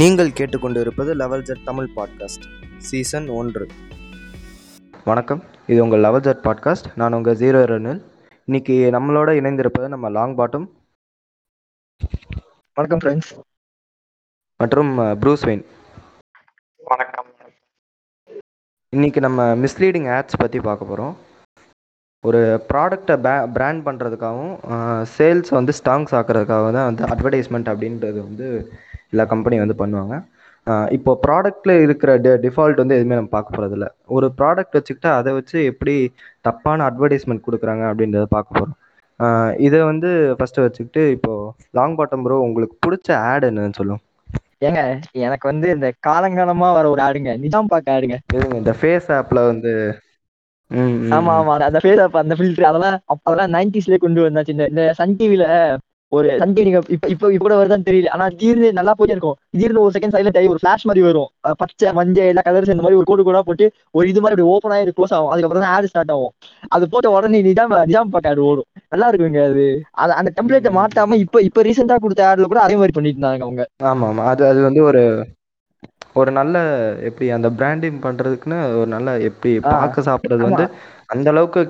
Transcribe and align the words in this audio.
நீங்கள் 0.00 0.30
கேட்டுக்கொண்டிருப்பது 0.36 1.10
level 1.20 1.42
jet 1.42 1.64
Tamil 1.64 1.88
podcast 1.96 2.44
season 2.88 3.26
ஒன்று. 3.38 3.64
வணக்கம் 5.04 5.42
இது 5.66 5.82
உங்கள் 5.84 6.02
லெவல் 6.04 6.24
ஜெட் 6.26 6.40
பாட்காஸ்ட் 6.44 6.86
நான் 6.94 7.12
உங்கள் 7.12 7.36
ஜீரோ 7.36 7.60
ரனில் 7.70 8.00
இன்னைக்கு 8.48 8.74
நம்மளோட 8.94 9.30
இணைந்திருப்பது 9.40 9.88
நம்ம 9.88 10.10
லாங் 10.10 10.36
பாட்டம் 10.38 10.64
வணக்கம் 12.76 13.02
ஃப்ரெண்ட்ஸ் 13.02 13.32
மற்றும் 14.60 14.92
ப்ரூஸ் 15.22 15.44
வெயின் 15.48 15.64
வணக்கம். 16.84 17.28
இன்னைக்கு 18.92 19.20
நம்ம 19.20 19.46
மிஸ்லீடிங் 19.64 20.08
ஆட்ஸ் 20.16 20.40
பற்றி 20.44 20.60
பார்க்க 20.60 20.90
போகிறோம் 20.92 21.14
ஒரு 22.24 22.40
ப்ராடக்டை 22.70 23.18
பே 23.26 23.34
பிராண்ட் 23.58 23.84
பண்ணுறதுக்காகவும் 23.88 24.56
சேல்ஸ் 25.16 25.52
வந்து 25.58 25.74
ஸ்டாங்ஸ் 25.80 26.16
ஆக்கிறதுக்காக 26.20 26.72
தான் 26.78 26.88
வந்து 26.90 27.04
அட்வர்டைஸ்மெண்ட் 27.12 27.70
அப்படின்றது 27.72 28.18
வந்து 28.28 28.48
எல்லா 29.12 29.24
கம்பெனி 29.32 29.56
வந்து 29.62 29.76
பண்ணுவாங்க. 29.78 30.14
இப்போ 30.96 31.12
ப்ராடக்ட்டில் 31.24 31.74
இருக்கிற 31.84 32.10
டி 32.24 32.30
டிஃபால்ட் 32.44 32.82
வந்து 32.82 32.96
எதுவுமே 32.96 33.18
நம்ம 33.18 33.32
பார்க்க 33.32 33.56
போகிறதில்ல 33.56 33.86
ஒரு 34.16 34.26
ப்ராடக்ட் 34.38 34.76
வச்சுக்கிட்டு 34.78 35.08
அதை 35.16 35.30
வச்சு 35.38 35.58
எப்படி 35.70 35.94
தப்பான 36.48 36.84
அட்வர்டைஸ்மெண்ட் 36.88 37.46
கொடுக்குறாங்க 37.46 37.84
அப்படின்றத 37.90 38.26
பார்க்க 38.30 38.52
போகிறோம் 38.52 38.78
இதை 39.66 39.80
வந்து 39.90 40.08
ஃபஸ்ட்டு 40.38 40.64
வச்சுக்கிட்டு 40.64 41.02
இப்போது 41.16 41.48
லாங் 41.72 41.96
பாட்டம் 41.98 42.24
ப்ரோ 42.24 42.38
உங்களுக்கு 42.46 42.76
பிடிச்ச 42.84 43.08
ஆட் 43.28 43.46
என்னன்னு 43.48 43.78
சொல்லும் 43.80 44.02
ஏங்க 44.66 44.80
எனக்கு 45.24 45.46
வந்து 45.50 45.66
இந்த 45.74 45.88
காலங்காலமா 46.06 46.68
வர 46.76 46.86
ஒரு 46.92 47.00
ஆடுங்க. 47.06 47.30
நிஜாம் 47.44 47.70
பாக்க 47.72 47.96
ஆடுங்க. 47.96 48.16
இந்த 48.60 48.72
ஃபேஸ் 48.80 49.08
ஆப்பில் 49.18 49.48
வந்து 49.48 49.72
ஆமா. 51.10 51.32
ஆமா. 51.38 51.54
அந்த 51.68 51.80
ஃபேஸ் 51.82 52.02
ஆப் 52.04 52.20
அந்த 52.20 52.34
ஃபில்டர் 52.38 52.68
அதெல்லாம் 52.70 52.96
அதெல்லாம் 53.24 53.54
நைன்டிஸ்லயே 53.56 54.00
கொண்டு 54.00 54.26
வந்தாச்சு. 54.26 54.54
இந்த 54.56 54.66
இந்த 54.72 54.84
சன் 55.00 55.16
டிவில 55.18 55.46
ஒரு 56.12 56.30
சன் 56.34 56.52
டிவி 56.54 56.64
நீங்க 56.64 56.80
இப்ப 56.94 57.06
இப்ப 57.12 57.30
கூட 57.38 57.52
வருதான்னு 57.54 57.86
தெரியல. 57.86 58.08
ஆனா 58.08 58.24
திடீர்னு 58.32 58.68
நல்லா 58.72 58.92
போயிட்டே 58.96 59.14
இருக்கும். 59.16 59.36
திடீர்னு 59.52 59.82
ஒரு 59.82 59.94
செகண்ட் 59.94 60.14
சைலண்ட் 60.14 60.38
ஆகி 60.38 60.48
ஒரு 60.48 60.60
ஃபிளாஷ் 60.60 60.86
மாதிரி 60.88 61.02
வரும். 61.06 61.28
பச்சை 61.62 61.92
மஞ்சள் 61.98 62.30
எல்லா 62.32 62.42
கலர்ஸ் 62.42 62.72
இந்த 62.74 62.84
மாதிரி 62.84 62.98
ஒரு 62.98 63.08
கோடு 63.10 63.22
கோடா 63.22 63.42
போட்டு 63.42 63.66
ஒரு 63.94 64.06
இது 64.08 64.22
மாதிரி 64.24 64.44
ஓப்பன் 64.52 64.74
ஆகி 64.76 64.94
க்ளோஸ் 64.98 65.14
ஆகும். 65.14 65.30
அதுக்கப்புறம் 65.32 65.64
தான் 65.64 65.74
ஆட் 65.74 65.88
ஸ்டார்ட் 65.90 66.12
ஆகும். 66.12 66.32
அது 66.70 66.84
போட்ட 66.88 67.14
உடனே 67.14 67.40
நிஜாம் 67.48 67.74
நிஜாம் 67.84 68.12
பாக்க 68.14 68.32
ஆடு 68.32 68.44
ஓடும். 68.44 68.68
நல்லா 68.92 69.08
இருக்குங்க 69.10 69.42
அது. 69.46 69.66
அது 70.02 70.12
அந்த 70.18 70.32
டெம்ப்ளேட்டை 70.36 70.72
மாத்தாம 70.78 71.18
இப்ப 71.24 71.42
இப்ப 71.48 71.62
ரீசெண்டா 71.62 71.96
கொடுத்த 71.98 72.28
ஆட்ல 72.28 72.50
கூட 72.52 72.60
அதே 72.62 72.76
மாதிரி 72.76 72.96
பண்ணிட்டு 72.96 73.18
இருந்தாங்க 73.18 73.46
அவங்க. 73.48 73.64
ஆமாம். 73.84 74.10
ஆமாம் 74.10 74.28
அது 74.30 74.42
அது 74.48 74.60
வந்து 74.62 74.82
ஒரு 74.84 75.02
ஒரு 76.16 76.30
நல்ல 76.32 76.56
எப்படி 77.08 77.26
அந்த 77.36 77.48
பிராண்டிங் 77.58 77.98
பண்றதுக்குன்னு 78.02 78.58
ஒரு 78.74 78.88
நல்ல 78.90 79.10
எப்படி 79.28 79.52
பார்க்க 79.68 80.06
சாப்பிட்றது 80.08 80.42
ஆமா. 80.42 80.50
வந்து 80.50 80.64
அந்த 81.08 81.28
அளவுக்கு 81.32 81.60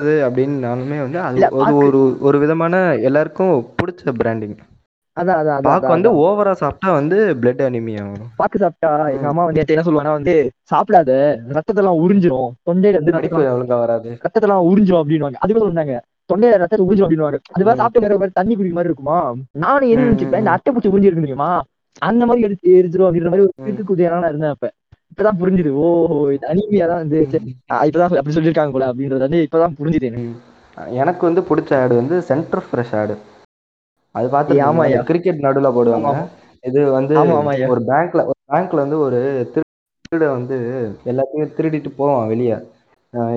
கெட்டது 0.00 0.18
அப்படின்னாலுமே 0.26 0.96
வந்து 1.02 1.18
அது 1.20 1.46
ஒரு 1.78 1.98
ஒரு 2.22 2.36
விதமான 2.38 2.74
எல்லாருக்கும் 3.08 3.48
பிடிச்ச 3.78 4.12
பிராண்டிங் 4.18 4.52
அதான் 5.16 5.38
அதான் 5.38 5.48
அதான், 5.50 5.64
பாக்கு 5.66 5.78
அதான் 5.80 5.94
வந்து 5.94 6.10
ஓவரா 6.20 6.52
சாப்பிட்டா 6.60 6.90
வந்து 6.98 7.16
பிளட் 7.40 7.62
அனிமியா 7.64 8.02
வரும். 8.04 8.28
பாக்கு 8.36 8.58
சாப்பிட்டா 8.58 8.90
எங்க 9.14 9.26
அம்மா 9.30 9.44
வந்து 9.44 9.58
நேத்து 9.58 9.74
என்ன 9.74 9.84
சொல்லுவாங்கன்னா 9.86 10.18
வந்து 10.18 10.34
சாப்பிடாத 10.70 11.10
ரத்தத்தெல்லாம் 11.56 11.98
உறிஞ்சிரும். 12.02 12.52
தொண்டையில 12.68 13.00
வந்து 13.00 13.14
படிப்பு 13.16 13.38
ரத்தம் 13.38 13.56
ஒழுங்கா 13.56 13.78
வராது. 13.80 14.10
ரத்தத்தெல்லாம் 14.24 14.68
உறிஞ்சிரும் 14.68 15.02
அப்படின்னுவாங்க. 15.02 15.40
அதுவே 15.40 15.62
சொன்னாங்க. 15.64 15.96
தொண்டையில 16.30 16.60
ரத்தத்தை 16.62 16.86
உறிஞ்சிரும் 16.86 17.08
அப்படின்னுவாங்க. 17.08 17.40
அதுவே 17.56 17.72
ம். 17.72 17.80
சாப்பிட்டு 17.80 18.04
வேற 18.06 18.18
மாதிரி 18.20 18.38
தண்ணி 18.38 18.54
குடிக்கிற 18.54 18.78
மாதிரி 18.78 18.90
இருக்குமா? 18.92 19.18
நானும் 19.64 19.90
என்ன 19.90 20.04
ம், 20.04 20.08
நினைச்சுப்பேன் 20.08 20.42
இந்த 20.42 20.50
ம். 20.50 20.56
அட்டை 20.56 20.72
பூச்சி 20.72 20.92
உறிஞ்சி 20.92 21.10
இருக்கு 21.10 21.26
தெரியுமா? 21.26 21.50
அந்த 22.02 22.22
மாதிரி 22.26 22.46
எடுத்து 22.46 22.76
எரிஞ்சிரும் 22.80 23.08
அப்படின்ற 23.08 23.30
மாதிரி 23.30 23.46
ஒரு 23.46 23.54
ம். 23.56 23.66
கிறுக்கு 23.66 23.90
குதியான 23.90 24.20
நான் 24.20 24.30
இருந்தேன் 24.30 24.54
அப்ப. 24.54 24.68
இப்பதான் 25.18 25.40
புரிஞ்சுது. 25.40 25.70
ஓ 25.82 25.86
அனிமியா 26.50 26.86
தான் 26.90 27.00
வந்து 27.02 27.18
இப்பதான் 27.30 28.18
அப்படி 28.18 28.34
சொல்லியிருக்காங்க 28.34 28.72
போல 28.74 28.86
அப்படின்றது 28.90 29.24
வந்து 29.26 29.40
இப்பதான் 29.46 29.74
புரிஞ்சுது 29.78 30.08
எனக்கு. 31.00 31.22
வந்து 31.26 31.42
பிடிச்ச 31.48 31.70
ஆடு 31.82 31.94
வந்து 32.00 32.16
சென்டர் 32.28 32.66
ஃப்ரெஷ் 32.66 32.94
ஆடு. 32.98 33.14
அது. 34.14 34.26
பார்த்து 34.34 35.02
கிரிக்கெட் 35.10 35.44
நடுவில் 35.46 35.76
போடுவாங்க. 35.76 36.10
ஆமா. 36.10 36.22
இது 36.64 36.80
வந்து 36.90 37.14
ஆமா 37.20 37.36
ஒரு 37.72 37.82
பேங்க்ல 37.90 38.20
ஒரு 38.30 38.38
பேங்க்ல 38.52 38.82
வந்து 38.84 38.98
ஒரு 39.06 39.18
திருட 39.54 40.26
வந்து 40.36 40.56
எல்லாத்தையும் 41.10 41.52
திருடிட்டு 41.58 41.90
போவான் 41.96 42.30
வெளியே. 42.32 42.56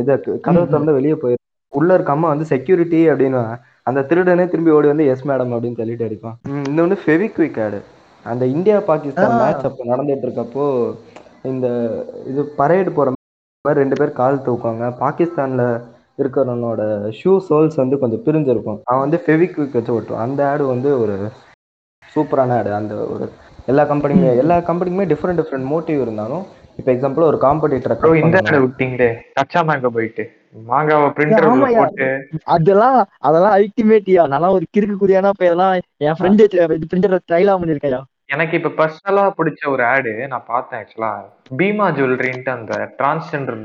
இதை 0.01 0.13
கதவு. 0.45 0.67
திறந்து 0.71 0.97
வெளியே 0.99 1.15
போயிரு. 1.23 1.39
உள்ள 1.73 1.91
இருக்க 1.93 2.11
அம்மா 2.11 2.27
வந்து 2.27 2.45
செக்யூரிட்டி 2.45 3.01
அப்படின்னு 3.09 3.41
அந்த 3.89 4.05
திருடனே 4.09 4.45
திரும்பி 4.49 4.71
ஓடி 4.71 4.87
வந்து 4.93 5.05
எஸ் 5.05 5.27
மேடம் 5.27 5.53
அப்படின்னு 5.55 5.79
சொல்லிட்டு 5.81 6.07
அடிப்பான். 6.07 6.37
ம், 6.49 6.65
இன்னொன்னு 6.69 6.97
ஃபெவிக்விக் 7.03 7.59
ஆடு. 7.65 7.79
அந்த 8.25 8.43
இந்தியா 8.55 8.77
பாகிஸ்தான். 8.89 9.37
மேட்ச் 9.41 9.65
அப்போ 9.69 9.83
நடந்துட்டு 9.91 10.25
இருக்கப்போ 10.27 10.65
இந்த 11.43 11.67
இது 12.31 12.41
பரேடு 12.59 12.89
போற 12.97 13.09
மாதிரி 13.11 13.81
ரெண்டு 13.81 13.95
பேர் 13.99 14.19
கால் 14.19 14.43
தூக்குவாங்க. 14.47 14.85
பாகிஸ்தான்ல 15.03 15.63
இருக்கிறவனோட 16.19 16.81
ஷூ 17.19 17.31
சோல்ஸ் 17.47 17.81
வந்து 17.81 17.95
கொஞ்சம் 18.01 18.23
பிரிஞ்சிருக்கும். 18.25 18.79
அவன் 18.89 19.03
வந்து 19.05 19.19
ஃபெவிக்விக் 19.25 19.77
வச்சு 19.77 19.95
ஓட்டுவான் 19.95 20.25
அந்த 20.25 20.41
ஆடு 20.51 20.63
வந்து 20.73 20.89
ஒரு 21.03 21.15
சூப்பரான 22.03 22.55
ஆடு 22.59 22.71
அந்த 22.79 22.93
ஒரு 23.13 23.25
எல்லா 23.71 23.83
கம்பெனியுமே. 23.91 24.29
எல்லா 24.43 24.55
கம்பெனிக்குமே 24.69 25.05
டிஃப்ரெண்ட் 25.11 25.39
டிஃப்ரெண்ட் 25.41 25.69
மோட்டிவ் 25.73 25.99
இருந்தாலும் 26.05 26.45
இப்போ 26.79 26.89
எக்ஸாம்பிள் 26.93 27.29
ஒரு 27.29 27.37
காம்படிட்டரை 27.37 27.95
இந்த 28.21 28.37
விட்டீங்களே? 28.65 29.09
கச்சா 29.39 29.61
மேங்க 29.69 29.89
போயிட்டு. 29.89 30.23
மாங்காவை 30.69 31.03
ஏய், 31.07 31.13
பிரிண்டர் 31.17 31.45
உள்ள 31.47 31.57
ஆமாய்யா. 31.57 31.81
போட்டு. 31.81 32.07
அதெல்லாம் 32.55 32.97
அதெல்லாம் 33.19 33.53
அல்டிமேட்டியா 33.57 34.23
நல்லா 34.33 34.49
ஒரு 34.57 34.65
கிறுக்கு 34.75 34.95
இப்ப 35.31 35.45
இதெல்லாம் 35.49 35.73
என் 36.07 36.17
ஃப்ரெண்டு 36.19 36.43
பிரிண்டர் 36.91 37.15
ட்ரைலா 37.29 37.53
பண்ணிருக்கையா 37.61 37.99
எனக்கு 38.33 38.53
இப்ப 38.59 38.71
பர்சனலா 38.79 39.23
பிடிச்ச 39.37 39.61
ஒரு 39.73 39.83
ஆடு 39.93 40.13
நான் 40.31 40.49
பார்த்தேன் 40.53 40.79
ஆக்சுவலா 40.81 41.11
பீமா 41.59 41.87
ஜுவல்லரின்ட்டு 41.97 42.51
அந்த 42.57 42.73
டிரான்ஸ்ஜெண்டர் 42.99 43.59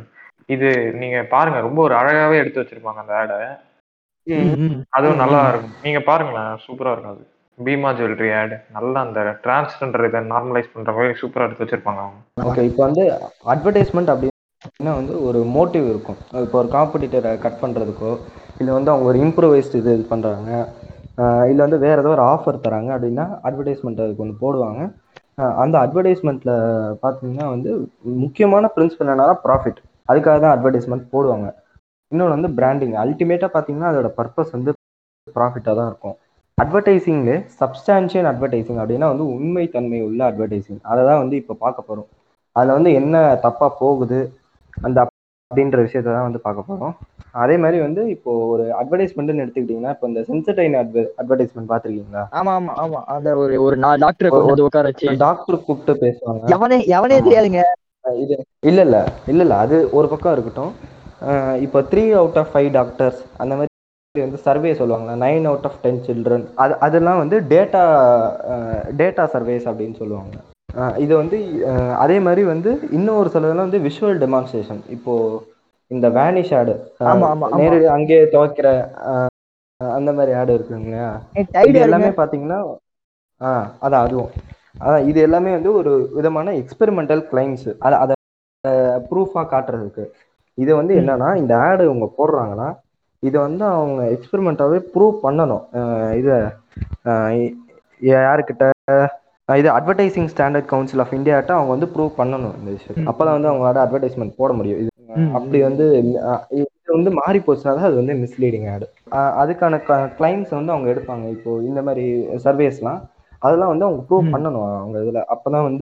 இது 0.55 0.69
நீங்க 1.01 1.19
பாருங்க 1.35 1.61
ரொம்ப 1.67 1.81
ஒரு 1.87 1.95
அழகாவே 2.01 2.41
எடுத்து 2.43 2.63
வச்சிருப்பாங்க 2.63 3.03
அந்த 3.05 3.15
ஆடை 3.21 3.39
அதுவும் 4.97 5.21
நல்லா 5.23 5.41
இருக்கும். 5.51 5.75
நீங்க 5.85 6.01
பாருங்களேன் 6.09 6.63
சூப்பரா 6.65 6.93
இருக்கும் 6.93 7.15
அது. 7.15 7.25
பீமா 7.59 7.91
ஜுவல்லரி 7.99 8.31
ஆடு 8.41 8.57
நல்லா 8.77 8.99
அந்த 9.07 9.21
டிரான்ஸ்ஜெண்டர் 9.45 10.07
இதை 10.09 10.21
நார்மலைஸ் 10.33 10.73
பண்ற 10.73 10.93
மாதிரி 10.97 11.21
சூப்பரா 11.21 11.47
எடுத்து 11.47 11.65
வச்சிருப்பாங்க 11.65 12.01
அவங்க. 12.05 12.19
ஓகே 12.49 12.65
இப்போ 12.71 12.83
வந்து 12.87 13.05
அட்வர்டைஸ்மெண்ட் 13.53 14.13
அப்படின்னா 14.15 14.95
வந்து 15.01 15.15
ஒரு 15.29 15.43
மோட்டிவ் 15.57 15.87
இருக்கும். 15.93 16.19
இப்போ 16.47 16.59
ஒரு 16.63 16.71
காம்படிட்டரை 16.77 17.33
கட் 17.45 17.63
பண்ணுறதுக்கோ 17.63 18.13
இல்லை 18.61 18.73
வந்து 18.79 18.93
அவங்க 18.93 19.07
ஒரு 19.13 19.21
இம்ப்ரூவைஸ்ட் 19.27 19.79
இது 19.81 19.91
இது 19.99 20.07
பண்ணுறாங்க 20.13 20.51
இல்லை 21.51 21.63
வந்து 21.67 21.79
வேறு 21.85 22.01
ஏதோ 22.03 22.11
ஒரு 22.17 22.25
ஆஃபர் 22.33 22.63
தராங்க 22.65 22.91
அப்படின்னா 22.97 23.25
அட்வர்டைஸ்மெண்ட் 23.49 24.03
அதுக்கு 24.05 24.25
ஒன்று 24.25 24.43
போடுவாங்க. 24.45 24.81
அந்த 25.63 25.77
அட்வர்டைஸ்மெண்ட்டில் 25.85 26.55
பார்த்தீங்கன்னா 27.03 27.47
வந்து 27.55 27.71
முக்கியமான 28.25 28.71
பிரின்சிபல் 28.75 29.11
என்னன்னா 29.15 29.37
ப்ராஃபிட் 29.47 29.81
அதுக்காக 30.11 30.37
தான் 30.45 30.55
அட்வர்டைஸ்மெண்ட் 30.57 31.07
போடுவாங்க. 31.15 31.49
இன்னொன்று 32.13 32.37
வந்து 32.37 32.51
பிராண்டிங் 32.59 32.95
அல்டிமேட்டாக 33.03 33.51
பார்த்தீங்கன்னா 33.55 33.91
அதோட 33.93 34.09
பர்பஸ் 34.19 34.55
வந்து 34.57 34.73
ப்ராஃபிட்டாக 35.37 35.75
தான் 35.79 35.89
இருக்கும். 35.91 36.17
அட்வர்டைசிங்லே 36.59 37.37
சப்ஸ்டான்ஷியல் 37.61 38.29
அட்வர்டைஸிங் 38.33 38.81
அப்படின்னா 38.83 39.09
வந்து 39.13 39.25
உண்மைத்தன்மை 39.37 40.01
உள்ள 40.09 40.21
அட்வர்டைசிங் 40.31 40.81
அதை 40.91 41.01
தான் 41.09 41.21
வந்து 41.23 41.37
இப்போ 41.43 41.55
பார்க்க 41.65 41.89
போகிறோம் 41.89 42.09
அதில் 42.57 42.77
வந்து 42.79 42.91
என்ன 43.01 43.17
தப்பாக 43.47 43.71
போகுது? 43.83 44.21
அந்த 44.77 44.99
அப்படின்ற 45.51 45.81
விஷயத்தை 45.85 46.11
தான் 46.11 46.27
வந்து 46.27 46.41
பார்க்க 46.45 46.69
போகிறோம் 46.69 46.95
அதே 47.43 47.57
மாதிரி 47.63 47.79
வந்து 47.85 48.03
இப்போ 48.15 48.31
ஒரு 48.53 48.65
அட்வர்டைஸ்மெண்ட்னு 48.79 49.43
எடுத்துக்கிட்டிங்கன்னா 49.45 49.93
இப்போ 49.95 50.07
இந்த 50.11 50.23
சென்சடைன் 50.29 50.77
அட்வ 50.81 51.05
அட்வர்டைஸ்மெண்ட் 51.21 51.71
பார்த்துருக்கீங்களா? 51.73 52.23
ஆமா 52.39 52.53
ஆமா 52.59 52.73
ஆமா. 52.83 53.01
அந்த 53.15 53.35
ஒரு 53.43 53.55
ஒரு 53.67 53.77
நாலு 53.85 54.03
டாக்டரை 54.05 54.31
உட்கார 54.67 54.85
வச்சு. 54.91 55.09
டாக்டர் 55.25 55.65
கூப்பிட்டு 55.67 55.95
பேசுவாங்க. 56.03 56.51
எவனே 56.57 56.79
எவனே. 56.97 57.19
தெரியாதுங்க. 57.21 57.63
இது 58.25 58.35
இல்லை 58.71 58.83
இல்லை 58.87 59.03
இல்லை 59.31 59.45
இல்லை. 59.47 59.59
அது 59.65 59.79
ஒரு 59.99 60.09
பக்கம் 60.13 60.35
இருக்கட்டும். 60.35 60.73
இப்போ 61.67 61.79
three 61.93 62.05
out 62.21 62.41
of 62.43 62.51
five 62.53 62.71
doctors 62.79 63.21
அந்த 63.43 63.53
மாதிரி 63.59 63.73
வந்து 64.15 64.41
சர்வே 64.47 64.73
சொல்லுவாங்களா? 64.81 65.15
Nine 65.25 65.47
out 65.51 65.67
of 65.69 65.81
ten 65.85 66.03
children 66.09 66.45
அது 66.65 66.75
அதெல்லாம் 66.87 67.23
வந்து 67.23 67.39
டேட்டா 67.53 67.85
டேட்டா 69.01 69.25
சர்வேஸ் 69.35 69.67
அப்படின்னு 69.71 69.97
சொல்லுவாங்க. 70.03 70.37
இது 70.99 71.13
வந்து 71.17 71.39
அதே 71.99 72.17
மாதிரி 72.25 72.43
வந்து 72.49 72.71
இன்னும் 72.97 73.19
ஒரு 73.21 73.31
சிலதெல்லாம் 73.35 73.67
வந்து 73.67 73.85
விஷுவல் 73.87 74.19
டெமான்ஸ்ட்ரேஷன் 74.23 74.81
இப்போ 74.97 75.13
இந்த 75.91 76.07
வேனிஷ் 76.17 76.53
ஆடு 76.59 76.75
ஆமா, 77.05 77.27
ஆமா, 77.27 77.47
ஆமா. 77.47 77.59
நேரடி 77.61 77.87
அங்கேயே 77.97 78.23
துவைக்கிற 78.33 78.69
அந்த 79.81 80.11
மாதிரி 80.17 80.33
ஆடு 80.35 80.53
இருக்குங்க 80.57 80.85
இல்லையா 80.85 81.09
ஏய், 81.37 81.47
tired 81.55 81.69
இது 81.71 81.81
எல்லாமே 81.87 82.07
இருங்க. 82.07 82.19
பார்த்தீங்கன்னா 82.21 82.59
ஆ 83.41 83.51
அதான் 83.85 84.05
அதுவும் 84.07 84.31
அதான் 84.81 85.07
இது 85.11 85.19
எல்லாமே 85.27 85.51
வந்து 85.57 85.71
ஒரு 85.81 85.91
விதமான 86.17 86.55
எக்ஸ்பெரிமெண்டல் 86.61 87.23
கிளைம்ஸ் 87.31 87.69
அதை 87.81 87.97
அதை 88.05 88.15
ப்ரூஃபாக 89.11 89.47
காட்டுறதுக்கு 89.53 90.05
இது 90.59 90.71
வந்து. 90.79 90.93
என்னன்னா 91.01 91.29
இந்த 91.41 91.55
ஆடு 91.65 91.83
அவங்க 91.89 92.09
போடுறாங்கன்னா 92.19 92.69
இதை 93.23 93.39
வந்து 93.41 93.65
அவங்க 93.73 94.03
எக்ஸ்பெரிமெண்ட்டாகவே 94.15 94.81
ப்ரூவ் 94.93 95.15
பண்ணணும் 95.23 95.65
இதை 96.21 96.37
யாருக்கிட்ட 98.23 98.65
இது 99.49 99.69
அட்வர்டைசிங் 99.75 100.31
ஸ்டாண்டர்ட் 100.33 100.71
கவுன்சில் 100.71 101.03
ஆஃப் 101.03 101.13
இந்தியாட்ட 101.17 101.51
அவங்க 101.57 101.71
வந்து 101.75 101.89
ப்ரூவ் 101.95 102.13
பண்ணணும் 102.21 102.55
இந்த 102.61 102.71
விஷயம். 102.77 103.09
அப்பதான் 103.11 103.37
வந்து 103.37 103.51
அவங்களோட 103.51 103.79
அட்வர்டைஸ்மெண்ட் 103.85 104.39
போட 104.41 104.53
முடியும். 104.59 104.81
இது 104.83 104.91
அப்படி 105.39 105.59
வந்து 105.67 105.85
இது 106.57 106.65
வந்து 106.97 107.11
மாறி 107.19 107.39
போச்சுனா 107.45 107.75
தான் 107.77 107.89
அது 107.91 108.01
வந்து 108.01 108.15
மிஸ்லீடிங் 108.23 108.67
ஆடு 108.73 108.87
அதுக்கான 109.43 109.79
கிளைம்ஸ் 110.19 110.57
வந்து 110.59 110.75
அவங்க 110.75 110.89
எடுப்பாங்க. 110.95 111.27
இப்போ 111.37 111.51
இந்த 111.69 111.81
மாதிரி 111.89 112.05
சர்வேஸ்லாம் 112.47 113.01
அதெல்லாம் 113.43 113.73
வந்து 113.73 113.87
அவங்க 113.89 114.03
ப்ரூவ். 114.09 114.33
பண்ணணும் 114.35 114.67
அவங்க 114.81 114.97
இதில். 115.05 115.23
அப்பதான் 115.35 115.67
வந்து 115.69 115.83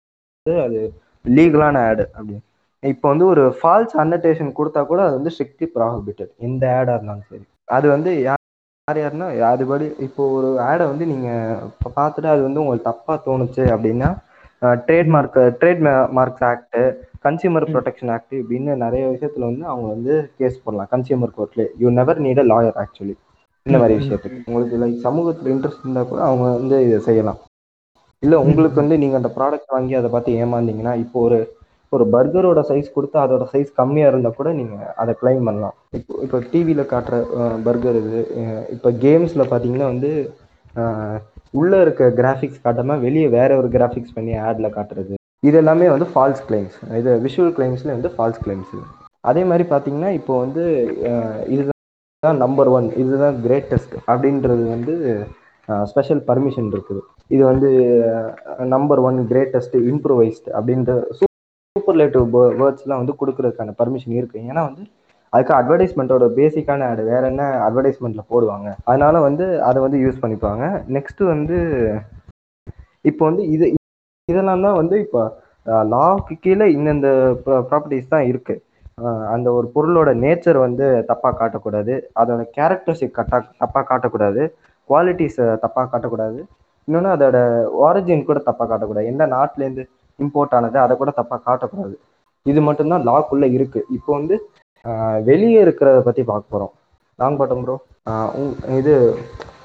அது 0.66 0.80
லீகலான 1.24 1.82
ஆடு 1.90 2.04
அப்படின்னு 2.16 2.42
இப்போ 2.82 3.06
வந்து 3.12 3.26
ஒரு 3.32 3.42
ஃபால்ஸ் 3.58 3.96
அன்னடேஷன் 4.02 4.56
கொடுத்தா 4.58 4.80
கூட 4.86 5.00
அது 5.08 5.14
வந்து 5.18 5.32
ஸ்ட்ரிக்ட்லி 5.34 5.66
ப்ராஹிபிட்டட் 5.76 6.32
எந்த 6.46 6.64
ஆடாக 6.78 6.96
இருந்தாலும் 6.98 7.28
சரி. 7.30 7.44
அது 7.76 7.86
வந்து 7.94 8.10
யார் 8.88 8.98
யார் 8.98 9.04
யாருன்னா 9.04 9.26
அதுபடி 9.48 9.86
இப்போ 10.04 10.22
ஒரு 10.36 10.48
ஆடை 10.62 10.84
வந்து 10.86 11.04
நீங்கள் 11.10 11.42
இப்போ 11.68 11.88
பார்த்துட்டு 11.98 12.28
அது 12.30 12.40
வந்து 12.46 12.60
உங்களுக்கு 12.62 12.86
தப்பாக 12.88 13.16
தோணுச்சு 13.26 13.64
அப்படின்னா 13.74 14.08
trademark 14.80 15.38
trade 15.60 15.82
marks 16.16 16.42
act 16.48 16.78
consumer. 17.24 17.66
Protection 17.70 18.10
act 18.14 18.34
இப்படின்னு 18.40 18.74
நிறைய 18.82 19.02
விஷயத்துல 19.12 19.48
வந்து 19.50 19.64
அவங்க 19.72 19.86
வந்து 19.94 20.14
கேஸ் 20.38 20.58
போடலாம். 20.64 20.90
கன்சியூமர் 20.94 21.34
கோர்ட்ல 21.36 21.66
you 21.82 21.90
never 21.98 22.22
need 22.26 22.42
a 22.44 22.48
lawyer 22.50 22.80
actually 22.82 23.14
இந்த 23.66 23.76
மாதிரி. 23.78 23.96
விஷயத்துக்கு. 24.00 24.42
உங்களுக்கு 24.48 24.80
லைக் 24.82 24.98
சமூகத்துல 25.06 25.52
இன்ட்ரெஸ்ட் 25.54 25.84
இருந்தா 25.84 26.04
கூட 26.04 26.20
அவங்க 26.28 26.46
வந்து 26.56 26.78
இதை 26.86 27.00
செய்யலாம். 27.08 27.40
இல்ல 28.22 28.34
உங்களுக்கு 28.44 28.82
வந்து 28.82 28.98
நீங்க 29.02 29.16
அந்த 29.20 29.32
ப்ராடக்ட் 29.38 29.74
வாங்கி 29.76 29.94
அதை 30.00 30.10
பார்த்து 30.10 30.38
ஏமாந்தீங்கன்னா 30.42 30.94
இப்போ 31.04 31.20
ஒரு 31.28 31.38
ஒரு 31.96 32.04
பர்கரோட 32.14 32.60
சைஸ் 32.70 32.94
கொடுத்து 32.96 33.16
அதோட 33.22 33.44
சைஸ் 33.52 33.70
கம்மியா 33.80 34.06
இருந்தா 34.10 34.30
கூட 34.38 34.50
நீங்க 34.60 34.76
அதை 35.02 35.12
கிளைம் 35.20 35.46
பண்ணலாம். 35.48 35.74
இப்போ 35.98 36.14
இப்போ 36.26 36.38
டிவியில 36.52 36.84
காட்டுற 36.92 37.16
பர்கர் 37.66 37.98
இது 38.02 38.20
இப்போ 38.76 38.92
கேம்ஸ்ல 39.04 39.44
பாத்தீங்கன்னா 39.52 39.88
வந்து 39.92 40.12
உள்ளே 40.76 40.86
உள்ள 41.60 41.80
இருக்க 41.84 42.04
கிராஃபிக்ஸ் 42.20 42.62
காட்டாம 42.64 42.98
வெளியே 43.06 43.26
வேற 43.38 43.50
ஒரு 43.60 43.68
கிராஃபிக்ஸ் 43.74 44.14
பண்ணி 44.16 44.32
ஆட்ல 44.48 44.68
காட்டுறது. 44.76 45.14
இது 45.48 45.56
எல்லாமே 45.62 45.86
வந்து 45.94 46.06
ஃபால்ஸ் 46.12 46.42
கிளைம்ஸ் 46.48 46.78
இது 47.00 47.12
விஷுவல் 47.26 47.54
கிளைம்ஸ்ல 47.56 47.90
வந்து 47.96 48.10
ஃபால்ஸ் 48.14 48.42
கிளைம்ஸ் 48.44 48.74
அதே 49.30 49.42
மாதிரி 49.50 49.64
பாத்தீங்கன்னா 49.72 50.10
இப்போ 50.18 50.34
வந்து 50.44 50.64
இதுதான் 51.54 52.40
நம்பர் 52.44 52.70
ஒன் 52.76 52.86
இதுதான் 53.02 53.36
கிரேட்டஸ்ட் 53.46 53.94
அப்படின்றது 54.12 54.64
வந்து 54.74 54.94
ஸ்பெஷல் 55.90 56.22
பர்மிஷன் 56.28 56.70
இருக்குது. 56.74 57.02
இது 57.34 57.42
வந்து 57.50 57.68
நம்பர் 58.74 59.00
ஒன் 59.08 59.18
கிரேட்டஸ்ட் 59.30 59.76
இம்ப்ரூவைஸ்ட் 59.90 60.48
அப்படின்ற 60.56 60.92
சூப்பர்லேட்டிவ் 61.76 62.24
வேர்ட்ஸ்லாம் 62.60 63.00
வந்து 63.02 63.14
கொடுக்கறதுக்கான 63.20 63.74
பர்மிஷன் 63.78 64.16
இருக்கு. 64.18 64.38
ஏன்னா 64.50 64.62
வந்து 64.68 64.82
அதுக்கு 65.34 65.52
அட்வர்டைஸ்மெண்ட்டோட 65.58 66.24
பேசிக்கான 66.38 66.86
ஆடு 66.90 67.02
வேற 67.12 67.22
என்ன 67.32 67.44
அட்வர்டைஸ்மெண்ட்ல 67.66 68.22
போடுவாங்க? 68.32 68.68
அதனால 68.88 69.14
வந்து 69.26 69.44
அதை 69.68 69.78
வந்து 69.84 69.98
யூஸ் 70.02 70.20
பண்ணிப்பாங்க. 70.22 70.64
நெக்ஸ்ட் 70.96 71.22
வந்து 71.34 71.58
இப்போ 73.10 73.22
வந்து 73.28 73.44
இது 73.54 73.66
இதெல்லாம் 74.32 74.66
தான் 74.66 74.78
வந்து 74.80 74.98
இப்போ 75.04 75.22
லாக்கு 75.92 76.34
கீழே 76.44 76.66
இந்தந்த 76.76 77.08
ப்ராப்பர்ட்டிஸ் 77.46 78.12
தான் 78.14 78.26
இருக்கு. 78.32 78.54
அந்த 79.34 79.48
ஒரு 79.58 79.66
பொருளோட 79.74 80.10
நேச்சர் 80.24 80.58
வந்து 80.66 80.86
தப்பாக 81.10 81.34
காட்டக்கூடாது. 81.40 81.94
அதோட 82.20 82.42
கேரக்டர்ஸை 82.58 83.08
கட்டா 83.18 83.38
தப்பாக 83.62 83.84
காட்டக்கூடாது. 83.90 84.42
குவாலிட்டிஸை 84.90 85.46
தப்பாக 85.64 85.86
காட்டக்கூடாது. 85.92 86.38
இன்னொன்று 86.88 87.10
அதோட 87.16 87.38
ஆரிஜின் 87.88 88.28
கூட 88.30 88.38
தப்பாக 88.50 88.68
காட்டக்கூடாது. 88.72 89.10
எந்த 89.14 89.26
நாட்டிலேருந்து 89.36 89.84
இம்போர்ட் 90.22 90.54
ஆனது 90.58 90.78
அதை 90.84 90.94
கூட 91.02 91.10
தப்பாக 91.20 91.40
காட்டக்கூடாது. 91.48 91.94
இது 92.50 92.60
மட்டும்தான் 92.68 93.06
லாக்குள்ள 93.08 93.46
இருக்கு. 93.56 93.80
இப்போ 93.96 94.10
வந்து 94.18 94.36
வெளியே 95.30 95.58
இருக்கிறத 95.64 95.98
பத்தி 96.06 96.22
பார்க்க 96.30 96.54
போறோம். 96.54 96.72
லாங் 97.18 97.38
பாட்டம் 97.40 97.64
ப்ரோ 97.64 97.76
இது 98.80 98.94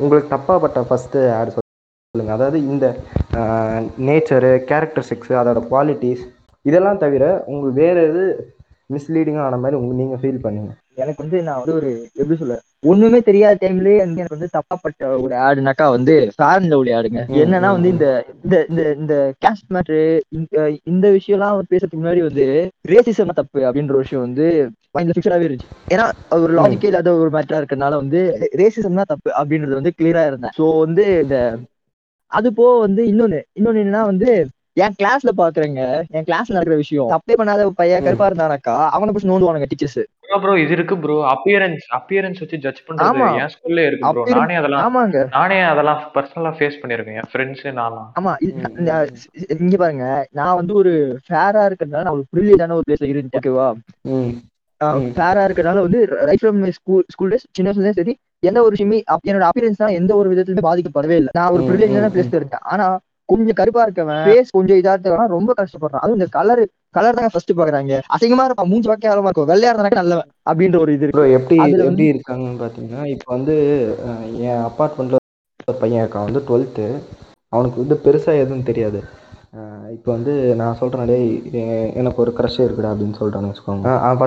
உங்களுக்கு 0.02 0.34
தப்பா 0.36 0.56
பட்ட 0.64 0.80
ஃபர்ஸ்ட் 0.88 1.18
ஆட் 1.38 1.54
சொல்லுங்க. 1.54 2.34
அதாவது 2.38 2.58
இந்த 2.72 2.86
நேச்சரு 4.08 4.52
கேரக்டரிஸ்டிக்ஸ் 4.72 5.40
அதோட 5.42 5.62
குவாலிட்டிஸ் 5.72 6.24
இதெல்லாம் 6.66 7.02
தவிர 7.06 7.24
உங்களுக்கு 7.50 7.80
வேற 7.84 7.98
எது 8.10 8.24
மிஸ்லீடிங்காக 8.94 9.48
ஆன 9.48 9.58
மாதிரி 9.64 9.78
உங்களுக்கு 9.80 10.04
நீங்கள் 10.04 10.22
ஃபீல் 10.22 10.44
பண்ணுங்கள் 10.46 10.78
எனக்கு 10.98 11.22
வந்து 11.24 11.38
நான் 11.46 11.60
வந்து 11.60 11.76
ஒரு 11.80 11.90
எப்படி 12.16 12.38
சொல்ல 12.38 12.56
ஒண்ணுமே 12.84 13.20
தெரியாத 13.28 13.58
டைம்லயே 13.62 13.98
வந்து 14.00 14.22
எனக்கு 14.22 14.36
வந்து 14.36 14.50
தப்பாப்பட்ட 14.56 15.10
ஒரு 15.20 15.34
ஆடுனாக்கா 15.44 15.86
வந்து 15.94 16.14
ஃபேர் 16.36 16.54
அண்ட் 16.54 16.72
லவ்லி 16.74 16.92
ஆடுங்க 16.98 17.22
என்னன்னா 17.42 17.70
வந்து. 17.76 17.90
இந்த 17.94 18.08
இந்த 18.44 18.56
இந்த 18.70 18.84
இந்த 18.98 19.14
கேஸ்ட் 19.42 19.70
மேட்ரு 19.76 20.02
இந்த 20.88 21.06
விஷயம்லாம் 21.18 21.54
அவர் 21.54 21.72
பேசுறதுக்கு 21.72 22.02
முன்னாடி 22.02 22.24
வந்து 22.28 22.46
ரேசிசம் 22.92 23.38
தப்பு 23.40 23.62
அப்படின்ற 23.68 24.02
விஷயம் 24.04 24.26
வந்து 24.28 24.48
மைண்ட்ல 24.96 25.16
ஃபிக்ஸடாவே 25.16 25.48
இருந்துச்சு 25.48 25.72
ஏன்னா 25.94 26.06
ஒரு 26.40 26.52
லாஜிக்கே 26.60 26.92
இல்லாத 26.92 27.16
ஒரு 27.20 27.32
மேட்டரா 27.36 27.62
இருக்கறனால 27.62 28.02
வந்து 28.02 28.22
ரேசிசம் 28.62 29.00
தான் 29.02 29.12
தப்பு 29.14 29.32
அப்படின்றது 29.40 29.80
வந்து 29.80 29.96
கிளியரா 29.98 30.26
இருந்தேன் 30.30 30.56
ஸோ 30.60 30.68
வந்து 30.86 31.06
இந்த 31.24 31.38
அது 32.32 32.48
போக 32.56 32.72
வந்து 32.82 33.02
இன்னொன்னு 33.10 33.42
இன்னொன்னு 33.58 33.84
என்னன்னா 33.84 34.04
வந்து 34.06 34.30
என் 34.78 34.96
கிளாஸ்ல 34.98 35.32
பாக்குறேங்க 35.38 35.82
என் 36.16 36.26
கிளாஸ்ல 36.26 36.56
நடக்கிற 36.56 36.76
விஷயம் 36.82 37.12
தப்பே 37.14 37.36
பண்ணாத 37.38 37.62
பையன். 37.78 38.04
கருப்பா 38.06 38.28
இருந்தானாக்கா 38.30 38.76
அவனை 38.92 39.10
பிடிச்சி 39.10 39.30
நோண்டுவானுங்க 39.30 39.68
டீச்சர்ஸ் 39.70 40.02
ப்ரோ 40.28 40.38
ப்ரோ 40.40 40.54
இது 40.58 40.74
இருக்கு 40.78 40.96
ப்ரோ 40.98 41.16
அப்பியரன்ஸ் 41.34 41.84
அப்பியரன்ஸ் 41.98 42.40
வச்சு 42.44 42.58
ஜட்ஜ் 42.64 42.82
பண்றது. 42.88 43.20
என் 43.42 43.52
ஸ்கூல்ல 43.54 43.86
இருக்கு 43.88 44.08
ப்ரோ 44.10 44.24
நானே 44.34 44.56
அதெல்லாம் 44.56 44.84
ஆமாங்க. 44.88 45.20
நானே 45.36 45.60
அதெல்லாம் 45.70 46.00
பர்சனலா 46.16 46.52
ஃபேஸ் 46.58 46.80
பண்ணிருக்கேன். 46.82 47.20
என் 47.22 47.30
ஃப்ரெண்ட்ஸ் 47.32 47.64
நான்லாம் 47.80 48.10
ஆமா. 48.20 48.34
இங்க 49.58 49.78
பாருங்க. 49.78 50.06
நான் 50.32 50.58
வந்து 50.60 50.74
ஒரு 50.74 50.94
ஃபேரா 51.28 51.64
இருக்கிறதுனால 51.70 52.06
நான் 52.08 52.18
ஒரு 52.18 52.26
ப்ரிவிலேஜான 52.34 52.78
ஒரு 52.80 52.88
பிளேஸ்ல 52.88 53.12
இருந்துச்சு 53.12 53.42
ஓகேவா. 53.42 53.68
ஃபேரா 55.12 55.44
இருக்கிறதுனால 55.46 55.84
வந்து 55.86 56.00
right 56.28 56.42
from 56.42 56.60
school 56.78 57.06
school 57.14 57.32
days 57.32 57.48
சின்ன 57.52 57.70
வயசுல 57.70 57.94
சரி 58.00 58.14
எந்த 58.44 58.60
ஒரு 58.64 58.74
விஷயமே 58.76 58.98
என்னோட 59.30 59.46
அப்பியரன்ஸ் 59.50 59.82
எந்த 60.00 60.12
ஒரு 60.16 60.28
விதத்துலயுமே 60.34 60.68
பாதிக்கப்படவே 60.68 61.16
இல்லை. 61.22 61.32
நான் 61.38 61.54
ஒரு 61.56 61.64
ப்ரிவிலேஜான 61.68 62.10
பிளேஸ்ல 62.14 62.40
இருக்கேன் 62.42 62.66
ஆனா 62.66 62.88
கொஞ்சம் 63.28 63.58
கருப்பா 63.60 63.88
இருக்கவன் 63.88 64.24
ஃபேஸ் 64.26 64.52
கொஞ்சம் 64.52 64.78
இதா 64.78 64.94
இருக்கவன் 64.98 65.28
ரொம்ப 65.28 65.54
கஷ்டப்படுறான். 65.62 66.04
அதுவும் 66.04 66.20
இந்த 66.20 66.28
கலர் 66.30 66.64
கலர் 66.90 67.16
தான் 67.16 67.30
ஃபர்ஸ்ட் 67.32 67.52
பாக்குறாங்க. 67.52 67.94
அசிங்கமா 68.16 68.44
இருப்பான். 68.44 68.68
மூஞ்சி 68.68 68.88
பார்க்க 68.88 69.16
ஆரமா 69.16 69.24
இருக்கும் 69.24 69.50
வெள்ளையா 69.50 69.74
இருந்தாக்க 69.74 70.00
நல்லவன் 70.02 70.30
அப்படின்ற 70.50 70.80
ஒரு 70.80 70.94
இது 70.94 71.08
இருக்கு. 71.08 71.32
எப்படி 71.32 71.58
எப்படி 71.72 72.12
இருக்காங்கன்னு 72.12 72.62
பார்த்தீங்கன்னா 72.62 73.06
இப்போ 73.06 73.36
வந்து 73.36 73.56
என் 74.40 74.64
அப்பார்ட்மெண்ட்ல 74.68 75.16
ஒரு 75.68 75.78
பையன் 75.80 76.08
இருக்கான். 76.08 76.24
வந்து 76.24 76.44
டுவெல்த்து 76.48 76.88
அவனுக்கு 77.50 77.86
வந்து 77.86 78.00
பெருசாக 78.04 78.40
எதுவும் 78.40 78.64
தெரியாது. 78.64 79.04
இப்போ 79.92 80.12
வந்து 80.12 80.56
நான் 80.56 80.78
டேய் 81.06 81.42
எ- 81.54 81.94
எனக்கு 81.94 82.22
ஒரு 82.22 82.34
க்ரஷ் 82.38 82.62
இருக்குடா 82.62 82.90
அப்படின்னு 82.92 83.16
சொல்லிட்டான்னு 83.20 83.52
வச்சுக்கோங்க. 83.52 84.26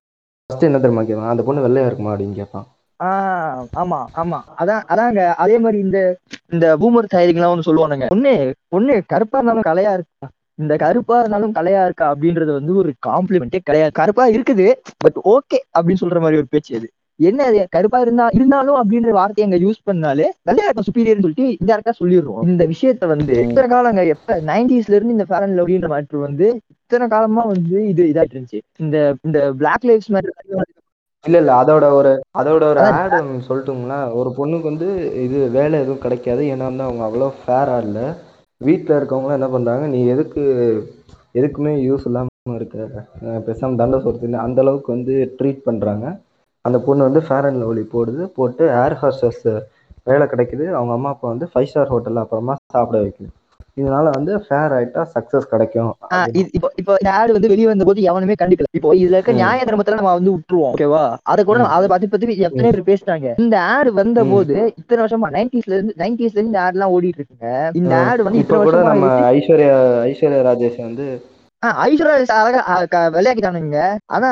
ஃபஸ்ட்டு 0.53 0.61
என்ன 0.61 0.79
தெரியுமா 0.79 1.03
கேட்பான் 1.03 1.29
அந்த 1.29 1.43
பொண்ணு 1.43 1.69
வெள்ளையா 1.69 1.87
இருக்குமா? 1.87 2.15
அப்படின்னு 2.15 2.33
கேட்பான் 2.33 2.67
ஆஹ் 3.01 3.65
ஆமா 3.77 3.99
ஆமா. 4.17 4.39
அதான் 4.59 4.83
அதாங்க. 4.89 5.21
அதே 5.35 5.59
மாதிரி 5.59 5.79
இந்த 5.79 5.99
இந்த 6.53 6.77
பூமர் 6.77 7.13
தயாரிகள்லாம் 7.15 7.55
ஒண்ணு 7.55 7.69
சொல்லுவானுங்க. 7.69 8.07
ஒண்ணு 8.15 8.33
ஒண்ணு 8.77 9.03
கருப்பா 9.07 9.39
இருந்தாலும் 9.39 9.69
கலையா 9.71 9.93
இருக்கா? 9.93 10.27
இந்த 10.55 10.77
கருப்பா 10.77 11.19
இருந்தாலும் 11.19 11.55
கலையா 11.55 11.85
இருக்கா 11.85 12.15
அப்படின்றது 12.15 12.53
வந்து 12.53 12.75
ஒரு 12.77 12.91
காம்ப்ளிமெண்டே 13.07 13.61
கிடையாது. 13.65 13.93
கருப்பா 13.93 14.29
இருக்குது 14.29 14.67
பட் 14.99 15.19
ஓகே 15.27 15.61
அப்படின்னு 15.77 16.03
சொல்ற 16.03 16.21
மாதிரி 16.21 16.37
ஒரு 16.37 16.47
பேச்சு 16.51 16.77
அது. 16.77 16.89
என்ன 17.21 17.45
அது? 17.45 17.67
கருப்பா 17.71 18.01
இருந்தா 18.01 18.27
இருந்தாலும் 18.33 18.77
அப்படின்ற 18.81 19.11
வார்த்தையை 19.11 19.47
அங்க 19.49 19.59
யூஸ் 19.65 19.81
பண்ணாலே 19.89 20.27
கலையா 20.49 20.67
இருக்கும் 20.67 20.87
சுப்பீரியர்னு 20.89 21.21
சொல்லிட்டு 21.21 21.47
இந்த 21.61 21.73
யாருக்கா 21.73 21.95
சொல்லிடுறோம். 22.01 22.45
இந்த 22.45 22.67
விஷயத்த 22.67 23.07
வந்து 23.07 23.35
இத்தனை 23.47 23.69
காலங்க 23.69 24.07
எப்ப? 24.07 24.37
நைன்டிஸ்ல 24.47 24.97
இருந்து 24.99 25.13
இந்த 25.13 25.27
ஃபேரன் 25.29 25.49
அண்ட் 25.49 25.61
லவ்லின்ற 25.61 25.91
மேட்ரு 25.95 26.19
வந்து 26.19 26.47
இத்தனை 26.75 27.09
காலமா 27.09 27.43
வந்து 27.45 27.89
இது 27.89 28.05
இதாயிட்டு 28.13 28.37
இருந்துச்சு. 28.37 28.61
இந்த 28.79 28.97
இந்த 29.23 29.53
பிளாக் 29.53 29.87
லைஃப்ஸ் 29.91 30.13
மேட்டர் 30.15 30.37
இல்ல 31.25 31.37
இல்ல. 31.39 31.53
அதோட 31.61 31.85
ஒரு 31.93 32.11
அதோட 32.35 32.63
ஒரு 32.71 32.81
ஆட் 32.93 33.15
ஒன்று 33.19 33.47
சொல்லட்டுங்களா? 33.49 33.99
ஒரு 34.15 34.31
பொண்ணுக்கு 34.37 34.71
வந்து 34.71 34.89
இது 35.25 35.39
வேலை 35.51 35.75
எதுவும் 35.81 35.99
கிடைக்காது. 35.99 36.43
ஏன்னா 36.53 36.65
வந்து 36.69 36.85
அவங்க 36.85 37.03
அவ்வளோ 37.07 37.29
ஃபேரா 37.41 37.77
இல்லை. 37.83 38.07
வீட்டில் 38.61 38.97
இருக்கவங்களாம் 38.97 39.39
என்ன 39.39 39.49
பண்றாங்க? 39.51 39.85
நீ 39.87 40.01
எதுக்கு 40.07 40.43
எதுக்குமே 41.35 41.73
யூஸ் 41.83 42.07
இல்லாம 42.07 42.29
இருக்க 42.55 42.79
அஹ் 43.25 43.43
பேசாம 43.47 43.77
தண்டை 43.77 43.99
சொத்து 44.01 44.19
அந்த 44.45 44.61
அளவுக்கு 44.61 44.91
வந்து 44.93 45.15
ட்ரீட் 45.39 45.61
பண்றாங்க. 45.63 46.05
அந்த 46.65 46.79
பொண்ணு 46.81 47.03
வந்து 47.03 47.21
ஃபேர் 47.23 47.47
அண்ட் 47.47 47.61
லவ்லி 47.63 47.85
போடுது. 47.89 48.23
போட்டு 48.35 48.65
ஏர் 48.77 48.97
ஹாஸ்டஸ் 49.01 49.45
வேலை 50.07 50.27
கிடைக்குது. 50.27 50.67
அவங்க 50.71 50.93
அம்மா 50.93 51.11
அப்பா 51.11 51.29
வந்து 51.29 51.49
ஃபைவ் 51.53 51.71
ஸ்டார் 51.71 51.93
ஹோட்டல்ல 51.93 52.25
அப்புறமா 52.25 52.55
சாப்பிட 52.69 52.99
வைக்குது. 53.03 53.31
இதனால 53.81 54.07
வந்து 54.17 54.33
ஃபேர் 54.45 54.75
ஆயிட்டா 54.77 55.03
சக்சஸ் 55.15 55.51
கிடைக்கும். 55.53 55.91
இப்போ 56.57 56.69
இப்போ 56.81 56.93
இந்த 57.01 57.11
ஆடு 57.21 57.37
வந்து 57.37 57.51
வெளியே 57.53 57.69
வந்த 57.71 57.87
போது 57.89 58.07
எவனுமே 58.11 58.37
கண்டுக்கல. 58.43 58.71
இப்போ 58.79 58.93
இதுல 59.01 59.17
இருக்க. 59.19 59.35
நியாய 59.41 59.65
தர்மத்துல 59.69 59.99
நம்ம 60.01 60.15
வந்து 60.19 60.35
விட்டுருவோம் 60.35 60.75
ஓகேவா 60.77 61.05
அதை 61.33 61.45
கூட. 61.51 61.67
அதை 61.79 61.89
பத்தி 61.95 62.09
பத்தி 62.13 62.39
எத்தனை 62.49 62.71
பேர் 62.75 62.89
பேசிட்டாங்க? 62.91 63.35
இந்த 63.45 63.57
ஆடு 63.75 63.93
வந்த. 64.01 64.25
போது 64.33 64.57
இத்தனை 64.81 65.01
வருஷமா 65.05 65.31
நைன்டிஸ்ல 65.39 65.77
இருந்து 65.79 65.95
நைன்டிஸ்ல 66.05 66.39
இருந்து 66.39 66.53
இந்த 66.53 66.63
ஆட் 66.67 66.77
எல்லாம் 66.79 66.95
ஓடிட்டு 66.97 67.21
இருக்குங்க. 67.21 67.51
இந்த. 67.81 67.95
ஆடு 68.11 68.27
வந்து 68.29 68.43
இப்ப 68.45 68.63
கூட 68.69 68.81
நம்ம. 68.91 69.11
ஐஸ்வர்யா 69.37 69.77
ஐஸ்வர்யா 70.11 70.43
ராஜேஷ் 70.51 70.81
வந்து 70.89 71.09
ஐஸ்வர்யா 71.87 72.15
அழகா 72.75 73.01
விளையாக்கிட்டானுங்க 73.15 73.79
ஆனா 74.17 74.31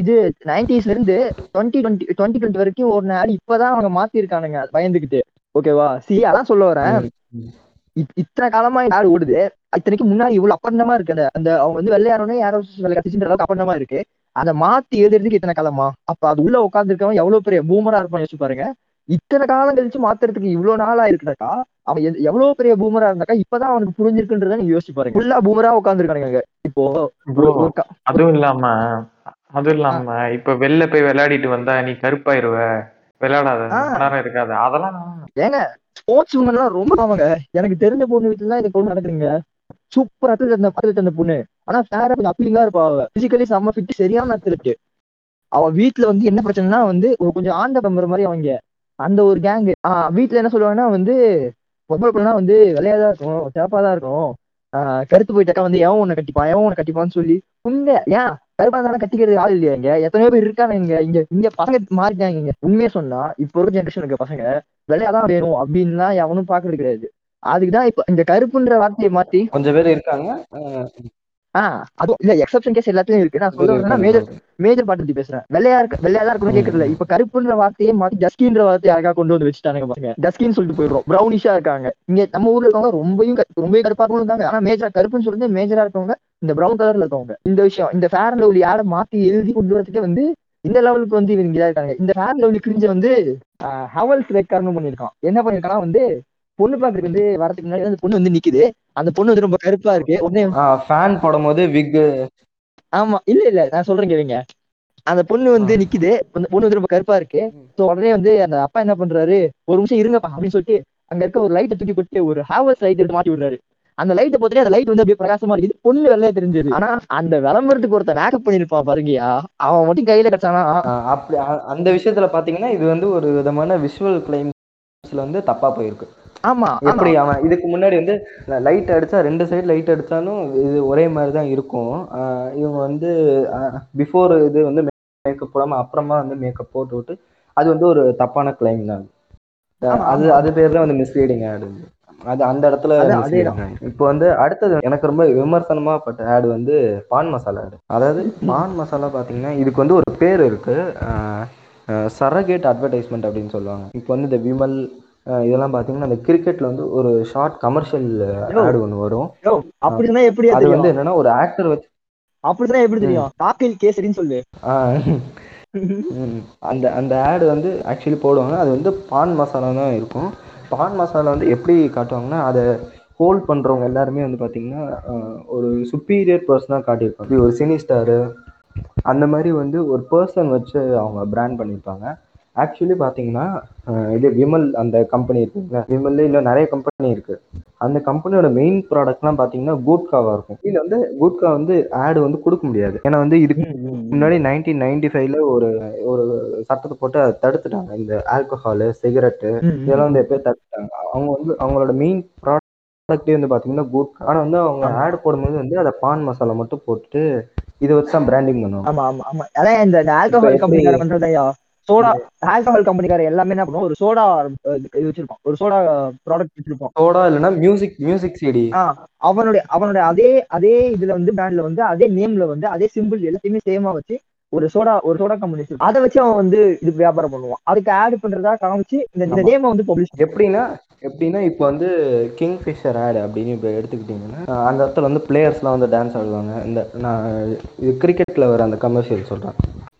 இது 0.00 0.14
நைன்டிஸ்ல 0.50 0.94
இருந்து 0.94 1.16
டுவெண்ட்டி 1.54 1.78
டுவெண்ட்டி 1.82 2.06
டுவெண்ட்டி 2.18 2.40
டுவெண்ட்டி 2.40 2.60
வரைக்கும் 2.62 2.92
ஒரு 2.96 3.14
ஆடு 3.20 3.36
இப்பதான் 3.38 3.72
அவங்க 3.74 3.90
மாத்தி 3.96 4.20
இருக்கானுங்க 4.22 4.60
பயந்துகிட்டு 4.76 5.20
ஓகேவா 5.54 5.88
சி 6.06 6.16
அதான் 6.28 6.48
சொல்ல 6.50 6.64
வரேன். 6.70 7.08
இத்தனை 8.22 8.46
காலமா 8.50 8.80
ஆடு 8.96 9.12
ஓடுது? 9.14 9.36
இத்தனைக்கு 9.78 10.06
முன்னாடி 10.06 10.34
இவ்வளவு 10.38 10.56
அப்பண்டமா 10.58 10.94
இருக்கு. 10.94 11.14
அந்த 11.14 11.24
அந்த 11.38 11.48
அவங்க 11.62 11.76
வந்து 11.80 11.94
வெள்ளையாரனே 11.94 12.36
யாரோ 12.38 12.58
வேலை 12.84 12.94
கட்டிச்சுன்ற 12.94 13.28
அளவுக்கு 13.28 13.46
அப்பண்டமா 13.46 13.74
இருக்கு. 13.80 14.00
அதை 14.36 14.52
மாத்தி 14.62 14.96
எழுதுறதுக்கு 15.02 15.38
இத்தனை 15.38 15.54
காலமா? 15.54 15.86
அப்ப 16.04 16.28
அது 16.28 16.40
உள்ள 16.42 16.56
உட்காந்துருக்கவன் 16.68 17.20
எவ்வளவு 17.22 17.46
பெரிய 17.48 17.60
பூமரா 17.70 18.00
இருப்பான் 18.02 18.22
யோசிச்சு 18.22 18.42
பாருங்க. 18.44 18.66
இத்தனை 19.08 19.44
காலம் 19.46 19.76
கழிச்சு 19.76 20.00
மாத்துறதுக்கு 20.00 20.54
இவ்வளவு 20.54 20.80
நாளா 20.82 21.04
இருக்குனாக்கா 21.10 21.50
அவன் 21.90 22.02
எவ்வளவு 22.28 22.58
பெரிய 22.58 22.72
பூமரா 22.82 23.08
இருந்தாக்கா 23.10 23.36
இப்பதான் 23.42 23.72
அவனுக்கு 23.72 23.98
புரிஞ்சிருக்குன்றத 23.98 24.58
நீங்க 24.60 24.74
யோசிச்சு 24.74 24.94
பாருங்க. 24.98 25.16
ஃபுல்லா 25.16 25.38
பூமரா 25.46 25.72
உட்காந்துருக்கானுங்க 25.80 26.42
இப்போ 26.68 26.84
அதுவும் 28.10 28.34
இல்லாம 28.34 28.62
அதுவும் 29.52 29.76
இல்லாம 29.76 30.06
இப்ப 30.36 30.54
வெளில 30.62 30.82
போய் 30.92 31.06
விளையாடிட்டு 31.08 31.48
வந்தா 31.48 31.74
நீ 31.82 31.92
கருப்பாயிருவ. 32.02 32.58
விளையாடாத. 33.20 33.62
இருக்காது. 34.22 34.52
அதெல்லாம் 34.64 34.96
ஏங்க 35.44 35.58
ஸ்போர்ட்ஸ் 35.96 36.36
உமன் 36.38 36.52
எல்லாம் 36.52 36.76
ரொம்ப 36.78 36.94
பாவங்க 36.94 37.24
எனக்கு 37.50 37.76
தெரிஞ்ச 37.84 38.04
பொண்ணு 38.04 38.30
வீட்டுல 38.30 38.50
தான் 38.52 38.62
இந்த 38.62 38.70
பொண்ணு 38.72 38.92
நடக்குதுங்க. 38.92 39.30
சூப்பர் 39.94 40.32
அத்லட் 40.32 40.58
அந்த 40.58 40.70
அத்லட் 40.72 41.02
அந்த 41.02 41.12
பொண்ணு. 41.18 41.36
ஆனா 41.64 41.78
ஃபேரா 41.88 42.12
கொஞ்சம் 42.14 42.32
அப்பீலிங்கா 42.32 42.64
இருப்பா 42.66 42.84
அவ. 42.84 43.02
பிசிக்கலி 43.16 43.46
செம்ம 43.52 43.72
ஃபிட் 43.74 43.98
சரியான 44.00 44.36
அத்லட் 44.36 44.72
அவ 45.52 45.64
வீட்டுல 45.70 46.04
வந்து 46.06 46.24
என்ன 46.24 46.40
பிரச்சனைனா 46.44 46.78
வந்து 46.86 47.08
ஒரு 47.18 47.30
கொஞ்சம் 47.32 47.54
ஆண்ட 47.54 47.80
பம்புற 47.80 48.06
மாதிரி 48.06 48.26
அவங்க. 48.26 48.52
அந்த 48.98 49.20
ஒரு 49.24 49.40
கேங் 49.40 49.68
ஆஹ் 49.88 50.10
வீட்டுல 50.16 50.40
என்ன 50.40 50.50
சொல்லுவாங்கன்னா 50.54 50.86
வந்து 50.90 51.14
பொம்பளை 51.90 52.10
பிள்ளைனா 52.12 52.34
வந்து 52.34 52.56
விளையாதா 52.76 53.02
தான் 53.02 53.12
இருக்கும் 53.12 53.50
சிறப்பா 53.54 53.78
தான் 53.82 53.94
இருக்கும். 53.96 54.28
ஆஹ் 54.72 55.02
கருத்து 55.08 55.32
போயிட்டாக்கா 55.34 55.60
வந்து 55.60 55.78
எவன் 55.78 55.98
உன்னை 55.98 56.14
கட்டிப்பான் 56.16 56.50
எவன் 56.52 56.64
உன்னை 56.64 56.76
கட்டிப்பான்னு 56.78 57.16
சொல்லி. 57.18 57.36
உண்மை. 57.62 57.96
ஏன்? 58.18 58.30
கருப்பா 58.56 58.78
தானே 58.82 58.98
கட்டிக்கிறது 59.02 59.36
ஆள் 59.36 59.50
இல்லையா 59.50 59.74
இங்க? 59.74 59.90
எத்தனையோ 59.98 60.30
பேர் 60.30 60.46
இருக்காங்க 60.46 60.74
இங்க. 60.74 60.94
இங்க 61.00 61.18
இங்க 61.30 61.48
பசங்க 61.58 61.78
மாறிட்டாங்க 62.00 62.38
இங்க. 62.42 62.52
உண்மையை 62.60 62.90
சொன்னா 62.96 63.20
இப்போ 63.36 63.60
ஒரு 63.60 63.70
ஜென்ரேஷன் 63.70 64.02
இருக்க 64.02 64.18
பசங்க 64.24 64.44
வெள்ளையாதான் 64.88 65.26
வேணும் 65.26 65.58
அப்படின்லாம் 65.62 66.14
எவனும் 66.14 66.48
பாக்குறது 66.48 66.80
கிடையாது. 66.80 67.08
அதுக்குதான் 67.42 67.88
இப்ப 67.90 68.02
இந்த 68.06 68.22
கருப்புன்ற 68.30 68.76
வார்த்தையை 68.76 69.10
மாத்தி 69.16 69.40
கொஞ்சம் 69.48 69.74
பேர் 69.74 69.86
இருக்காங்க. 69.86 70.28
ஆஹ் 71.54 71.82
அதுவும் 71.94 72.20
இல்ல 72.20 72.34
எக்ஸப்ஷன் 72.34 72.74
கேஸ் 72.74 72.90
எல்லாத்துலயும் 72.90 73.22
இருக்கு. 73.22 73.38
நான் 73.38 73.54
சொல்றேன்னா 73.56 73.98
மேஜர் 73.98 74.26
மேஜர் 74.56 74.84
பார்ட் 74.84 75.00
பத்தி 75.00 75.16
பேசுறேன். 75.18 75.44
வெள்ளையா 75.54 75.78
இருக்க 75.78 75.96
வெள்ளையா 76.02 76.22
தான் 76.24 76.34
இருக்கணும் 76.34 76.56
கேக்குறதுல 76.58 76.86
இப்ப 76.92 77.06
கருப்புன்ற 77.08 77.54
வார்த்தையே 77.54 77.92
மாத்தி 77.92 78.16
டஸ்கின்ற 78.18 78.62
வார்த்தையை 78.64 78.92
அழகா 78.96 79.12
கொண்டு 79.12 79.34
வந்து 79.34 79.48
வச்சுட்டானுங்க 79.48 79.86
பாருங்க. 79.86 80.12
டஸ்கின்னு 80.20 80.56
சொல்லிட்டு 80.56 80.78
போயிடுறோம். 80.78 81.04
ப்ரௌனிஷா 81.10 81.52
இருக்காங்க. 81.52 81.90
இங்க 82.06 82.26
நம்ம 82.30 82.52
ஊர்ல 82.52 82.66
இருக்கவங்க 82.66 82.90
ரொம்பவும் 82.90 83.38
ரொம்பவே 83.54 83.82
கருப்பா 83.82 84.04
இருக்கவங்க 84.04 84.24
இருக்காங்க. 84.24 84.46
ஆனா 84.46 84.60
மேஜரா 84.68 84.90
கருப்புன்னு 84.98 85.26
சொல்லிட்டு 85.28 85.54
மேஜரா 85.58 85.84
இருக்கவங்க 85.86 86.14
இந்த 86.38 86.54
ப்ரௌன் 86.54 86.78
கலர்ல 86.80 87.04
இருக்கவங்க. 87.04 87.34
இந்த 87.42 87.62
விஷயம் 87.62 87.90
இந்த 87.92 88.08
ஃபேர் 88.08 88.32
அண்ட் 88.32 88.42
லவ்லி 88.42 88.64
ஆட 88.64 88.82
மாத்தி 88.94 89.18
எழுதி 89.30 89.52
கொண்டு 89.52 89.74
வரதுக்கே 89.74 90.00
வந்து 90.00 90.24
இந்த 90.64 90.78
லெவலுக்கு 90.80 91.18
வந்து 91.18 91.32
இவங்க 91.34 91.58
இதா 91.58 91.68
இருக்காங்க. 91.68 91.94
இந்த 92.00 92.12
ஃபேர் 92.12 92.30
அண்ட் 92.32 92.42
லவ்லி 92.42 92.60
கிரிஞ்ச 92.60 92.86
வந்து 92.92 93.10
ஹவல்ஸ் 93.94 94.30
ரெக்கார்ட்னு 94.38 94.76
பண்ணிருக்கான் 94.76 95.14
என்ன 95.28 95.38
பண்ணிருக்கான்னா 95.42 95.78
வந்து 95.78 96.02
பொண்ணு 96.58 96.76
பாக்குறதுக்கு 96.76 97.10
வந்து 97.10 97.24
வரதுக்கு 97.42 97.66
முன்னாடி 97.66 97.86
அந்த 97.88 98.00
பொண்ணு 98.02 98.18
வந்து 98.18 98.34
நிக்குது. 98.34 98.62
அந்த 99.00 99.10
பொண்ணு 99.16 99.32
வந்து 99.32 99.46
ரொம்ப 99.46 99.58
கருப்பா 99.64 99.92
இருக்கு. 99.98 100.16
உடனே 100.26 100.42
ஃபேன் 100.86 101.20
போடும்போது 101.22 101.62
விக் 101.76 101.98
ஆமா 102.92 103.18
இல்ல 103.24 103.42
இல்ல 103.50 103.62
நான் 103.72 103.88
சொல்றேன் 103.88 104.10
கேளுங்க. 104.10 104.36
அந்த 105.06 105.22
பொண்ணு 105.30 105.54
வந்து 105.54 105.74
நிக்குது. 105.82 106.10
அந்த 106.36 106.46
பொண்ணு 106.50 106.66
வந்து 106.66 106.78
ரொம்ப 106.80 106.90
கருப்பா 106.92 107.14
இருக்கு. 107.20 107.42
சோ 107.76 107.82
உடனே 107.90 108.10
வந்து 108.16 108.32
அந்த 108.46 108.56
அப்பா 108.66 108.78
என்ன 108.84 108.94
பண்றாரு? 109.00 109.38
ஒரு 109.68 109.78
நிமிஷம் 109.78 110.00
இருங்கப்பா 110.02 110.30
அப்படின்னு 110.32 110.54
சொல்லிட்டு 110.56 110.76
அங்க 111.10 111.22
இருக்க 111.24 111.46
ஒரு 111.46 111.54
லைட்டை 111.56 111.76
தூக்கி 111.76 111.94
போட்டு 111.94 112.20
ஒரு 112.30 112.40
ஹேவர்ஸ் 112.50 112.82
லைட் 112.84 113.00
எடுத்து 113.00 113.16
மாட்டி 113.16 113.32
விடுறாரு. 113.32 113.56
அந்த 113.98 114.12
லைட்டை 114.18 114.36
போட்டுட்டு 114.36 114.62
அந்த 114.62 114.72
லைட் 114.74 114.90
வந்து 114.90 115.02
அப்படியே 115.02 115.20
பிரகாசமா 115.20 115.54
இருக்குது. 115.54 115.78
பொண்ணு 115.86 116.06
வெள்ளையா 116.12 116.32
தெரிஞ்சது. 116.36 116.70
ஆனா 116.76 116.88
அந்த 117.18 117.34
விளம்பரத்துக்கு 117.46 117.96
ஒருத்தன் 117.98 118.20
மேக்கப் 118.20 118.46
பண்ணிருப்பான் 118.46 118.88
பாருங்கயா 118.88 119.28
அவன் 119.64 119.86
மட்டும் 119.88 120.08
கையில 120.08 120.30
கிடைச்சானா? 120.30 120.62
அப்படி 121.12 121.36
அந்த 121.74 121.88
விஷயத்துல 121.96 122.28
பாத்தீங்கன்னா 122.34 122.70
இது 122.76 122.84
வந்து 122.86 123.08
ஒரு 123.16 123.28
விதமான 123.38 123.76
விஷுவல் 123.84 124.18
கிளைம்ஸ்ல 124.26 125.20
வந்து 125.24 125.40
தப்பா 125.50 125.70
போயிருக்கு. 125.76 126.08
ஆமா 126.44 126.68
எப்படி 126.90 127.10
அவன் 127.22 127.42
இதுக்கு 127.46 127.66
முன்னாடி 127.68 127.96
வந்து 127.98 128.14
லைட் 128.64 128.88
அடிச்சா 128.94 129.18
ரெண்டு 129.26 129.44
சைடு 129.50 129.66
லைட் 129.70 129.92
அடிச்சாலும் 129.94 130.40
இது 130.62 130.78
ஒரே 130.86 131.04
மாதிரி 131.16 131.32
தான் 131.36 131.50
இருக்கும் 131.54 131.92
இவங்க 132.60 132.78
வந்து 132.86 133.10
பிஃபோர் 134.00 134.34
இது 134.48 134.60
வந்து 134.68 134.82
மேக்கப் 135.24 135.52
போடாம 135.52 135.76
அப்புறமா 135.82 136.16
வந்து 136.22 136.36
மேக்கப் 136.36 136.72
போட்டு 136.72 136.96
விட்டு 136.96 137.14
அது 137.56 137.68
வந்து 137.72 137.86
ஒரு 137.90 138.02
தப்பான 138.20 138.54
கிளைம் 138.60 138.84
தான். 138.90 139.04
அது. 140.12 140.24
அது 140.38 140.48
பேர் 140.56 140.74
தான் 140.74 140.84
வந்து 140.84 140.98
மிஸ்லீடிங் 141.00 141.44
ஆடு 141.48 141.68
அது 142.30 142.42
அந்த 142.48 142.64
இடத்துல 142.70 142.96
அது-. 143.02 143.52
இப்போ 143.88 144.04
வந்து 144.10 144.26
அடுத்தது 144.44 144.78
எனக்கு 144.88 145.10
ரொம்ப 145.10 145.24
விமர்சனமா 145.38 145.94
பட்ட 146.06 146.28
ஆடு 146.34 146.46
வந்து 146.54 146.74
பான் 147.12 147.30
மசாலா 147.34 147.62
ஆடு 147.66 147.76
அதாவது 147.96 148.22
பான் 148.50 148.74
மசாலா 148.80 149.08
பாத்தீங்கன்னா 149.16 149.52
இதுக்கு 149.62 149.82
வந்து 149.82 149.98
ஒரு 150.00 150.16
பேர் 150.22 150.42
இருக்கு. 150.50 150.76
சரகேட் 152.18 152.68
அட்வர்டைஸ்மெண்ட் 152.70 153.26
அப்படின்னு 153.28 153.54
சொல்லுவாங்க. 153.54 153.86
இப்போ 153.98 154.10
வந்து 154.14 154.28
இந்த 154.30 154.40
விமல் 154.48 154.76
இதெல்லாம் 155.46 155.74
பாத்தீங்கன்னா 155.74 156.08
அந்த 156.08 156.18
கிரிக்கெட்ல 156.26 156.70
வந்து 156.70 156.84
ஒரு 156.98 157.10
ஷார்ட் 157.32 157.56
கமர்ஷியல் 157.64 158.08
ஆடு 158.64 158.82
ஒன்று 158.84 159.04
வரும். 159.04 159.28
அப்படின்னா 159.88 160.22
எப்படியா 160.30 160.54
அது 160.58 160.74
வந்து 160.74 160.92
என்னன்னா 160.92 161.14
ஒரு 161.22 161.30
ஆக்டர் 161.42 161.70
வச்சு 161.72 161.88
அப்படிதான் 162.44 162.84
எப்படி 162.84 163.02
தெரியும்? 163.02 163.32
காக்கில் 163.42 163.80
கேசரின்னு 163.82 164.18
சொல்லு. 164.20 164.38
அந்த 166.70 166.84
அந்த 167.00 167.12
ஆடு 167.28 167.44
வந்து 167.52 167.70
ஆக்சுவலி 167.90 168.18
போடுவாங்க. 168.24 168.56
அது 168.62 168.70
வந்து 168.76 168.90
பான் 169.10 169.34
மசாலா 169.40 169.70
தான் 169.78 169.94
இருக்கும். 169.98 170.30
பான் 170.72 170.98
மசாலா 171.00 171.32
வந்து 171.34 171.48
எப்படி 171.56 171.76
காட்டுவாங்கன்னா 171.96 172.40
அதை 172.48 172.62
ஹோல்ட் 173.20 173.44
பண்ணுறவங்க 173.48 173.86
எல்லாருமே 173.90 174.22
வந்து 174.26 174.40
பார்த்திங்கன்னா 174.42 174.82
ஒரு 175.56 175.68
சுப்பீரியர் 175.90 176.46
பர்சனாக 176.48 176.86
காட்டியிருப்பாங்க. 176.88 177.28
இப்படி 177.28 177.42
ஒரு 177.46 177.54
சினி 177.60 177.76
ஸ்டாரு 177.84 178.18
அந்த 179.12 179.24
மாதிரி 179.32 179.50
வந்து 179.62 179.78
ஒரு 179.92 180.02
பர்சன் 180.12 180.52
வச்சு 180.56 180.78
அவங்க 181.02 181.20
பிராண்ட் 181.34 181.58
பண்ணியிருப்பாங்க. 181.60 182.06
ஆக்சுவலி 182.56 182.94
பார்த்தீங்கன்னா 183.02 183.44
இது 184.16 184.26
விமல் 184.38 184.64
அந்த 184.80 184.96
கம்பெனி 185.12 185.38
இருக்குங்களா 185.42 185.82
விமல்ல 185.92 186.24
இன்னும் 186.28 186.48
நிறைய 186.48 186.64
கம்பெனி 186.72 187.08
இருக்கு. 187.14 187.34
அந்த 187.84 187.98
கம்பெனியோட 188.08 188.48
மெயின் 188.58 188.78
ப்ராடக்ட்லாம் 188.90 189.38
பார்த்தீங்கன்னா 189.38 189.76
கூட்காவா 189.86 190.32
இருக்கும். 190.36 190.58
இதுல 190.66 190.82
வந்து 190.84 190.98
கூட்கா 191.20 191.48
வந்து 191.56 191.74
ஆடு 192.02 192.18
வந்து 192.26 192.38
கொடுக்க 192.44 192.64
முடியாது. 192.70 192.96
ஏன்னா 193.06 193.20
வந்து 193.24 193.38
இதுக்கு 193.44 193.64
முன்னாடி 194.12 194.36
நைன்டீன் 194.48 194.82
நைன்டி 194.84 195.10
ஃபைவ்ல 195.12 195.38
ஒரு 195.54 195.68
ஒரு 196.12 196.24
சட்டத்தை 196.68 196.96
போட்டு 197.00 197.18
அதை 197.24 197.34
தடுத்துட்டாங்க. 197.44 197.92
இந்த 198.02 198.16
ஆல்கஹாலு 198.34 198.88
சிகரெட்டு 199.02 199.50
இதெல்லாம் 199.78 200.08
வந்து 200.10 200.22
எப்பயோ 200.24 200.42
தடுத்துட்டாங்க. 200.48 200.90
அவங்க 201.12 201.30
வந்து 201.36 201.54
அவங்களோட 201.62 201.94
மெயின் 202.02 202.20
ப்ராடக்டே 202.44 203.36
வந்து 203.36 203.52
பாத்தீங்கன்னா 203.52 203.86
குட் 203.94 204.22
ஆனா 204.28 204.38
வந்து 204.44 204.58
அவங்க 204.64 204.84
ஆட் 205.02 205.22
போடும்போது 205.24 205.56
வந்து 205.62 205.76
அதை 205.82 205.92
பான் 206.04 206.26
மசாலா 206.28 206.56
மட்டும் 206.60 206.84
போட்டுட்டு 206.86 207.22
இதை 207.84 207.92
வச்சு 207.96 208.14
தான் 208.14 208.28
பிராண்டிங் 208.28 208.62
பண்ணுவாங்க. 208.62 208.88
ஆமா 208.90 209.04
ஆமா 209.10 209.24
ஆமா. 209.30 209.44
அதான் 209.60 209.82
இந்த 209.86 209.98
ஆல்கஹால் 210.20 210.62
கம்பெனிக்கார 210.62 211.00
பண்றதையா 211.02 211.44
சோடா 211.88 212.10
ஆல்கஹால் 212.48 212.86
கம்பெனிக்கார 212.86 213.22
எல்லாமே 213.28 213.54
என்ன 213.54 213.64
பண்ணுவோம்? 213.64 213.86
ஒரு 213.86 213.94
சோடா 214.00 214.24
இது 214.92 215.06
வச்சிருப்பான் 215.06 215.40
ஒரு 215.42 215.56
சோடா 215.60 215.78
ப்ராடக்ட் 216.26 216.56
வச்சிருப்பான் 216.58 216.92
சோடா 216.98 217.22
இல்லைன்னா 217.28 217.50
மியூசிக் 217.58 217.96
மியூசிக் 218.00 218.38
சிடி 218.38 218.64
அவனுடைய 219.28 219.62
அவனுடைய 219.68 220.02
அதே 220.06 220.28
அதே 220.56 220.74
இதுல 220.94 221.12
வந்து 221.12 221.32
பிராண்ட்ல 221.32 221.66
வந்து 221.66 221.82
அதே 221.88 222.08
நேம்ல 222.16 222.46
வந்து 222.52 222.68
அதே 222.68 222.88
சிம்பிள் 222.94 223.26
எல்லாத்தையுமே 223.28 223.62
சேமா 223.68 223.92
வச்சு 223.98 224.16
ஒரு 224.56 224.66
சோடா 224.72 224.94
ஒரு 225.08 225.16
சோடா 225.20 225.34
கம்பெனி 225.42 225.64
அதை 225.88 225.98
வச்சு 226.04 226.18
அவன் 226.22 226.40
வந்து 226.42 226.58
இது 226.82 226.92
வியாபாரம் 227.02 227.32
பண்ணுவான். 227.34 227.62
அதுக்கு 227.70 227.90
ஆட் 228.00 228.16
பண்றதா 228.22 228.52
காமிச்சு 228.64 228.98
இந்த. 229.16 229.42
நேமை 229.50 229.66
வந்து 229.72 229.86
பப்ளிஷ் 229.90 230.24
எப்படின்னா 230.26 230.62
எப்படின்னா 231.08 231.40
இப்போ 231.50 231.62
வந்து 231.68 231.88
கிங் 232.38 232.58
ஃபிஷர் 232.62 232.98
ஆட் 233.04 233.18
அப்படின்னு 233.22 233.54
இப்போ 233.56 233.68
எடுத்துக்கிட்டிங்கன்னா 233.78 234.42
அந்த 234.68 234.78
இடத்துல 234.84 235.08
வந்து 235.08 235.22
பிளேயர்ஸ்லாம் 235.28 235.76
வந்து 235.76 235.88
டான்ஸ் 235.94 236.16
ஆடுவாங்க. 236.18 236.52
இந்த 236.68 236.80
நான் 237.04 237.24
இது 237.82 237.92
கிரிக்கெட்டில் 238.02 238.50
வர 238.52 238.66
அந்த 238.68 238.78
கமர்ஷியல் 238.84 239.30
சொல்கிறேன் 239.30 239.56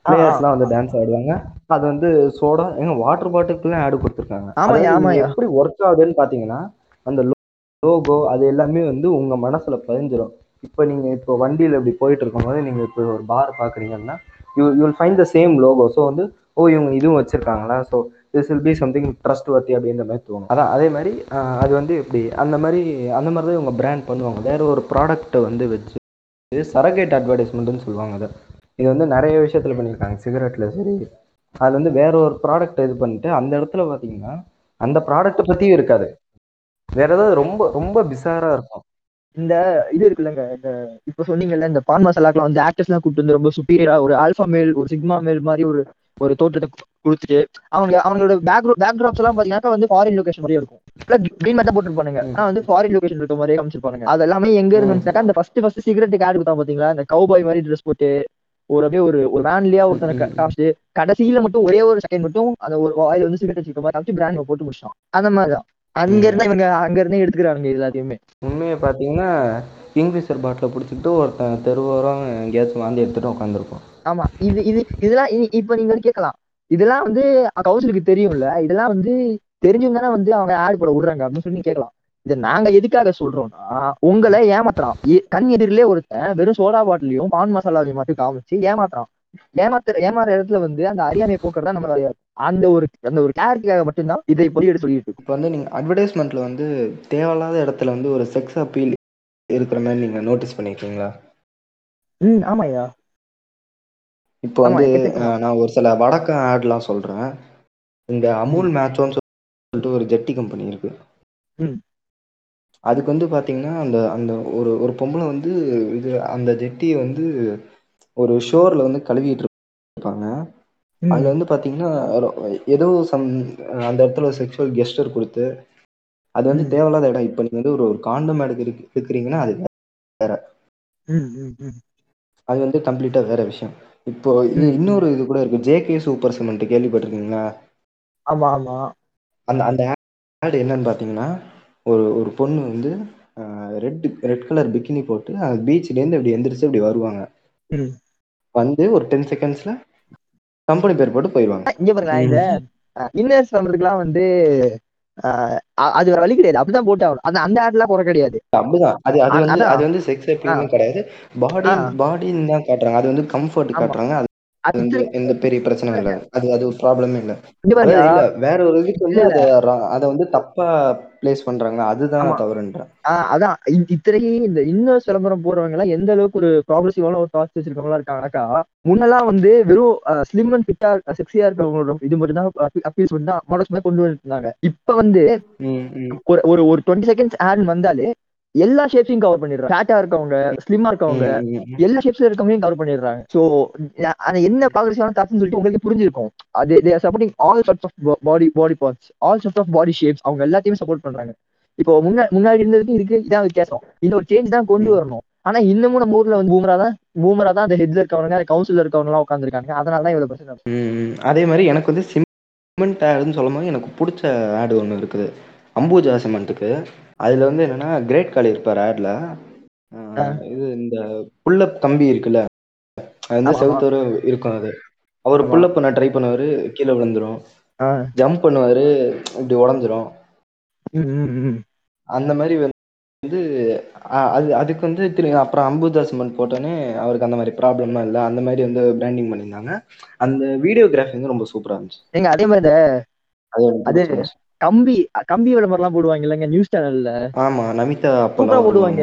பிளேயர்ஸ்லாம் 0.09 0.55
வந்து 0.55 0.69
டான்ஸ் 0.75 0.95
ஆடுவாங்க. 1.01 1.33
அது 1.77 1.85
வந்து 1.93 2.09
சோடா 2.39 2.67
எங்க 2.83 2.95
வாட்டர் 3.03 3.33
பாட்டிலுக்குலாம் 3.35 3.85
ஆடு 3.87 4.03
கொடுத்துருக்காங்க. 4.05 4.51
இது 4.79 4.93
ஆமாய்யா. 4.97 5.27
எப்படி 5.29 5.49
ஒர்க் 5.61 5.85
ஆகுதுன்னு 5.89 6.17
பார்த்தீங்கன்னா 6.21 6.61
அந்த 7.07 7.23
லோகோ 7.83 8.19
அது 8.33 8.43
எல்லாமே 8.53 8.83
வந்து 8.93 9.09
உங்க 9.19 9.37
மனசுல 9.47 9.77
பதிஞ்சிரும். 9.89 10.33
இப்போ 10.67 10.83
நீங்க 10.91 11.07
இப்போ 11.19 11.33
வண்டியில 11.43 11.79
இப்படி 11.79 11.95
போயிட்டு 12.03 12.25
இருக்கும்போது 12.25 12.59
நீங்க 12.67 12.83
இப்போ 12.89 13.03
ஒரு 13.15 13.25
பார் 13.31 13.59
பாக்குறீங்கன்னா 13.61 14.17
you 14.57 14.65
you'll 14.81 14.97
find 14.99 15.21
the 15.23 15.25
same 15.37 15.55
logo 15.65 15.87
so 15.97 16.03
வந்து 16.11 16.25
ஓ 16.59 16.63
இவங்க 16.75 16.91
இதுவும் 16.99 17.19
வச்சுருக்காங்களா? 17.21 17.77
So 17.91 17.97
this 18.35 18.49
will 18.51 18.65
be 18.67 18.73
something 18.83 19.09
trustworthy 19.55 19.73
அப்படின்ற 19.77 20.05
மாதிரி 20.09 20.23
தோணும். 20.29 20.49
அதான் 20.53 20.71
அதே 20.75 20.87
மாதிரி 20.97 21.13
அது 21.65 21.73
வந்து 21.81 21.95
இப்படி 22.03 22.23
அந்த 22.43 22.57
மாதிரி 22.65 22.81
அந்த 23.19 23.31
மாதிரி 23.35 23.49
தான் 23.51 23.59
இவங்க 23.59 23.75
பிராண்ட் 23.81 24.07
பண்ணுவாங்க. 24.11 24.41
வேற 24.51 24.61
ஒரு 24.73 24.83
ப்ராடக்ட்டை 24.93 25.41
வந்து 25.49 25.67
வச்சு 25.75 25.97
இது 26.53 26.63
சரகேட் 26.75 27.17
அட்வர்டைஸ்மெண்ட்னு 27.19 27.85
சொல்லுவாங்க 27.87 28.15
அதை. 28.19 28.29
இது 28.81 28.89
வந்து 28.93 29.07
நிறைய 29.17 29.35
விஷயத்தில் 29.47 29.77
பண்ணியிருக்காங்க. 29.79 30.17
சிகரெட்டில் 30.25 30.73
சரி. 30.79 30.95
அது 31.65 31.73
வந்து 31.79 31.91
வேற 32.01 32.13
ஒரு 32.27 32.35
ப்ராடக்ட் 32.45 32.85
இது 32.87 32.95
பண்ணிட்டு 33.03 33.29
அந்த 33.39 33.53
இடத்துல 33.61 33.83
பார்த்தீங்கன்னா 33.91 34.35
அந்த 34.81 34.99
ப்ராடக்ட்டை 35.09 35.45
பற்றியும் 35.49 35.77
இருக்காது. 35.79 36.07
வேற 36.89 37.09
ஏதாவது 37.17 37.35
ரொம்ப 37.43 37.63
ரொம்ப 37.79 37.99
பிசாராக 38.13 38.57
இருக்கும். 38.59 38.85
இந்த 39.37 39.55
இது 39.93 40.05
இருக்குல்லங்க 40.09 40.43
இந்த 40.57 40.71
இப்ப 41.05 41.25
சொன்னீங்கல்ல 41.27 41.71
இந்த 41.73 41.81
பான் 41.81 42.07
மசாலாக்கெல்லாம் 42.07 42.49
வந்து 42.51 42.61
ஆக்டர்ஸ் 42.61 42.89
எல்லாம் 42.89 43.03
கூப்பிட்டு 43.03 43.25
வந்து 43.25 43.37
ரொம்ப 43.39 43.51
சுப்பீரியரா 43.59 43.97
ஒரு 44.01 44.15
ஆல்பா 44.15 44.47
மேல் 44.55 44.73
ஒரு 44.75 44.89
சிக்மா 44.91 45.17
மேல் 45.23 45.41
மாதிரி 45.41 45.65
ஒரு 45.65 45.83
ஒரு 46.21 46.33
தோற்றத்தை 46.41 46.69
கொடுத்துட்டு 47.07 47.39
அவங்க 47.69 47.95
அவங்களோட 48.07 48.35
பேக் 48.49 48.67
பேக் 48.83 48.99
ட்ராப்ஸ் 49.01 49.21
எல்லாம் 49.23 49.37
பாத்தீங்கன்னா 49.37 49.73
வந்து 49.75 49.89
ஃபாரின் 49.93 50.19
லொகேஷன் 50.19 50.43
மாதிரியே 50.45 50.61
இருக்கும். 50.61 50.81
கிரீன் 51.43 51.57
மேட்டா 51.59 51.73
போட்டுருப்பானுங்க. 51.77 52.21
ஆனா 52.35 52.45
வந்து 52.51 52.63
ஃபாரின் 52.67 52.95
லொகேஷன் 52.97 53.21
இருக்க 53.23 53.37
மாதிரியே 53.37 53.59
காமிச்சிருப்பானுங்க. 53.59 54.07
அது 54.13 54.23
எல்லாமே 54.23 54.51
எங்க 54.61 54.75
இருந்துச்சுனாக்கா 54.81 55.25
அந்த 55.25 55.35
ஃபர்ஸ்ட் 55.39 55.61
ஃபர்ஸ்ட் 55.63 55.85
சிகரெட்டுக்கு 55.87 56.27
ஆட் 56.29 56.39
கொடுத்தா 56.39 56.57
பாத்தீங்களா? 56.61 56.91
இந்த 56.95 57.05
கவுபாய் 57.13 57.47
மாதிரி 57.49 57.65
ட்ரெஸ் 57.67 57.87
போட்டு 57.89 58.11
ஒரு 58.71 58.85
அப்படியே 58.87 59.03
ஒரு 59.09 59.19
ஒரு 59.33 59.43
வேன்லயா 59.49 59.85
ஒருத்தனை 59.91 60.15
காமிச்சு 60.39 60.67
கடைசியில 60.99 61.41
மட்டும் 61.41 61.65
ஒரே 61.69 61.81
ஒரு 61.83 61.99
செகண்ட் 62.05 62.25
மட்டும் 62.27 62.51
அந்த 62.59 62.77
ஒரு 62.79 62.93
வாயில 63.01 63.27
வந்து 63.27 63.41
சிகரெட் 63.41 63.61
வச்சிருக்க 63.61 63.83
மாதிரி 63.85 63.97
காமிச்சு 63.97 64.17
பிராண்ட் 64.19 64.49
போட்டு 64.51 64.67
முடிச்சான் 64.67 64.95
அந்த 65.19 65.31
மாதிரிதான். 65.31 65.67
அங்க 65.95 66.27
இருந்தா 66.27 66.45
இவங்க 66.45 66.75
அங்க 66.77 67.01
இருந்தே 67.01 67.25
எடுத்துக்கிறாங்க 67.25 67.65
இது 67.65 67.79
எல்லாத்தையுமே. 67.79 68.17
உண்மையை 68.41 68.77
பார்த்தீங்கன்னா 68.77 69.29
கிங்ஃபிஷர் 69.95 70.41
பாட்டில் 70.41 70.69
பிடிச்சிக்கிட்டு 70.69 71.11
ஒருத்தன் 71.17 71.61
தெருவோரம் 71.65 72.23
எங்கேயாச்சும் 72.43 72.81
வாந்தி 72.81 73.01
எடுத்துட்டு 73.01 73.31
உட்காந்துருப்போம் 73.31 73.83
ஆமா. 74.05 74.25
இது 74.39 74.65
இது 74.65 74.81
இதெல்லாம் 75.01 75.27
இ- 75.27 75.49
இப்ப 75.51 75.77
நீங்க 75.77 75.97
கேட்கலாம். 75.97 76.37
இதெல்லாம் 76.71 77.03
வந்து 77.03 77.25
கவுன்சிலுக்கு 77.69 78.03
தெரியும்ல. 78.05 78.63
இதெல்லாம் 78.63 78.89
வந்து 78.89 79.13
தெரிஞ்சும் 79.67 79.93
தானே 79.93 80.09
வந்து 80.09 80.35
அவங்க 80.35 80.57
ஆட் 80.57 80.79
போட 80.79 80.93
விடுறாங்க 80.93 81.19
அப்படின்னு 81.19 81.39
சொல்லி 81.39 81.61
கேட்கலாம். 81.61 81.93
இதை 82.27 82.37
நாங்க 82.39 82.71
எதுக்காக 82.71 83.13
சொல்றோம்னா 83.21 83.61
உங்களை 84.01 84.51
ஏமாத்துறான். 84.51 84.97
கண் 85.29 85.49
எதிரிலே 85.49 85.85
ஒருத்தன் 85.87 86.35
வெறும் 86.35 86.59
சோடா 86.59 86.81
பாட்டிலையும் 86.89 87.27
பான் 87.29 87.57
மசாலாவையும் 87.57 87.93
மட்டும் 87.93 88.21
காமிச்சு 88.23 88.55
ஏமாத்துறான். 88.55 89.11
ஏமாத்துற 89.57 90.01
ஏமாற 90.07 90.29
இடத்துல 90.37 90.59
வந்து 90.65 90.83
அந்த 90.89 91.03
அறியாமையை 91.05 91.41
போக்குறதா 91.41 91.75
நம்ம. 91.77 92.11
அந்த 92.43 92.65
ஒரு 92.71 92.87
அந்த 93.03 93.19
ஒரு 93.23 93.33
கிளாரிட்டிக்காக 93.33 93.85
மட்டும்தான் 93.89 94.23
இதை 94.27 94.45
இப்படி 94.49 94.71
எடுத்து 94.71 94.87
சொல்லிட்டு 94.87 95.15
இப்போ 95.15 95.33
வந்து 95.35 95.53
நீங்கள் 95.55 95.75
அட்வர்டைஸ்மெண்ட்டில் 95.79 96.47
வந்து 96.47 96.67
தேவையில்லாத 97.13 97.57
இடத்துல 97.65 97.95
வந்து 97.95 98.11
ஒரு 98.11 98.27
செக்ஸ் 98.35 98.59
அப்பீல் 98.63 98.95
இருக்கிற 99.51 99.81
மாதிரி 99.81 100.03
நீங்கள் 100.05 100.27
நோட்டீஸ் 100.29 100.57
பண்ணியிருக்கீங்களா 100.57 101.09
ம் 102.21 102.43
ஆமாய்யா. 102.51 102.85
இப்போ 104.45 104.61
வந்து 104.67 104.87
நான் 105.43 105.59
ஒரு 105.59 105.71
சில 105.75 105.89
வடக்க 106.01 106.29
ஆட்லாம் 106.47 106.87
சொல்கிறேன் 106.87 107.27
இந்த 108.09 108.27
அமுல் 108.43 108.71
மேட்சோன்னு 108.77 109.17
சொல்லிட்டு 109.17 109.95
ஒரு 109.97 110.05
ஜெட்டி 110.13 110.33
கம்பெனி 110.35 110.65
இருக்கு. 110.67 110.91
அதுக்கு 112.85 113.11
வந்து 113.11 113.27
பாத்தீங்கன்னா 113.33 113.73
அந்த 113.81 113.99
அந்த 114.13 114.33
ஒரு 114.59 114.71
ஒரு 114.85 114.93
பொம்பள 115.01 115.23
வந்து 115.27 115.51
இது 115.99 116.11
அந்த 116.29 116.51
ஜெட்டிய 116.63 116.93
வந்து 116.99 117.25
ஒரு 118.17 118.35
ஷோர்ல 118.47 118.87
வந்து 118.87 119.01
கழுவிட்டு 119.05 119.47
இருப்பாங்க. 119.97 120.27
அதுல 121.03 121.33
வந்து 121.33 121.47
பாத்தீங்கன்னா 121.49 121.91
ஏதோ 122.75 122.89
சம் 123.11 123.27
அந்த 123.87 124.01
இடத்துல 124.01 124.31
செக்சுவல் 124.39 124.75
கெஸ்டர் 124.79 125.15
குடுத்து 125.15 125.45
அது 126.35 126.47
வந்து 126.51 126.65
தேவையில்லாத 126.69 127.11
இடம். 127.11 127.29
இப்ப 127.29 127.45
நீங்க 127.45 127.59
வந்து 127.59 127.75
ஒரு 127.75 127.85
ஒரு 127.89 127.99
காண்டம் 128.07 128.43
எடு 128.47 128.65
எடுக்குறீங்கன்னா 128.91 129.41
அது 129.45 129.55
வேற. 130.21 130.33
அது 132.49 132.59
வந்து 132.63 132.79
கம்ப்ளீட்டா 132.87 133.21
வேற 133.27 133.41
விஷயம். 133.47 133.73
இப்போ 134.07 134.31
இது 134.51 134.67
இன்னொரு 134.75 135.09
இது 135.15 135.25
கூட 135.27 135.41
இருக்கு. 135.43 135.65
ஜே 135.65 135.77
கே 135.85 135.97
சூப்பர் 136.07 136.37
சிமெண்ட் 136.37 136.71
கேள்விப்பட்டிருக்கீங்களா? 136.71 137.45
ஆமா 138.27 138.49
ஆமா. 138.55 138.79
அந்த 139.49 139.63
அந்த 139.67 139.83
ஆட் 140.43 140.57
என்னன்னு 140.59 140.87
பாத்தீங்கன்னா 140.87 141.27
ஒரு 141.87 142.05
ஒரு 142.19 142.31
பொண்ணு 142.37 142.61
வந்து 142.67 142.91
ரெட் 143.85 144.01
ரெட் 144.31 144.47
கலர் 144.49 144.73
பிக்கினி 144.75 145.03
போட்டு 145.07 145.35
அந்த 145.43 145.59
பீச்ல 145.67 145.97
இருந்து 145.97 146.19
இப்டி 146.19 146.37
எந்திரிச்சு 146.37 146.67
இப்டி 146.67 146.83
வருவாங்க. 146.83 147.21
வந்து 148.55 148.85
ஒரு 148.93 149.05
டென் 149.07 149.29
செகண்ட்ஸ்ல 149.33 149.73
கம்பெனி 150.69 150.95
பேர் 150.95 151.15
போட்டு 151.15 151.31
போயிருவாங்க. 151.31 151.75
இங்க 151.79 151.93
பாருங்க 151.95 152.17
இந்த 152.27 152.41
இன்னர்ஸ் 153.21 153.55
பண்றதுக்கெல்லாம் 153.55 154.03
வந்து 154.05 154.25
அது 155.97 156.09
வேற 156.11 156.21
வழி 156.21 156.35
கிடையாது. 156.37 156.61
அப்படிதான் 156.61 156.87
போட்டு 156.89 157.05
ஆகணும். 157.07 157.27
அந்த 157.29 157.39
அந்த 157.47 157.59
ஆட்லாம் 157.65 157.91
குறை 157.93 158.05
கிடையாது. 158.05 158.39
அப்படிதான். 158.57 158.97
அது 159.09 159.19
அது 159.27 159.39
வந்து 159.45 159.65
அது 159.73 159.83
வந்து 159.83 160.01
செக்ஸ் 160.07 160.31
அப்பீல்னு 160.35 160.75
கிடையாது. 160.75 161.01
பாடி 161.45 161.73
பாடின்னு 162.03 162.51
தான் 162.53 162.67
காட்டுறாங்க. 162.69 163.01
அது 163.03 163.13
வந்து 163.13 163.27
கம்ஃபர்ட் 163.35 163.79
காட்டுறாங்க. 163.81 164.15
அது 164.65 164.81
எந்த 165.19 165.33
பெரிய 165.43 165.61
பிரச்சனையும் 165.63 166.01
இல்ல. 166.01 166.11
அது 166.31 166.47
அது 166.55 166.63
ஒரு 166.67 166.77
ப்ராப்ளமே 166.83 167.21
இல்ல. 167.23 167.35
வேற 168.45 168.59
ஒரு 168.69 168.77
இதுக்கு 168.83 169.07
வந்து 169.07 169.23
அத 169.91 170.03
வந்து 170.07 170.27
தப்பா 170.35 170.67
பிளேஸ் 171.21 171.45
பண்றாங்க 171.47 171.81
அதுதான் 171.85 172.31
தவறுன்றேன். 172.41 172.89
அதான். 173.33 173.57
இத்தனைக்கு 173.95 174.31
இந்த 174.49 174.61
இன்னர்ஸ் 174.73 175.09
விளம்பரம் 175.09 175.45
போடுறவங்க 175.45 175.77
எல்லாம் 175.77 175.95
எந்த 175.97 176.11
அளவுக்கு 176.15 176.41
ஒரு 176.41 176.51
ப்ராக்ரஸிவான 176.69 177.21
ஒரு 177.23 177.31
தாட்ஸ் 177.35 177.57
வச்சிருக்கவங்களா 177.57 177.99
இருக்காங்கனாக்கா 177.99 178.45
முன்னெல்லாம் 178.85 179.29
வந்து 179.31 179.53
வெறும் 179.69 179.99
ஸ்லிம் 180.31 180.53
அண்ட் 180.55 180.67
ஃபிட்டா 180.69 180.91
செக்ஸியா 181.19 181.47
இருக்கிறவங்களோட 181.47 181.97
இது 182.09 182.17
மட்டும் 182.17 182.41
தான் 182.41 182.51
அப்பீல்ஸ் 182.83 183.15
பண்ணி 183.15 183.31
தான் 183.31 183.45
மாடல்ஸ் 183.51 183.73
கொண்டு 183.81 184.05
வந்துருந்தாங்க 184.05 184.51
இப்ப 184.71 184.95
வந்து 184.95 185.25
ஒரு 186.51 186.63
ஒரு 186.67 186.81
டுவெண்ட்டி 186.87 187.11
செகண்ட்ஸ் 187.11 187.41
ஆட் 187.47 187.65
வந்தாலே 187.73 188.09
எல்லா 188.55 188.85
ஷேப்ஸையும் 188.93 189.23
கவர் 189.25 189.41
பண்ணிடுறாங்க. 189.43 189.71
ஃபேட்டா 189.73 189.97
இருக்கவங்க 190.01 190.37
ஸ்லிம்மா 190.65 190.89
இருக்கவங்க. 190.93 191.27
எல்லா 191.87 192.01
ஷேப்ஸ்ல 192.05 192.27
இருக்கவங்களையும் 192.29 192.65
கவர் 192.65 192.79
பண்ணிடுறாங்க. 192.81 193.23
சோ 193.35 193.41
என்ன 194.49 194.69
ப்ராக்ரஸிவான 194.75 195.15
தாட்ஸ்னு 195.19 195.41
சொல்லிட்டு 195.41 195.61
உங்களுக்கு 195.61 195.85
புரிஞ்சிருக்கும். 195.87 196.31
அது 196.61 196.81
they 196.87 196.97
supporting 197.05 197.35
all 197.49 197.63
sorts 197.69 197.87
of 197.89 198.19
body 198.29 198.49
body 198.59 198.77
parts 198.83 199.11
all 199.29 199.43
sorts 199.45 199.63
of 199.63 199.73
body 199.77 199.95
shapes 200.01 200.25
அவங்க 200.27 200.43
எல்லாத்தையுமே 200.49 200.81
சப்போர்ட் 200.83 201.05
பண்றாங்க. 201.07 201.33
இப்போ 201.79 201.93
முன்னா 202.07 202.25
முன்னாடி 202.37 202.63
இருந்ததுக்கு 202.63 202.97
இதுக்கு 202.99 203.19
இதான் 203.29 203.47
வித்தியாசம். 203.49 203.83
இந்த 204.05 204.15
ஒரு 204.19 204.27
சேஞ்ச் 204.33 204.55
தான் 204.57 204.69
கொண்டு. 204.73 204.91
வரணும். 204.97 205.25
ஆனா 205.49 205.59
இன்னமும் 205.73 206.03
நம்ம 206.03 206.19
ஊர்ல 206.19 206.37
வந்து 206.41 206.53
பூமரா 206.55 206.75
தான் 206.83 206.95
பூமரா 207.23 207.53
தான் 207.57 207.67
அந்த 207.67 207.77
ஹெட்ல 207.81 208.01
இருக்கவங்க 208.01 208.43
கவுன்சில் 208.51 208.83
இருக்கவங்க 208.83 209.11
எல்லாம் 209.11 209.25
உட்காந்துருக்காங்க 209.25 209.71
அதனால 209.81 210.03
தான் 210.05 210.15
இவ்வளவு 210.15 210.31
பிரச்சனை. 210.33 210.59
அதே 211.31 211.43
மாதிரி 211.51 211.65
எனக்கு 211.73 211.91
வந்து 211.93 212.05
சிமெண்ட் 212.11 213.03
ஆடுன்னு 213.09 213.37
சொல்லும் 213.39 213.57
போது 213.57 213.71
எனக்கு 213.73 213.91
பிடிச்ச 214.01 214.23
ஆடு 214.61 214.77
ஒன்று 214.83 215.01
இருக்குது. 215.03 215.27
அம்பூஜா 215.81 216.15
சிமெண்ட்டுக்கு 216.25 216.71
அதுல 217.23 217.49
வந்து 217.49 217.65
என்னன்னா 217.67 217.91
கிரேட் 218.07 218.35
காலி 218.35 218.53
இருப்பார் 218.55 218.83
ஆட்ல. 218.85 219.09
இது 220.51 220.67
இந்த 220.79 220.97
புல்லப் 221.45 221.77
கம்பி 221.81 222.07
இருக்குல்ல 222.13 222.41
அது 223.25 223.37
வந்து 223.37 223.55
செவுத்தோர 223.59 223.95
இருக்கும் 224.31 224.57
அது. 224.57 224.71
அவர் 225.25 225.43
புல்லப் 225.49 225.75
பண்ண 225.75 225.91
ட்ரை 225.91 226.09
பண்ணுவாரு 226.13 226.47
கீழே 226.73 226.93
விழுந்துரும். 226.93 227.39
ஜம்ப் 228.19 228.43
பண்ணுவாரு 228.43 228.85
இப்படி 229.33 229.57
உடஞ்சிரும். 229.63 230.09
அந்த 232.09 232.33
மாதிரி 232.35 232.55
வந்து 232.61 233.41
அது 234.19 234.51
அதுக்கு 234.61 234.83
வந்து 234.87 235.05
திரு 235.13 235.29
அப்புறம் 235.43 235.69
அம்புஜா 235.69 236.03
சிமெண்ட் 236.11 236.39
போட்டோன்னே 236.39 236.73
அவருக்கு 236.99 237.29
அந்த 237.29 237.39
மாதிரி 237.41 237.55
ப்ராப்ளம்லாம் 237.59 238.07
இல்லை. 238.09 238.23
அந்த 238.31 238.41
மாதிரி 238.41 238.63
வந்து 238.63 238.83
பிராண்டிங் 239.01 239.31
பண்ணியிருந்தாங்க. 239.33 239.73
அந்த 240.21 240.45
வீடியோகிராஃபி 240.65 241.17
வந்து 241.17 241.33
ரொம்ப 241.33 241.47
சூப்பரா 241.53 241.77
இருந்துச்சு. 241.77 242.03
அதே 243.53 243.67
மாதிரி 243.71 243.91
அது 243.91 244.07
கம்பி 244.63 244.97
கம்பி 245.31 245.51
விளம்பரம் 245.55 245.81
எல்லாம் 245.81 245.97
போடுவாங்க 245.97 246.27
இல்லைங்க 246.27 246.49
நியூஸ் 246.49 246.71
சேனல்ல 246.71 247.11
ஆமா 247.43 247.65
நமிதா 247.79 248.13
சூப்பரா 248.37 248.61
போடுவாங்க. 248.67 249.03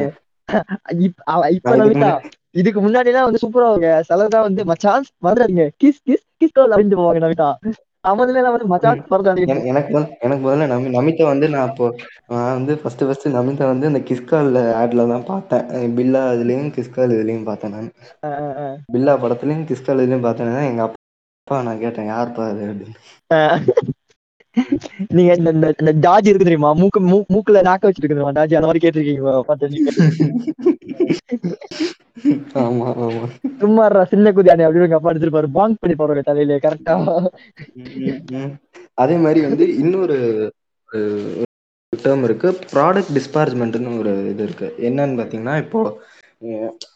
இப்ப 1.58 1.74
நமிதா. 1.78 2.12
இதுக்கு 2.60 2.80
முன்னாடி 2.82 3.10
எல்லாம் 3.12 3.28
வந்து 3.28 3.42
சூப்பரா 3.44 3.68
அவங்க 3.70 3.90
சிலர்தான் 4.10 4.48
வந்து 4.48 4.62
மச்சான் 4.72 5.06
மறந்துடாதீங்க. 5.18 5.66
கிஸ் 5.78 6.02
கிஸ் 6.04 6.26
கிஸ் 6.34 6.56
கால் 6.58 6.74
அப்படின்னு 6.74 7.00
போவாங்க 7.02 7.22
நமிதா. 7.26 7.50
எனக்கு 9.46 9.68
எனக்கு 10.20 10.42
முதல்ல 10.44 10.66
நமி 10.72 10.90
நமிதா 10.96 11.26
வந்து 11.30 11.48
நான் 11.50 11.68
அப்போ 11.68 11.86
நான் 12.30 12.56
வந்து 12.58 12.74
ஃபர்ஸ்ட் 12.80 13.04
ஃபர்ஸ்ட் 13.04 13.28
நமிதா 13.30 13.66
வந்து 13.68 13.90
இந்த 13.90 14.02
கிஸ்கால் 14.10 14.52
ஆட்ல 14.76 15.06
தான் 15.08 15.28
பார்த்தேன். 15.30 15.66
பில்லா 15.98 16.24
இதுலயும் 16.36 16.72
கிஸ்கால் 16.76 17.16
இதுலயும் 17.18 17.48
பார்த்தேன் 17.50 17.76
நான். 17.76 17.90
பில்லா 18.94 19.14
படத்துலயும் 19.22 19.68
கிஸ்கால் 19.70 20.02
இதுலயும் 20.02 20.26
பார்த்தேன். 20.26 20.38
எங்க 20.70 20.84
அப்பா 20.88 21.62
நான் 21.64 21.84
கேட்டேன் 21.84 22.12
யாருப்பா 22.12 22.46
அது 22.50 22.64
அப்படின்னு. 22.70 22.98
நீங்க 25.16 25.32
இந்த 25.34 25.50
இந்த- 25.52 25.74
டாஜ் 26.06 26.28
இருக்கு 26.30 26.48
தெரியுமா? 26.48 26.72
மூக்கு 26.74 27.00
மூக்குல 27.34 27.62
நாக்க 27.68 27.84
வச்சிட்டு 27.84 28.04
இருக்கு 28.04 28.16
தெரியுமா? 28.16 28.32
டாஜ் 28.32 28.58
அந்த 28.58 28.68
மாதிரி 28.68 28.84
கேட்டிருக்கீங்க 28.84 29.22
சும்மா 33.60 33.84
சின்ன 34.10 34.32
குதியானே 34.32 34.66
அப்படின்னு 34.66 34.98
அப்பா 34.98 35.12
எடுத்துருப்பாரு 35.12 35.50
பாங்க் 35.52 35.82
பண்ணி 35.82 35.96
போறவங்க 35.96 36.24
தலையில 36.24 36.58
கரெக்டா. 36.58 36.96
அதே 38.98 39.16
மாதிரி 39.18 39.42
வந்து 39.48 39.66
இன்னொரு 39.78 40.18
டேர்ம் 41.94 42.24
இருக்கு 42.24 42.50
ப்ராடக்ட் 42.74 43.14
டிஸ்பார்ஜ்மெண்ட்னு 43.14 44.00
ஒரு 44.00 44.12
இது 44.32 44.44
இருக்கு. 44.44 44.68
என்னன்னு 44.80 45.20
பாத்தீங்கன்னா 45.20 45.58
இப்போ 45.64 45.82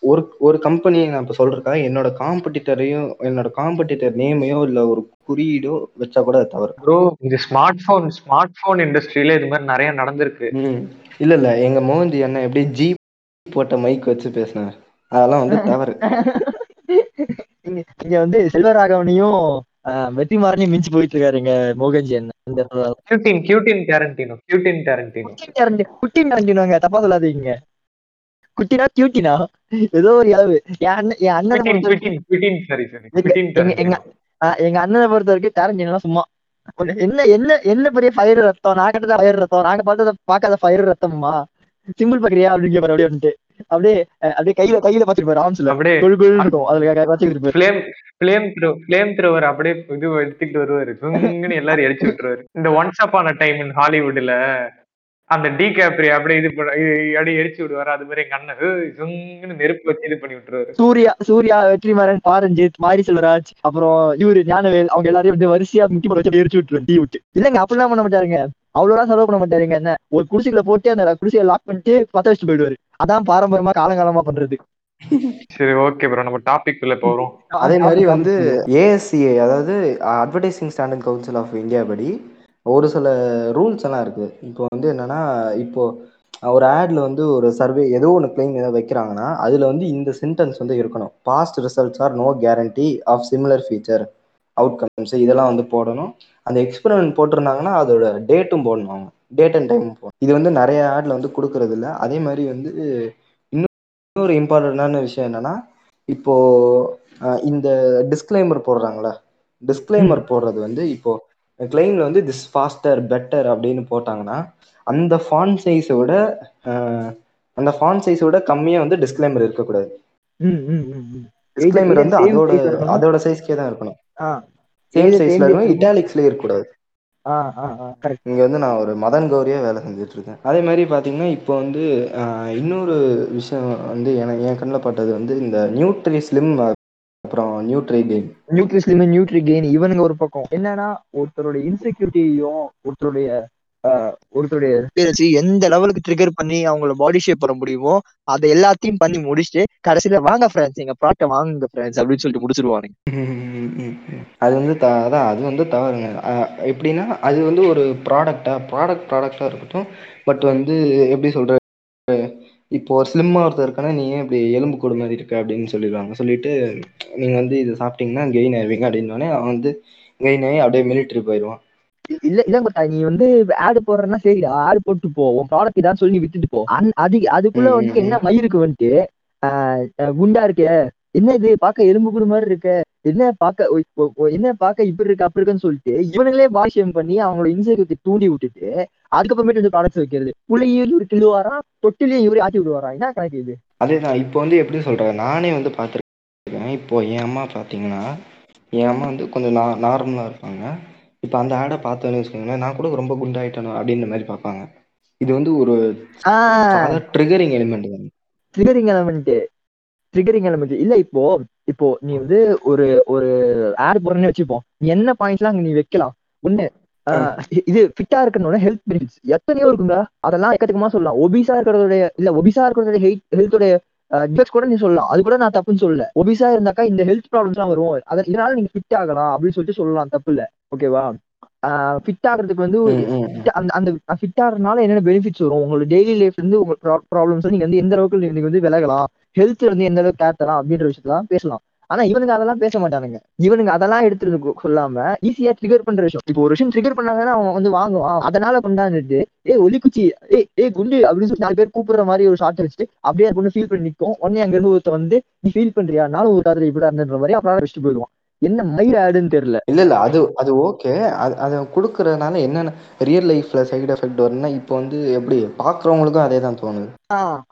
ஒரு 0.03 0.21
ஒரு 0.39 0.57
கம்பெனி 0.59 0.99
நான் 1.07 1.23
இப்போ 1.23 1.35
சொல்றேன் 1.39 1.81
என்னோட 1.87 2.09
காம்படிட்டரையும் 2.19 3.07
என்னோட 3.27 3.49
காம்படிட்டர் 3.57 4.19
நேமையோ 4.21 4.59
இல்ல 4.67 4.81
ஒரு 4.87 5.01
குறியீடோ 5.27 5.73
வச்சா 6.01 6.21
கூட 6.23 6.37
தவறு. 6.53 6.73
ப்ரோ 6.83 6.95
இந்த 7.21 7.37
ஸ்மார்ட் 7.45 7.81
போன் 7.87 8.07
ஸ்மார்ட் 8.17 8.55
போன் 8.61 8.83
இண்டஸ்ட்ரியில 8.85 9.35
இது 9.39 9.49
மாதிரி 9.51 9.71
நிறைய 9.73 9.89
நடந்திருக்கு. 9.99 10.47
இல்ல 11.19 11.33
இல்ல 11.39 11.49
எங்க 11.65 11.81
மோகன்ஜி 11.89 12.21
அண்ணன் 12.25 12.47
எப்படி 12.47 12.63
ஜி 12.77 12.87
போட்ட 13.47 13.77
மைக் 13.79 14.09
வச்சு 14.11 14.29
பேசினார். 14.37 14.77
அதெல்லாம் 15.11 15.43
வந்து 15.43 15.59
தவறு. 15.65 15.93
இங்க 18.01 18.17
வந்து 18.19 18.39
செல்வராகவனையும் 18.55 19.39
ஆஹ், 19.85 20.11
வெற்றிமாறனையும் 20.17 20.73
மிஞ்சி 20.73 20.89
போயிட்டு 20.91 21.15
இருக்காருங்க 21.15 21.51
மோகன்ஜி 21.79 22.13
அண்ணன். 22.17 22.37
இந்த 22.49 22.59
இடத்துல. 22.61 22.83
Quentin 23.07 23.41
Quentin 23.47 23.81
Tarantino 23.89 24.35
Quentin 24.45 24.81
Tarantino 24.85 25.31
குட்டி 25.95 26.21
டேரண்டினோங்க 26.23 26.77
தப்பா 26.79 26.99
சொல்லாதீங்க. 27.03 27.53
குட்டினா 28.57 28.85
கியூட்டினா 28.93 29.35
ஏதோ 29.93 30.09
ஒரு 30.13 30.31
அளவு 30.33 30.55
என் 30.81 30.95
அண்ணன் 31.31 31.65
எங்க 33.79 33.95
எங்க 34.61 34.79
அண்ணனை 34.79 35.07
பொறுத்த 35.07 35.31
வரைக்கும் 35.31 35.57
டேரண்டினா 35.57 36.03
சும்மா 36.03 36.23
என்ன 36.97 37.23
என்ன 37.33 37.55
என்ன 37.65 37.89
பெரிய 37.89 38.11
ஃபயர் 38.15 38.41
ரத்தம் 38.41 38.77
நான் 38.79 38.93
கட்டத 38.93 39.15
ஃபயர் 39.15 39.39
ரத்தம் 39.39 39.67
நாங்க 39.69 39.83
பார்த்தத 39.83 40.13
பார்க்காத 40.25 40.57
ஃபயர் 40.61 40.83
ரத்தம்மா 40.89 41.33
சிம்பிள் 41.97 42.21
பாக்குறியா 42.21 42.51
அப்படின்னு 42.51 42.75
கேட்பாரு 42.75 42.93
அப்படியே 42.93 43.09
வந்துட்டு 43.09 43.31
அப்படியே 43.65 43.95
அப்படியே 44.29 44.55
கையில 44.55 44.79
கையில 44.79 45.05
பாத்துருப்பாரு 45.05 45.43
ஆம்ஸ்ல 45.43 45.73
அப்படியே 45.73 45.97
கொழு 45.99 46.15
கொழுன்னு 46.15 46.45
இருக்கும் 46.45 46.69
அதுல 46.69 46.85
இருப்பாரு 47.33 47.55
flame 47.55 47.79
flame 48.17 48.45
throw 48.55 48.69
flame 48.83 49.11
thrower 49.17 49.47
அப்படியே 49.49 49.75
இது 49.91 50.13
எடுத்துக்கிட்டு 50.21 50.63
வருவாரு 50.63 50.93
எல்லாரும் 51.55 51.85
எரிச்சு 51.87 52.07
விட்டுருவாரு 52.07 52.41
இந்த 52.55 52.71
ஒன்ஸ் 52.79 53.03
அப் 53.05 53.17
ஆன 53.21 53.35
டைம் 53.39 53.59
இன் 53.63 53.75
ஹாலிவுட்ல 53.79 54.35
அந்த 55.29 55.47
டி 55.49 55.67
கேப்ரி 55.71 56.07
அப்படியே 56.09 56.39
இது 56.39 56.49
அப்படியே 57.11 57.35
எரிச்சு 57.41 57.61
விடுவாரு. 57.61 57.91
அது 57.93 58.03
மாதிரி 58.03 58.23
எங்க 58.23 58.35
அண்ணன் 58.37 58.59
"ஏய், 58.61 58.89
குங்குன்னு 58.97 59.55
நெருப்பு 59.55 59.89
வச்சு 59.89 60.07
இது 60.07 60.17
பண்ணி 60.17 60.35
விட்டுருவாரு. 60.35 60.71
சூர்யா 60.71 61.11
சூர்யா 61.21 61.57
வெற்றிமாறன் 61.65 62.19
பாரஞ்சித் 62.23 62.77
மாரி 62.77 63.03
செல்வராஜ் 63.07 63.51
அப்புறம் 63.61 63.95
இவரு 64.21 64.41
ஞானவேல் 64.49 64.91
அவங்க 64.93 65.09
எல்லாரையும் 65.11 65.35
வந்து 65.37 65.51
வரிசையா 65.53 65.85
முட்டி 65.89 66.07
போட 66.07 66.19
வச்சு 66.19 66.41
எரிச்சு 66.41 66.59
விட்டுருவேன் 66.59 66.87
டீ 66.89 66.97
விட்டு. 66.97 67.19
இல்லங்க 67.37 67.61
அப்படிலாம் 67.63 67.91
பண்ண 67.91 68.03
மாட்டாருங்க. 68.03 68.39
அவ்வளவுதான் 68.71 69.09
செலவு 69.09 69.25
பண்ண 69.25 69.39
மாட்டாருங்க. 69.41 69.77
என்ன 69.81 69.95
ஒரு 70.09 70.25
குடிசைக்குள்ள 70.31 70.63
போட்டு 70.63 70.93
அந்த 70.93 71.15
குடிசையை 71.15 71.45
லாக் 71.45 71.65
பண்ணிட்டு 71.65 71.95
பத்த 72.13 72.27
வச்சுட்டு 72.27 72.51
போயிடுவாரு. 72.51 72.77
அதான் 72.99 73.27
பாரம்பரியமா 73.31 73.73
காலங்காலமா 73.79 74.23
பண்றது. 74.27 74.57
சரி 75.55 75.73
ஓகே 75.83 76.07
ப்ரோ 76.09 76.23
நம்ம 76.23 76.39
டாபிக் 76.45 76.83
உள்ள 76.83 76.95
போறோம். 76.97 77.31
அதே 77.61 77.77
மாதிரி 77.77 78.03
வந்து 78.05 78.33
ஏஎஸ்சிஏ 78.81 79.33
அதாவது 79.37 79.73
advertising 80.13 80.71
standard 80.75 81.05
council 81.07 81.35
of 81.35 81.55
India 81.55 81.83
படி 81.83 82.07
ஒரு 82.65 82.87
சில 82.93 83.07
ரூல்ஸ் 83.57 83.85
எல்லாம் 83.87 84.03
இருக்கு. 84.05 84.27
இப்போ 84.49 84.63
வந்து 84.73 84.87
என்னன்னா 84.93 85.19
இப்போ 85.63 85.83
ஒரு 86.51 86.65
ஆட்ல 86.77 86.99
வந்து 87.07 87.23
ஒரு 87.35 87.47
சர்வே 87.59 87.83
ஏதோ 87.97 88.07
ஒன்று 88.15 88.29
கிளைம் 88.33 88.55
ஏதோ 88.61 88.69
வைக்கிறாங்கன்னா 88.75 89.27
அதுல 89.45 89.67
வந்து 89.71 89.85
இந்த 89.95 90.11
சென்டென்ஸ் 90.21 90.61
வந்து 90.61 90.75
இருக்கணும். 90.81 91.13
Past 91.29 91.59
results 91.65 92.01
are 92.05 92.15
no 92.21 92.27
guarantee 92.43 92.87
of 93.13 93.25
similar 93.29 93.65
feature 93.67 94.03
outcomes 94.57 95.13
இதெல்லாம் 95.23 95.51
வந்து 95.51 95.65
போடணும். 95.73 96.11
அந்த 96.47 96.57
எக்ஸ்பெரிமெண்ட் 96.65 97.17
போட்டிருந்தாங்கன்னா 97.17 97.73
அதோட 97.81 98.05
டேட்டும் 98.29 98.65
போடணும் 98.67 98.93
அவங்க. 98.95 99.09
டேட் 99.39 99.55
அண்ட் 99.59 99.69
டைம் 99.71 99.85
போடணும். 99.93 100.17
இது 100.21 100.31
வந்து 100.37 100.51
நிறைய 100.59 100.81
ஆட்ல 100.95 101.15
வந்து 101.17 101.35
கொடுக்கறது 101.37 101.75
இல்ல. 101.77 101.87
அதே 102.03 102.17
மாதிரி 102.25 102.43
வந்து 102.53 102.71
இன்னொரு 103.53 104.33
இம்பார்ட்டண்டான 104.41 105.01
விஷயம் 105.05 105.27
என்னன்னா 105.29 105.53
இப்போ 106.09 106.33
இந்த 107.51 107.67
டிஸ்க்ளைமர் 108.11 108.65
போடுறாங்களா 108.67 109.13
டிஸ்க்ளைமர் 109.63 110.21
போடுறது 110.31 110.59
வந்து 110.67 110.83
இப்போ 110.95 111.11
கிளைம்ல 111.59 112.07
வந்து 112.07 112.21
திஸ் 112.29 112.45
ஃபாஸ்டர் 112.51 113.01
பெட்டர் 113.11 113.47
அப்படின்னு 113.53 113.83
போட்டாங்கன்னா 113.91 114.37
அந்த 114.87 115.15
ஃபான் 115.25 115.55
சைஸை 115.65 115.95
விட 115.99 116.13
அந்த 117.57 117.71
ஃபான் 117.77 118.03
சைஸை 118.05 118.25
விட 118.27 118.39
கம்மியா 118.51 118.79
வந்து 118.83 118.97
டிஸ்க்ளைமர் 119.03 119.45
இருக்கக்கூடாது. 119.47 119.89
டிஸ்க்ளைமர் 121.57 122.01
வந்து 122.03 122.17
அதோட. 122.21 122.51
அதோட 122.95 123.17
சைஸ்க்கே 123.25 123.57
தான் 123.59 123.69
இருக்கணும். 123.71 123.97
சேம் 124.95 125.13
சைஸ்ல 125.19 125.49
size 125.49 125.67
இட்டாலிக்ஸ்லயே 125.73 126.29
இருக்கக்கூடாது. 126.29 126.65
இங்க 128.29 128.39
வந்து 128.45 128.61
நான் 128.63 128.79
ஒரு 128.83 128.93
மதன் 129.03 129.27
கௌரியா 129.33 129.59
வேலை 129.65 129.79
செஞ்சுட்டு 129.83 130.15
இருக்கேன். 130.17 130.39
அதே 130.49 130.61
மாதிரி 130.67 130.83
பாத்தீங்கன்னா 130.93 131.27
இப்போ 131.37 131.53
வந்து 131.61 131.83
இன்னொரு 132.61 132.95
விஷயம் 133.37 133.69
வந்து 133.91 134.11
எனக்கு 134.23 134.45
என் 134.49 134.59
கண்ணில் 134.61 134.85
பட்டது 134.87 135.11
வந்து 135.19 135.35
இந்த 135.43 135.59
நியூட்ரி 135.77 136.21
ஸ்லிம் 136.29 136.51
அப்புறம் 137.23 137.51
nutri 137.67 137.99
gain 138.09 138.27
nutri 138.55 138.79
slim 138.83 139.03
nutri 139.13 139.41
gain 139.49 139.67
இவனுங்க 139.75 140.01
ஒரு 140.01 140.15
பக்கம். 140.15 140.47
என்னன்னா 140.57 140.87
ஒருத்தருடைய 141.19 141.61
இன்செக்யூரிட்டியையும் 141.69 142.63
ஒருத்தருடைய 142.85 143.27
ஒருத்தருடைய 144.33 144.73
appearance 144.81 145.21
எந்த 145.39 145.69
லெவலுக்கு 145.69 146.03
ட்ரிகர் 146.05 146.29
பண்ணி 146.35 146.57
அவங்களோட 146.67 146.93
பாடி 146.97 147.19
ஷேப் 147.19 147.41
பண்ண 147.41 147.53
முடியுமோ 147.53 147.95
அதை 148.27 148.47
எல்லாத்தையும் 148.55 148.99
பண்ணி 148.99 149.17
முடிச்சுட்டு 149.25 149.63
கடைசியில 149.87 150.21
வாங்க 150.27 150.47
ஃப்ரெண்ட்ஸ் 150.51 150.81
எங்க 150.83 150.93
ப்ராடக்ட் 151.01 151.33
வாங்குங்க 151.33 151.67
ஃப்ரெண்ட்ஸ் 151.71 151.99
அப்படின்னு 151.99 152.23
சொல்லிட்டு 152.23 152.43
முடிச்சிருவானுங்க. 152.43 152.95
அது 154.45 154.53
வந்து 154.59 154.75
த 154.77 154.87
அதான் 155.05 155.27
அது 155.31 155.41
வந்து 155.41 155.65
தவறுங்க. 155.73 156.07
எப்படின்னா 156.71 157.05
அது 157.21 157.41
வந்து 157.43 157.63
ஒரு 157.67 157.83
ப்ராடக்டா 158.07 158.55
ப்ராடக்ட் 158.71 159.07
ப்ராடக்டா 159.11 159.47
இருக்கட்டும். 159.49 159.87
பட் 160.25 160.45
வந்து 160.51 160.75
எப்படி 161.09 161.31
சொல்ற 161.37 161.59
இப்போ 162.73 162.91
ஒரு 162.99 163.07
ஸ்லிம்மா 163.09 163.39
ஒருத்தர் 163.45 163.67
இருக்கானா 163.67 163.91
நீ 163.97 164.03
ஏன் 164.11 164.21
இப்படி 164.23 164.39
எலும்பு 164.57 164.77
கூடு 164.77 164.95
மாதிரி 164.95 165.17
இருக்க 165.17 165.33
அப்படின்னு 165.41 165.71
சொல்லிடுவாங்க. 165.73 166.13
சொல்லிட்டு 166.19 166.51
நீங்க 167.17 167.35
வந்து 167.41 167.55
இது 167.59 167.73
சாப்பிட்டீங்கன்னா 167.81 168.23
கெயின் 168.35 168.55
ஆயிருவீங்க 168.59 168.87
அப்படின்னோடனே 168.87 169.27
அவன் 169.35 169.51
வந்து 169.53 169.71
கெயின் 170.21 170.45
ஆகி 170.47 170.59
அப்படியே 170.63 170.85
மிலிட்ரி 170.89 171.21
போயிடுவான் 171.27 171.61
இல்ல 172.25 172.39
இல்ல 172.47 172.57
நீ 172.93 172.97
வந்து 173.03 173.27
ஆடு 173.65 173.79
போடுறன்னா 173.87 174.17
சரி 174.23 174.41
ஆடு 174.63 174.79
போட்டு 174.87 175.09
போ. 175.17 175.25
உன் 175.37 175.49
ப்ராடக்ட் 175.51 175.79
இதான் 175.81 176.01
சொல்லி 176.01 176.17
வித்துட்டு 176.23 176.49
போ. 176.51 176.61
அது 177.03 177.19
அதுக்குள்ள 177.37 177.69
வந்து 177.77 178.01
என்ன 178.01 178.19
மயிருக்கு 178.25 178.63
வந்துட்டு? 178.63 178.91
குண்டா 180.17 180.41
இருக்க. 180.47 180.65
என்ன 181.19 181.33
இது 181.39 181.49
பார்க்க 181.57 181.89
எலும்பு 181.91 182.11
கூடு 182.11 182.25
மாதிரி 182.25 182.51
இருக்க. 182.51 182.69
என்ன 183.09 183.23
பார்க்க 183.37 183.69
என்ன 184.37 184.49
பார்க்க 184.61 184.89
இப்படி 184.89 185.09
இருக்கு 185.09 185.25
அப்படி 185.25 185.41
இருக்குன்னு 185.41 185.65
சொல்லிட்டு 185.65 185.93
இவனுங்களே 186.09 186.47
பாடி 186.57 186.73
ஷேம் 186.75 186.93
பண்ணி 186.97 187.15
அவங்களோட 187.25 187.49
இன்செக்யூரிட்டி 187.55 187.97
தூண்டி 188.07 188.27
விட்டுட்டு 188.31 188.67
அதுக்கப்புறமேட்டு 189.17 189.61
வந்து 189.61 189.73
ப்ராடக்ட்ஸ் 189.75 190.01
வைக்கிறது. 190.01 190.31
புள்ளையும் 190.51 190.77
இவரு 190.91 191.05
கிள்ளுவாராம் 191.11 191.65
தொட்டிலையும் 191.85 192.25
இவரு 192.27 192.43
ஆட்டி 192.45 192.59
விடுவாராம் 192.61 192.95
என்ன 192.97 193.11
கணக்கு 193.17 193.41
இது? 193.43 193.53
அதேதான் 193.83 194.19
இப்போ 194.23 194.37
வந்து 194.43 194.59
எப்படி 194.61 194.79
சொல்றேன் 194.87 195.21
நானே 195.23 195.51
வந்து 195.57 195.71
பார்த்துருக்கேன். 195.77 196.71
இப்போ 196.79 196.95
என் 197.13 197.25
அம்மா 197.27 197.43
பார்த்தீங்கன்னா 197.55 198.03
என் 198.73 198.91
அம்மா 198.91 199.05
வந்து 199.11 199.25
கொஞ்சம் 199.33 199.55
நா 199.59 199.65
நார்மலாக 199.85 200.29
இருப்பாங்க. 200.29 200.63
இப்போ 201.25 201.37
அந்த 201.41 201.53
ஆடை 201.61 201.75
பார்த்தோன்னு 201.87 202.19
வச்சுக்கோங்களேன் 202.19 202.63
நான் 202.63 202.77
கூட 202.77 202.89
ரொம்ப 203.01 203.15
குண்டாயிட்டணும் 203.21 203.77
அப்படின்ற 203.79 204.07
மாதிரி 204.11 204.25
பார்ப்பாங்க. 204.31 204.61
இது 205.23 205.31
வந்து 205.37 205.51
ஒரு 205.61 205.75
ட்ரிகரிங் 207.15 207.53
எலிமெண்ட் 207.57 207.91
தான். 207.93 208.07
ட்ரிகரிங் 208.55 208.89
எலமெண்ட் 208.93 209.33
ட்ரிகரிங் 210.13 210.47
எலமெண்ட் 210.49 210.73
இல்ல 210.83 210.95
இப்போ 211.03 211.21
இப்போ 211.71 211.87
நீ 212.05 212.13
வந்து 212.21 212.39
ஒரு 212.71 212.85
ஒரு 213.13 213.29
ஆட் 213.87 214.03
போறேன்னு 214.05 214.29
வச்சுப்போம். 214.31 214.63
நீ 214.81 214.87
என்ன 214.95 215.13
பாயிண்ட்ஸ்லாம் 215.21 215.53
அங்க 215.53 215.63
நீ 215.67 215.73
வைக்கலாம்? 215.79 216.13
ஒண்ணு 216.47 216.65
இது 217.61 217.81
ஃபிட்டா 217.95 218.19
இருக்கணும்னா 218.23 218.59
ஹெல்த் 218.65 218.83
பெனிஃபிட்ஸ் 218.89 219.17
எத்தனையோ 219.35 219.67
இருக்குங்க 219.69 219.97
அதெல்லாம் 220.19 220.53
எக்கச்சக்கமா 220.55 220.91
சொல்லலாம். 220.93 221.17
ஒபிசா 221.25 221.55
இருக்கிறதோடைய 221.57 222.03
இல்ல 222.19 222.29
ஒபிசா 222.39 222.63
இருக்கிறதோட 222.67 222.99
ஹெல்த்தோட 223.31 223.65
டிஃபெக்ட்ஸ் 224.27 224.55
கூட 224.55 224.65
நீ 224.65 224.75
சொல்லலாம். 224.77 225.09
அது 225.11 225.21
கூட 225.23 225.35
நான் 225.37 225.55
தப்புன்னு 225.55 225.83
சொல்லல. 225.83 226.05
ஒபிசா 226.21 226.47
இருந்தாக்கா 226.55 226.83
இந்த 226.91 227.03
ஹெல்த் 227.03 227.29
ப்ராப்ளம்ஸ்லாம் 227.31 227.71
வரும். 227.73 227.91
அத 228.11 228.23
இதனால 228.27 228.55
நீங்க 228.55 228.71
ஃபிட் 228.73 228.95
ஆகலாம் 229.01 229.31
அப்படின்னு 229.33 229.57
சொல்லிட்டு 229.57 229.79
சொல்லலாம். 229.79 230.11
தப்பு 230.15 230.31
இல்ல 230.33 230.43
ஓகேவா 230.71 231.03
ஃபிட் 232.05 232.27
ஆகிறதுக்கு 232.29 232.65
வந்து 232.65 232.79
அந்த 233.59 233.71
அந்த 233.73 233.89
ஃபிட் 234.19 234.41
ஆகிறதுனால 234.43 234.81
என்னென்ன 234.83 235.03
பெனிஃபிட்ஸ் 235.09 235.43
வரும்? 235.45 235.61
உங்களோட 235.63 235.85
டெய்லி 235.93 236.13
லைஃப்ல 236.21 236.41
இருந்து 236.41 236.61
உங்க 236.63 236.75
ப்ராப்ளம்ஸ் 237.11 237.51
நீங்க 237.53 237.65
வந்து 237.67 237.81
எந்த 237.83 237.95
அளவுக்கு 237.97 238.11
நீங்க 238.25 238.47
வந்து 238.49 238.65
விலகலாம்? 238.67 239.07
ஹெல்த்ல 239.37 239.71
வந்து 239.73 239.87
எந்த 239.89 240.01
அளவுக்கு 240.01 240.23
கேர் 240.23 240.39
தரலாம்? 240.39 240.59
அப்படின்ற 240.61 240.87
விஷயத்தெல்லாம் 240.89 241.29
பேசலாம். 241.33 241.63
ஆனா 241.89 242.03
இவனுங்க 242.03 242.33
அதெல்லாம் 242.35 242.61
பேச 242.61 242.79
மாட்டானுங்க. 242.79 243.17
இவனுங்க 243.39 243.71
அதெல்லாம் 243.73 244.05
எடுத்துட்டு 244.05 244.31
சொல்லாம 244.63 244.95
ஈஸியா 245.27 245.51
ட்ரிகர் 245.59 245.85
பண்ற 245.87 246.01
விஷயம். 246.03 246.23
இப்போ 246.29 246.41
ஒரு 246.41 246.53
விஷயம் 246.55 246.71
ட்ரிகர் 246.73 246.97
பண்ணாங்கன்னா 246.97 247.35
அவன் 247.35 247.57
வந்து 247.57 247.71
வாங்குவான். 247.73 248.21
அதனால 248.29 248.61
கொண்டாந்துட்டு 248.65 249.19
ஏ 249.47 249.55
ஒலிக்குச்சி. 249.65 250.03
ஏ 250.33 250.39
ஏ 250.59 250.67
குண்டு 250.71 250.97
அப்படின்னு 251.07 251.29
சொல்லி 251.29 251.45
நாலு 251.45 251.59
பேர் 251.59 251.75
கூப்பிடுற 251.75 252.03
மாதிரி 252.05 252.27
ஒரு 252.27 252.39
ஷார்ட் 252.41 252.63
வச்சுட்டு 252.63 252.87
அப்படியே 253.03 253.29
பொண்ணு 253.37 253.53
ஃபீல் 253.53 253.69
பண்ணி 253.69 253.87
நிற்கும் 253.87 254.17
உடனே 254.19 254.43
அங்க 254.43 254.57
இருந்து 254.57 254.73
ஒருத்த 254.73 254.91
வந்து 254.91 255.15
நீ 255.43 255.51
ஃபீல் 255.51 255.77
பண்றியா? 255.77 256.03
நானும் 256.13 256.35
ஒரு 256.35 256.43
காதல 256.43 256.67
இப்படி 256.67 256.87
இருந்தன்ற 256.87 257.19
மாதிரி 257.19 257.37
அப்புறம் 257.37 257.57
வச்சுட்டு 257.59 257.85
போயிடுவான். 257.85 258.11
என்ன 258.41 258.63
மயிர் 258.71 258.97
ஆடுன்னு 259.01 259.33
தெரியல. 259.33 259.57
இல்ல 259.71 259.81
இல்ல 259.85 259.97
அது 260.05 260.19
அது 260.35 260.51
ஓகே 260.63 260.93
அது 261.17 261.35
அதை 261.43 261.57
கொடுக்கறதுனால 261.75 262.39
என்னென்ன 262.39 262.73
ரியல் 263.01 263.29
லைஃப்ல 263.29 263.61
சைடு 263.69 263.93
எஃபெக்ட் 263.95 264.23
வரும்னா 264.23 264.49
இப்போ 264.57 264.73
வந்து 264.79 264.97
எப்படி 265.19 265.37
பாக்குறவங்களுக்கும் 265.59 266.25
அதே 266.25 266.39
தான் 266.41 266.59
தோணுது 266.61 266.87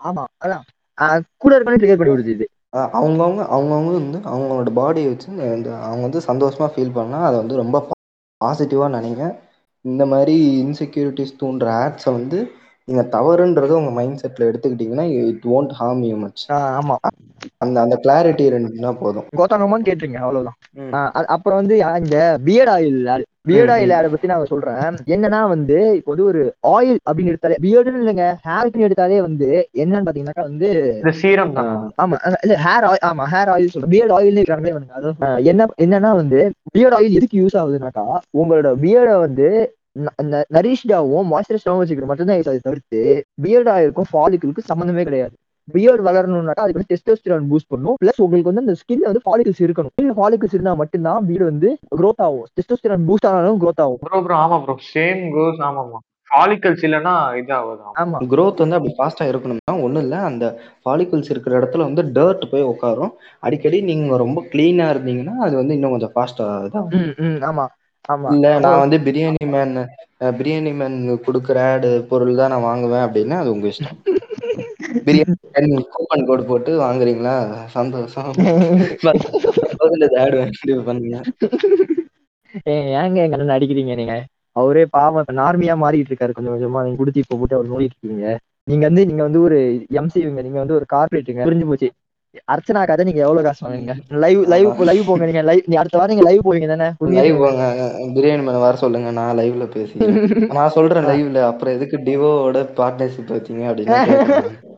ஆமா 0.02 0.24
அதான். 0.44 0.64
கூட 1.38 1.52
இருக்கணும் 1.56 1.82
ட்ரிகர் 1.82 2.00
பண்ணி 2.00 2.14
விடுது 2.14 2.34
இது. 2.36 2.46
அவங்கவங்க 2.78 3.46
அவங்கவங்க 3.52 3.94
வந்து 3.94 4.18
அவங்களோட 4.18 4.68
பாடியை 4.68 5.08
வச்சு 5.08 5.36
இந்த 5.36 5.78
அவங்க 5.78 6.20
வந்து 6.20 6.20
சந்தோஷமா 6.20 6.72
ஃபீல் 6.76 6.92
பண்ணா 6.94 7.26
அதை 7.26 7.40
வந்து 7.40 7.56
ரொம்ப 7.56 7.88
பாசிட்டிவா 8.46 8.96
நினைங்க. 8.98 9.38
இந்த 9.82 10.06
மாதிரி 10.06 10.66
இன்செக்யூரிட்டிஸ் 10.66 11.36
தூண்டுற 11.40 11.70
ஆட்ஸை 11.70 12.12
வந்து 12.12 12.52
நீங்க 12.86 13.20
தவறுன்றதை 13.20 13.70
உங்க 13.70 13.92
மைண்ட் 13.92 14.26
செட்ல 14.26 14.42
எடுத்துக்கிட்டீங்கன்னா 14.42 15.26
it 15.26 15.42
won't 15.44 15.72
harm 15.80 16.00
you 16.00 16.18
much. 16.18 16.52
ஆஹ் 16.52 16.80
ஆமா. 16.80 16.96
அந்த 17.58 17.82
அந்த 17.82 18.00
கிளாரிட்டி 18.04 18.42
இருந்துச்சுன்னா 18.42 18.98
போதும். 19.00 19.24
கோத்தாங்கம்மான்னு 19.38 19.86
கேட்டுருங்க 19.86 20.16
அவ்வளவுதான். 20.16 20.54
ம். 20.72 20.82
ஆஹ் 20.82 21.16
அ- 21.16 21.26
அப்புறம் 21.26 21.66
வந்து 21.66 21.78
இந்த 21.78 22.40
பியர்ட் 22.44 22.70
ஆயில் 22.70 23.24
பியர்ட் 23.46 23.72
ஆயில். 23.74 23.94
ஆடை 23.98 24.10
பத்தி 24.10 24.30
நான் 24.32 24.50
சொல்றேன். 24.52 24.80
என்னன்னா 25.14 25.40
வந்து 25.54 25.78
இப்போ 25.98 26.12
வந்து 26.14 26.26
ஒரு 26.32 26.42
ஆயில் 26.74 27.00
அப்படின்னு 27.08 27.32
எடுத்தாலே 27.34 27.58
பியர்டுன்னு 27.66 28.02
இல்லைங்க 28.04 28.28
ஹேர்க்குன்னு 28.48 28.88
எடுத்தாலே 28.88 29.20
வந்து 29.28 29.50
என்னன்னு 29.84 30.06
பாத்தீங்கன்னாக்கா 30.08 30.48
வந்து 30.50 30.70
சீரம் 31.22 31.54
ஆமா 32.04 32.18
இல்ல 32.44 32.58
ஹேர் 32.66 32.88
ஆயில் 32.90 33.06
ஆமா 33.10 33.26
ஹேர் 33.34 33.52
ஆயில் 33.56 33.74
சொல்றேன். 33.74 33.92
பியர்ட் 33.96 34.16
ஆயில் 34.18 34.42
இருக்காங்களே 34.42 34.76
வந்து 34.78 35.12
என்ன 35.52 35.70
என்னன்னா 35.86 36.14
வந்து 36.22 36.42
பியர்ட் 36.76 36.98
ஆயில் 37.00 37.18
எதுக்கு 37.20 37.42
யூஸ் 37.44 37.60
ஆகுதுனாக்கா 37.62 38.06
உங்களோட 38.42 38.72
பியர்டை 38.86 39.18
வந்து 39.26 39.48
நரிஷ்டாவும் 40.58 41.30
மாய்ஸ்சரைஸ்டாவும் 41.32 41.82
வச்சுக்கிற 41.82 42.08
மட்டும்தான் 42.10 42.66
தவிர்த்து 42.68 43.00
பியர்ட் 43.44 43.72
ஆயிலுக்கும் 43.74 44.12
ஃபாலிகளுக்கும் 44.12 44.70
சம்மந்தமே 44.70 45.04
கிடையாது. 45.04 45.36
பியர்ட் 45.68 46.04
வளரணும்னாக்கா 46.08 46.64
அதுக்கு 46.64 46.80
வந்து 46.80 46.92
டெஸ்டோஸ்டிரான் 46.94 47.50
பூஸ்ட் 47.52 47.72
பண்ணும். 47.74 47.98
பிளஸ் 48.02 48.22
உங்களுக்கு 48.26 48.52
வந்து 48.52 48.64
அந்த 48.66 48.76
ஸ்கின்ல 48.82 49.10
வந்து 49.12 49.24
ஃபாலிகல்ஸ் 49.26 49.64
இருக்கணும். 49.66 49.92
ஸ்கின்ல 49.94 50.16
ஃபாலிகல்ஸ் 50.20 50.56
இருந்தா 50.58 50.74
மட்டும்தான் 50.82 51.26
பியர்டு 51.28 51.52
வந்து 51.52 51.70
growth 52.00 52.22
ஆகும். 52.28 52.46
டெஸ்டோஸ்டிரான் 52.58 53.06
பூஸ்ட் 53.10 53.28
ஆனாலும் 53.32 53.60
growth 53.64 53.82
ஆகும். 53.86 54.00
ப்ரோ 54.06 54.22
ப்ரோ 54.28 54.38
ஆமா 54.44 54.58
ப்ரோ 54.64 54.76
சேம் 54.94 55.22
கோஸ் 55.36 55.62
ஆமாமா 55.70 56.00
ஃபாலிகல்ஸ் 56.32 56.84
இல்லைன்னா 56.88 57.14
இதாகுது. 57.40 57.82
ஆமா. 58.02 58.18
Growth 58.34 58.60
வந்து 58.64 58.78
அப்படி 58.78 58.94
ஃபாஸ்டா 59.00 59.26
இருக்கணும்னா 59.32 59.74
ஒண்ணும் 59.86 60.04
இல்ல. 60.06 60.18
அந்த 60.30 60.46
ஃபாலிகல்ஸ் 60.84 61.32
இருக்கிற 61.34 61.54
இடத்துல 61.60 61.88
வந்து 61.90 62.04
டர்ட் 62.18 62.46
போய் 62.52 62.70
உட்காரும் 62.72 63.12
அடிக்கடி 63.44 63.80
நீங்க 63.90 64.18
ரொம்ப 64.18 64.42
கிளீனா 64.54 64.88
இருந்தீங்கன்னா 64.94 65.36
அது 65.48 65.56
வந்து 65.56 65.76
இன்னும் 65.78 65.96
கொஞ்சம் 65.96 66.14
ஃபாஸ்டா 66.16 66.48
இதாகும். 66.68 67.10
ஆமா 67.50 67.66
ஆமா. 68.10 68.30
இல்ல 68.36 68.48
நான் 68.60 68.82
வந்து 68.84 68.98
பிரியாணி 69.08 69.46
மேன் 69.56 69.76
பிரியாணி 70.38 70.72
மேன் 70.74 70.98
கொடுக்குற 71.26 71.60
ஆடு 71.74 71.92
பொருள் 72.10 72.40
தான் 72.40 72.54
நான் 72.54 72.68
வாங்குவேன் 72.70 73.06
அப்படின்னா 73.06 73.38
அது 73.42 73.52
உங்க 73.56 73.68
இஷ்டம். 73.68 74.00
பிரியாணி 74.92 75.86
கூப்பன் 75.94 76.26
கோட் 76.26 76.48
போட்டு 76.48 76.82
வாங்குறீங்களா? 76.82 77.36
சந்தோஷம். 77.68 78.32
பண்ணுங்க. 80.86 81.16
ஏங்க, 82.64 83.16
எங்க 83.18 83.38
அண்ணன் 83.38 83.56
அடிக்கிறீங்க 83.58 83.96
நீங்க? 83.96 84.16
அவரே 84.52 84.86
பாவம் 84.86 85.26
இப்ப 85.28 85.34
நார்மியா 85.34 85.76
மாறிட்டு 85.84 86.12
இருக்காரு 86.12 86.32
கொஞ்சம் 86.32 86.54
கொஞ்சமா. 86.54 86.82
நீங்க 86.84 86.98
குடுத்து 86.98 87.20
இப்ப 87.20 87.38
போட்டு 87.38 87.56
அவர் 87.56 87.70
நோடிட்டு 87.70 87.96
இருக்கீங்க. 87.96 88.38
நீங்க 88.64 88.86
வந்து 88.86 89.06
நீங்க 89.06 89.24
வந்து 89.24 89.42
ஒரு 89.42 89.58
எம்சிங்க 89.92 90.42
நீங்க 90.42 90.60
வந்து 90.60 90.74
ஒரு 90.74 90.86
கார்பரேட்டுங்க 90.94 91.44
புரிஞ்சு 91.46 91.66
போச்சு. 91.66 91.90
அர்ச்சனா 92.52 92.82
கதை 92.86 93.04
நீங்க 93.06 93.22
எவ்வளவு 93.22 93.44
காசு 93.44 93.62
வாங்குங்க 93.66 93.94
லைவ் 94.16 94.42
லைவ் 94.46 94.68
லைவ் 94.82 95.02
போங்க 95.06 95.26
நீங்க. 95.26 95.42
லைவ் 95.42 95.64
நீ 95.66 95.76
அடுத்த 95.76 95.98
வாரம் 95.98 96.14
நீங்க 96.14 96.26
லைவ் 96.28 96.46
போவீங்க 96.46 96.68
தானே? 96.68 96.88
லைவ் 97.18 97.38
போங்க. 97.38 97.64
பிரியாணி 98.16 98.44
மேன் 98.44 98.62
வர 98.62 98.76
சொல்லுங்க. 98.76 99.12
நான் 99.12 99.38
லைவ்ல 99.38 99.66
பேசிக்கிறேன். 99.74 100.20
நான் 100.52 100.70
சொல்றேன் 100.70 101.08
லைவ்ல 101.10 101.42
அப்புறம் 101.44 101.76
எதுக்கு 101.76 101.98
டிவோட 102.08 102.62
பார்ட்னர்ஷிப் 102.80 103.34
வச்சீங்க 103.34 103.64
அப்படின்னு 103.70 104.00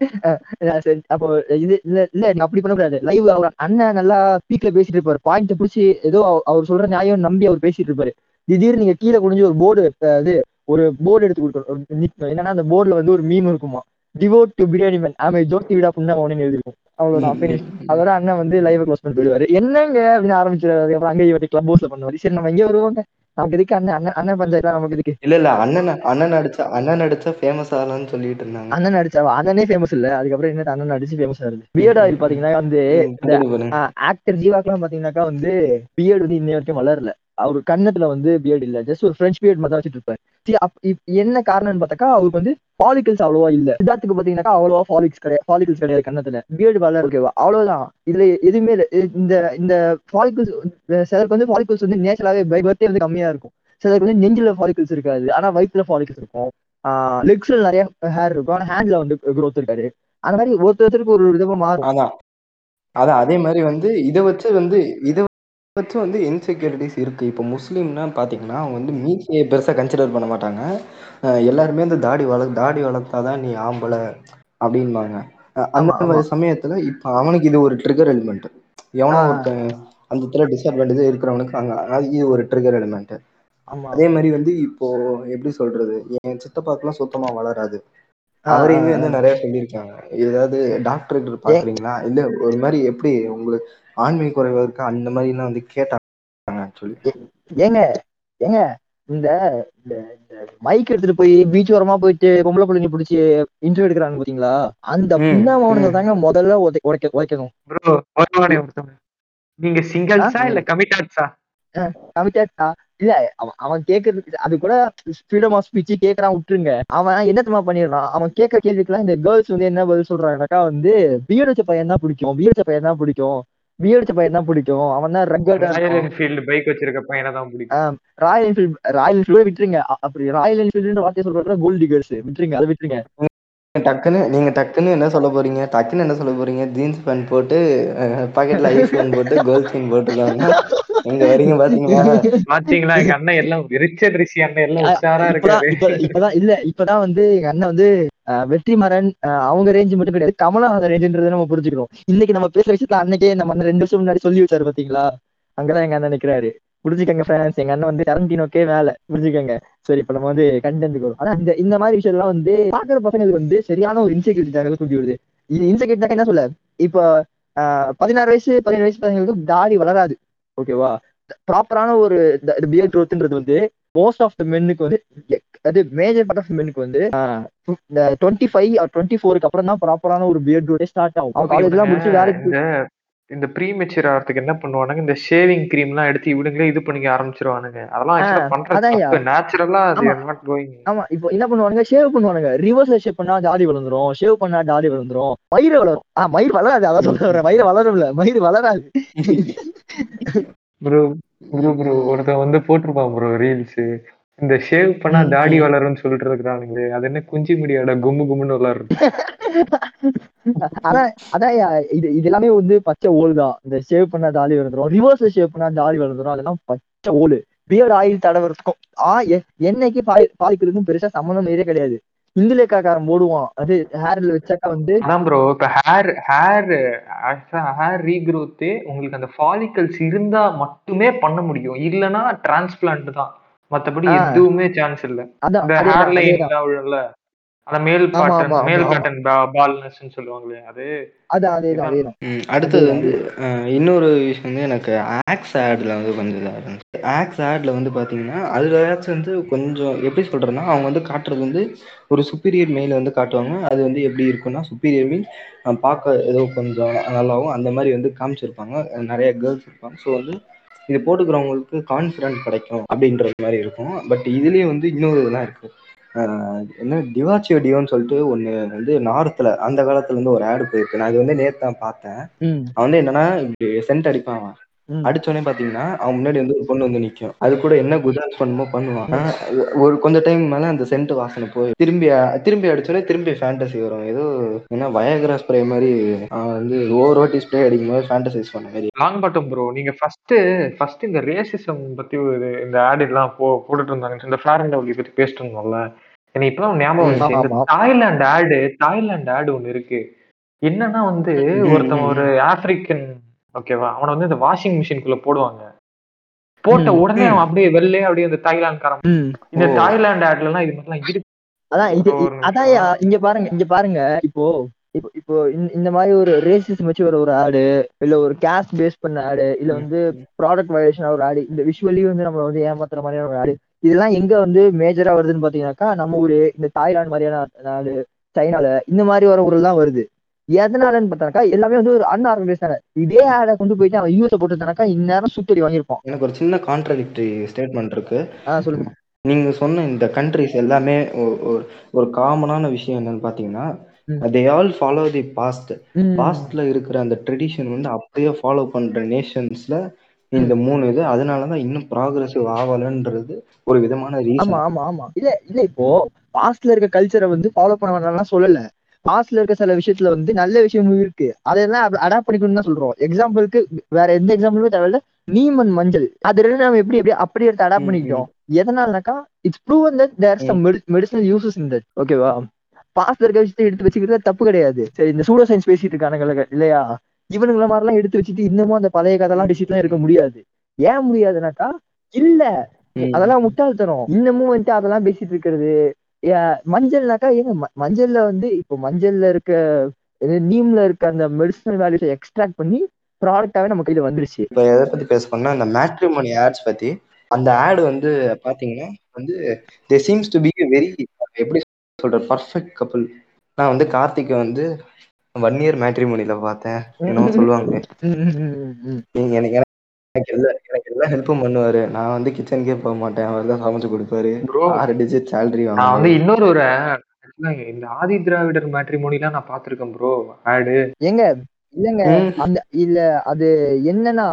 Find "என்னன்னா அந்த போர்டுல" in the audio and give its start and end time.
12.32-12.98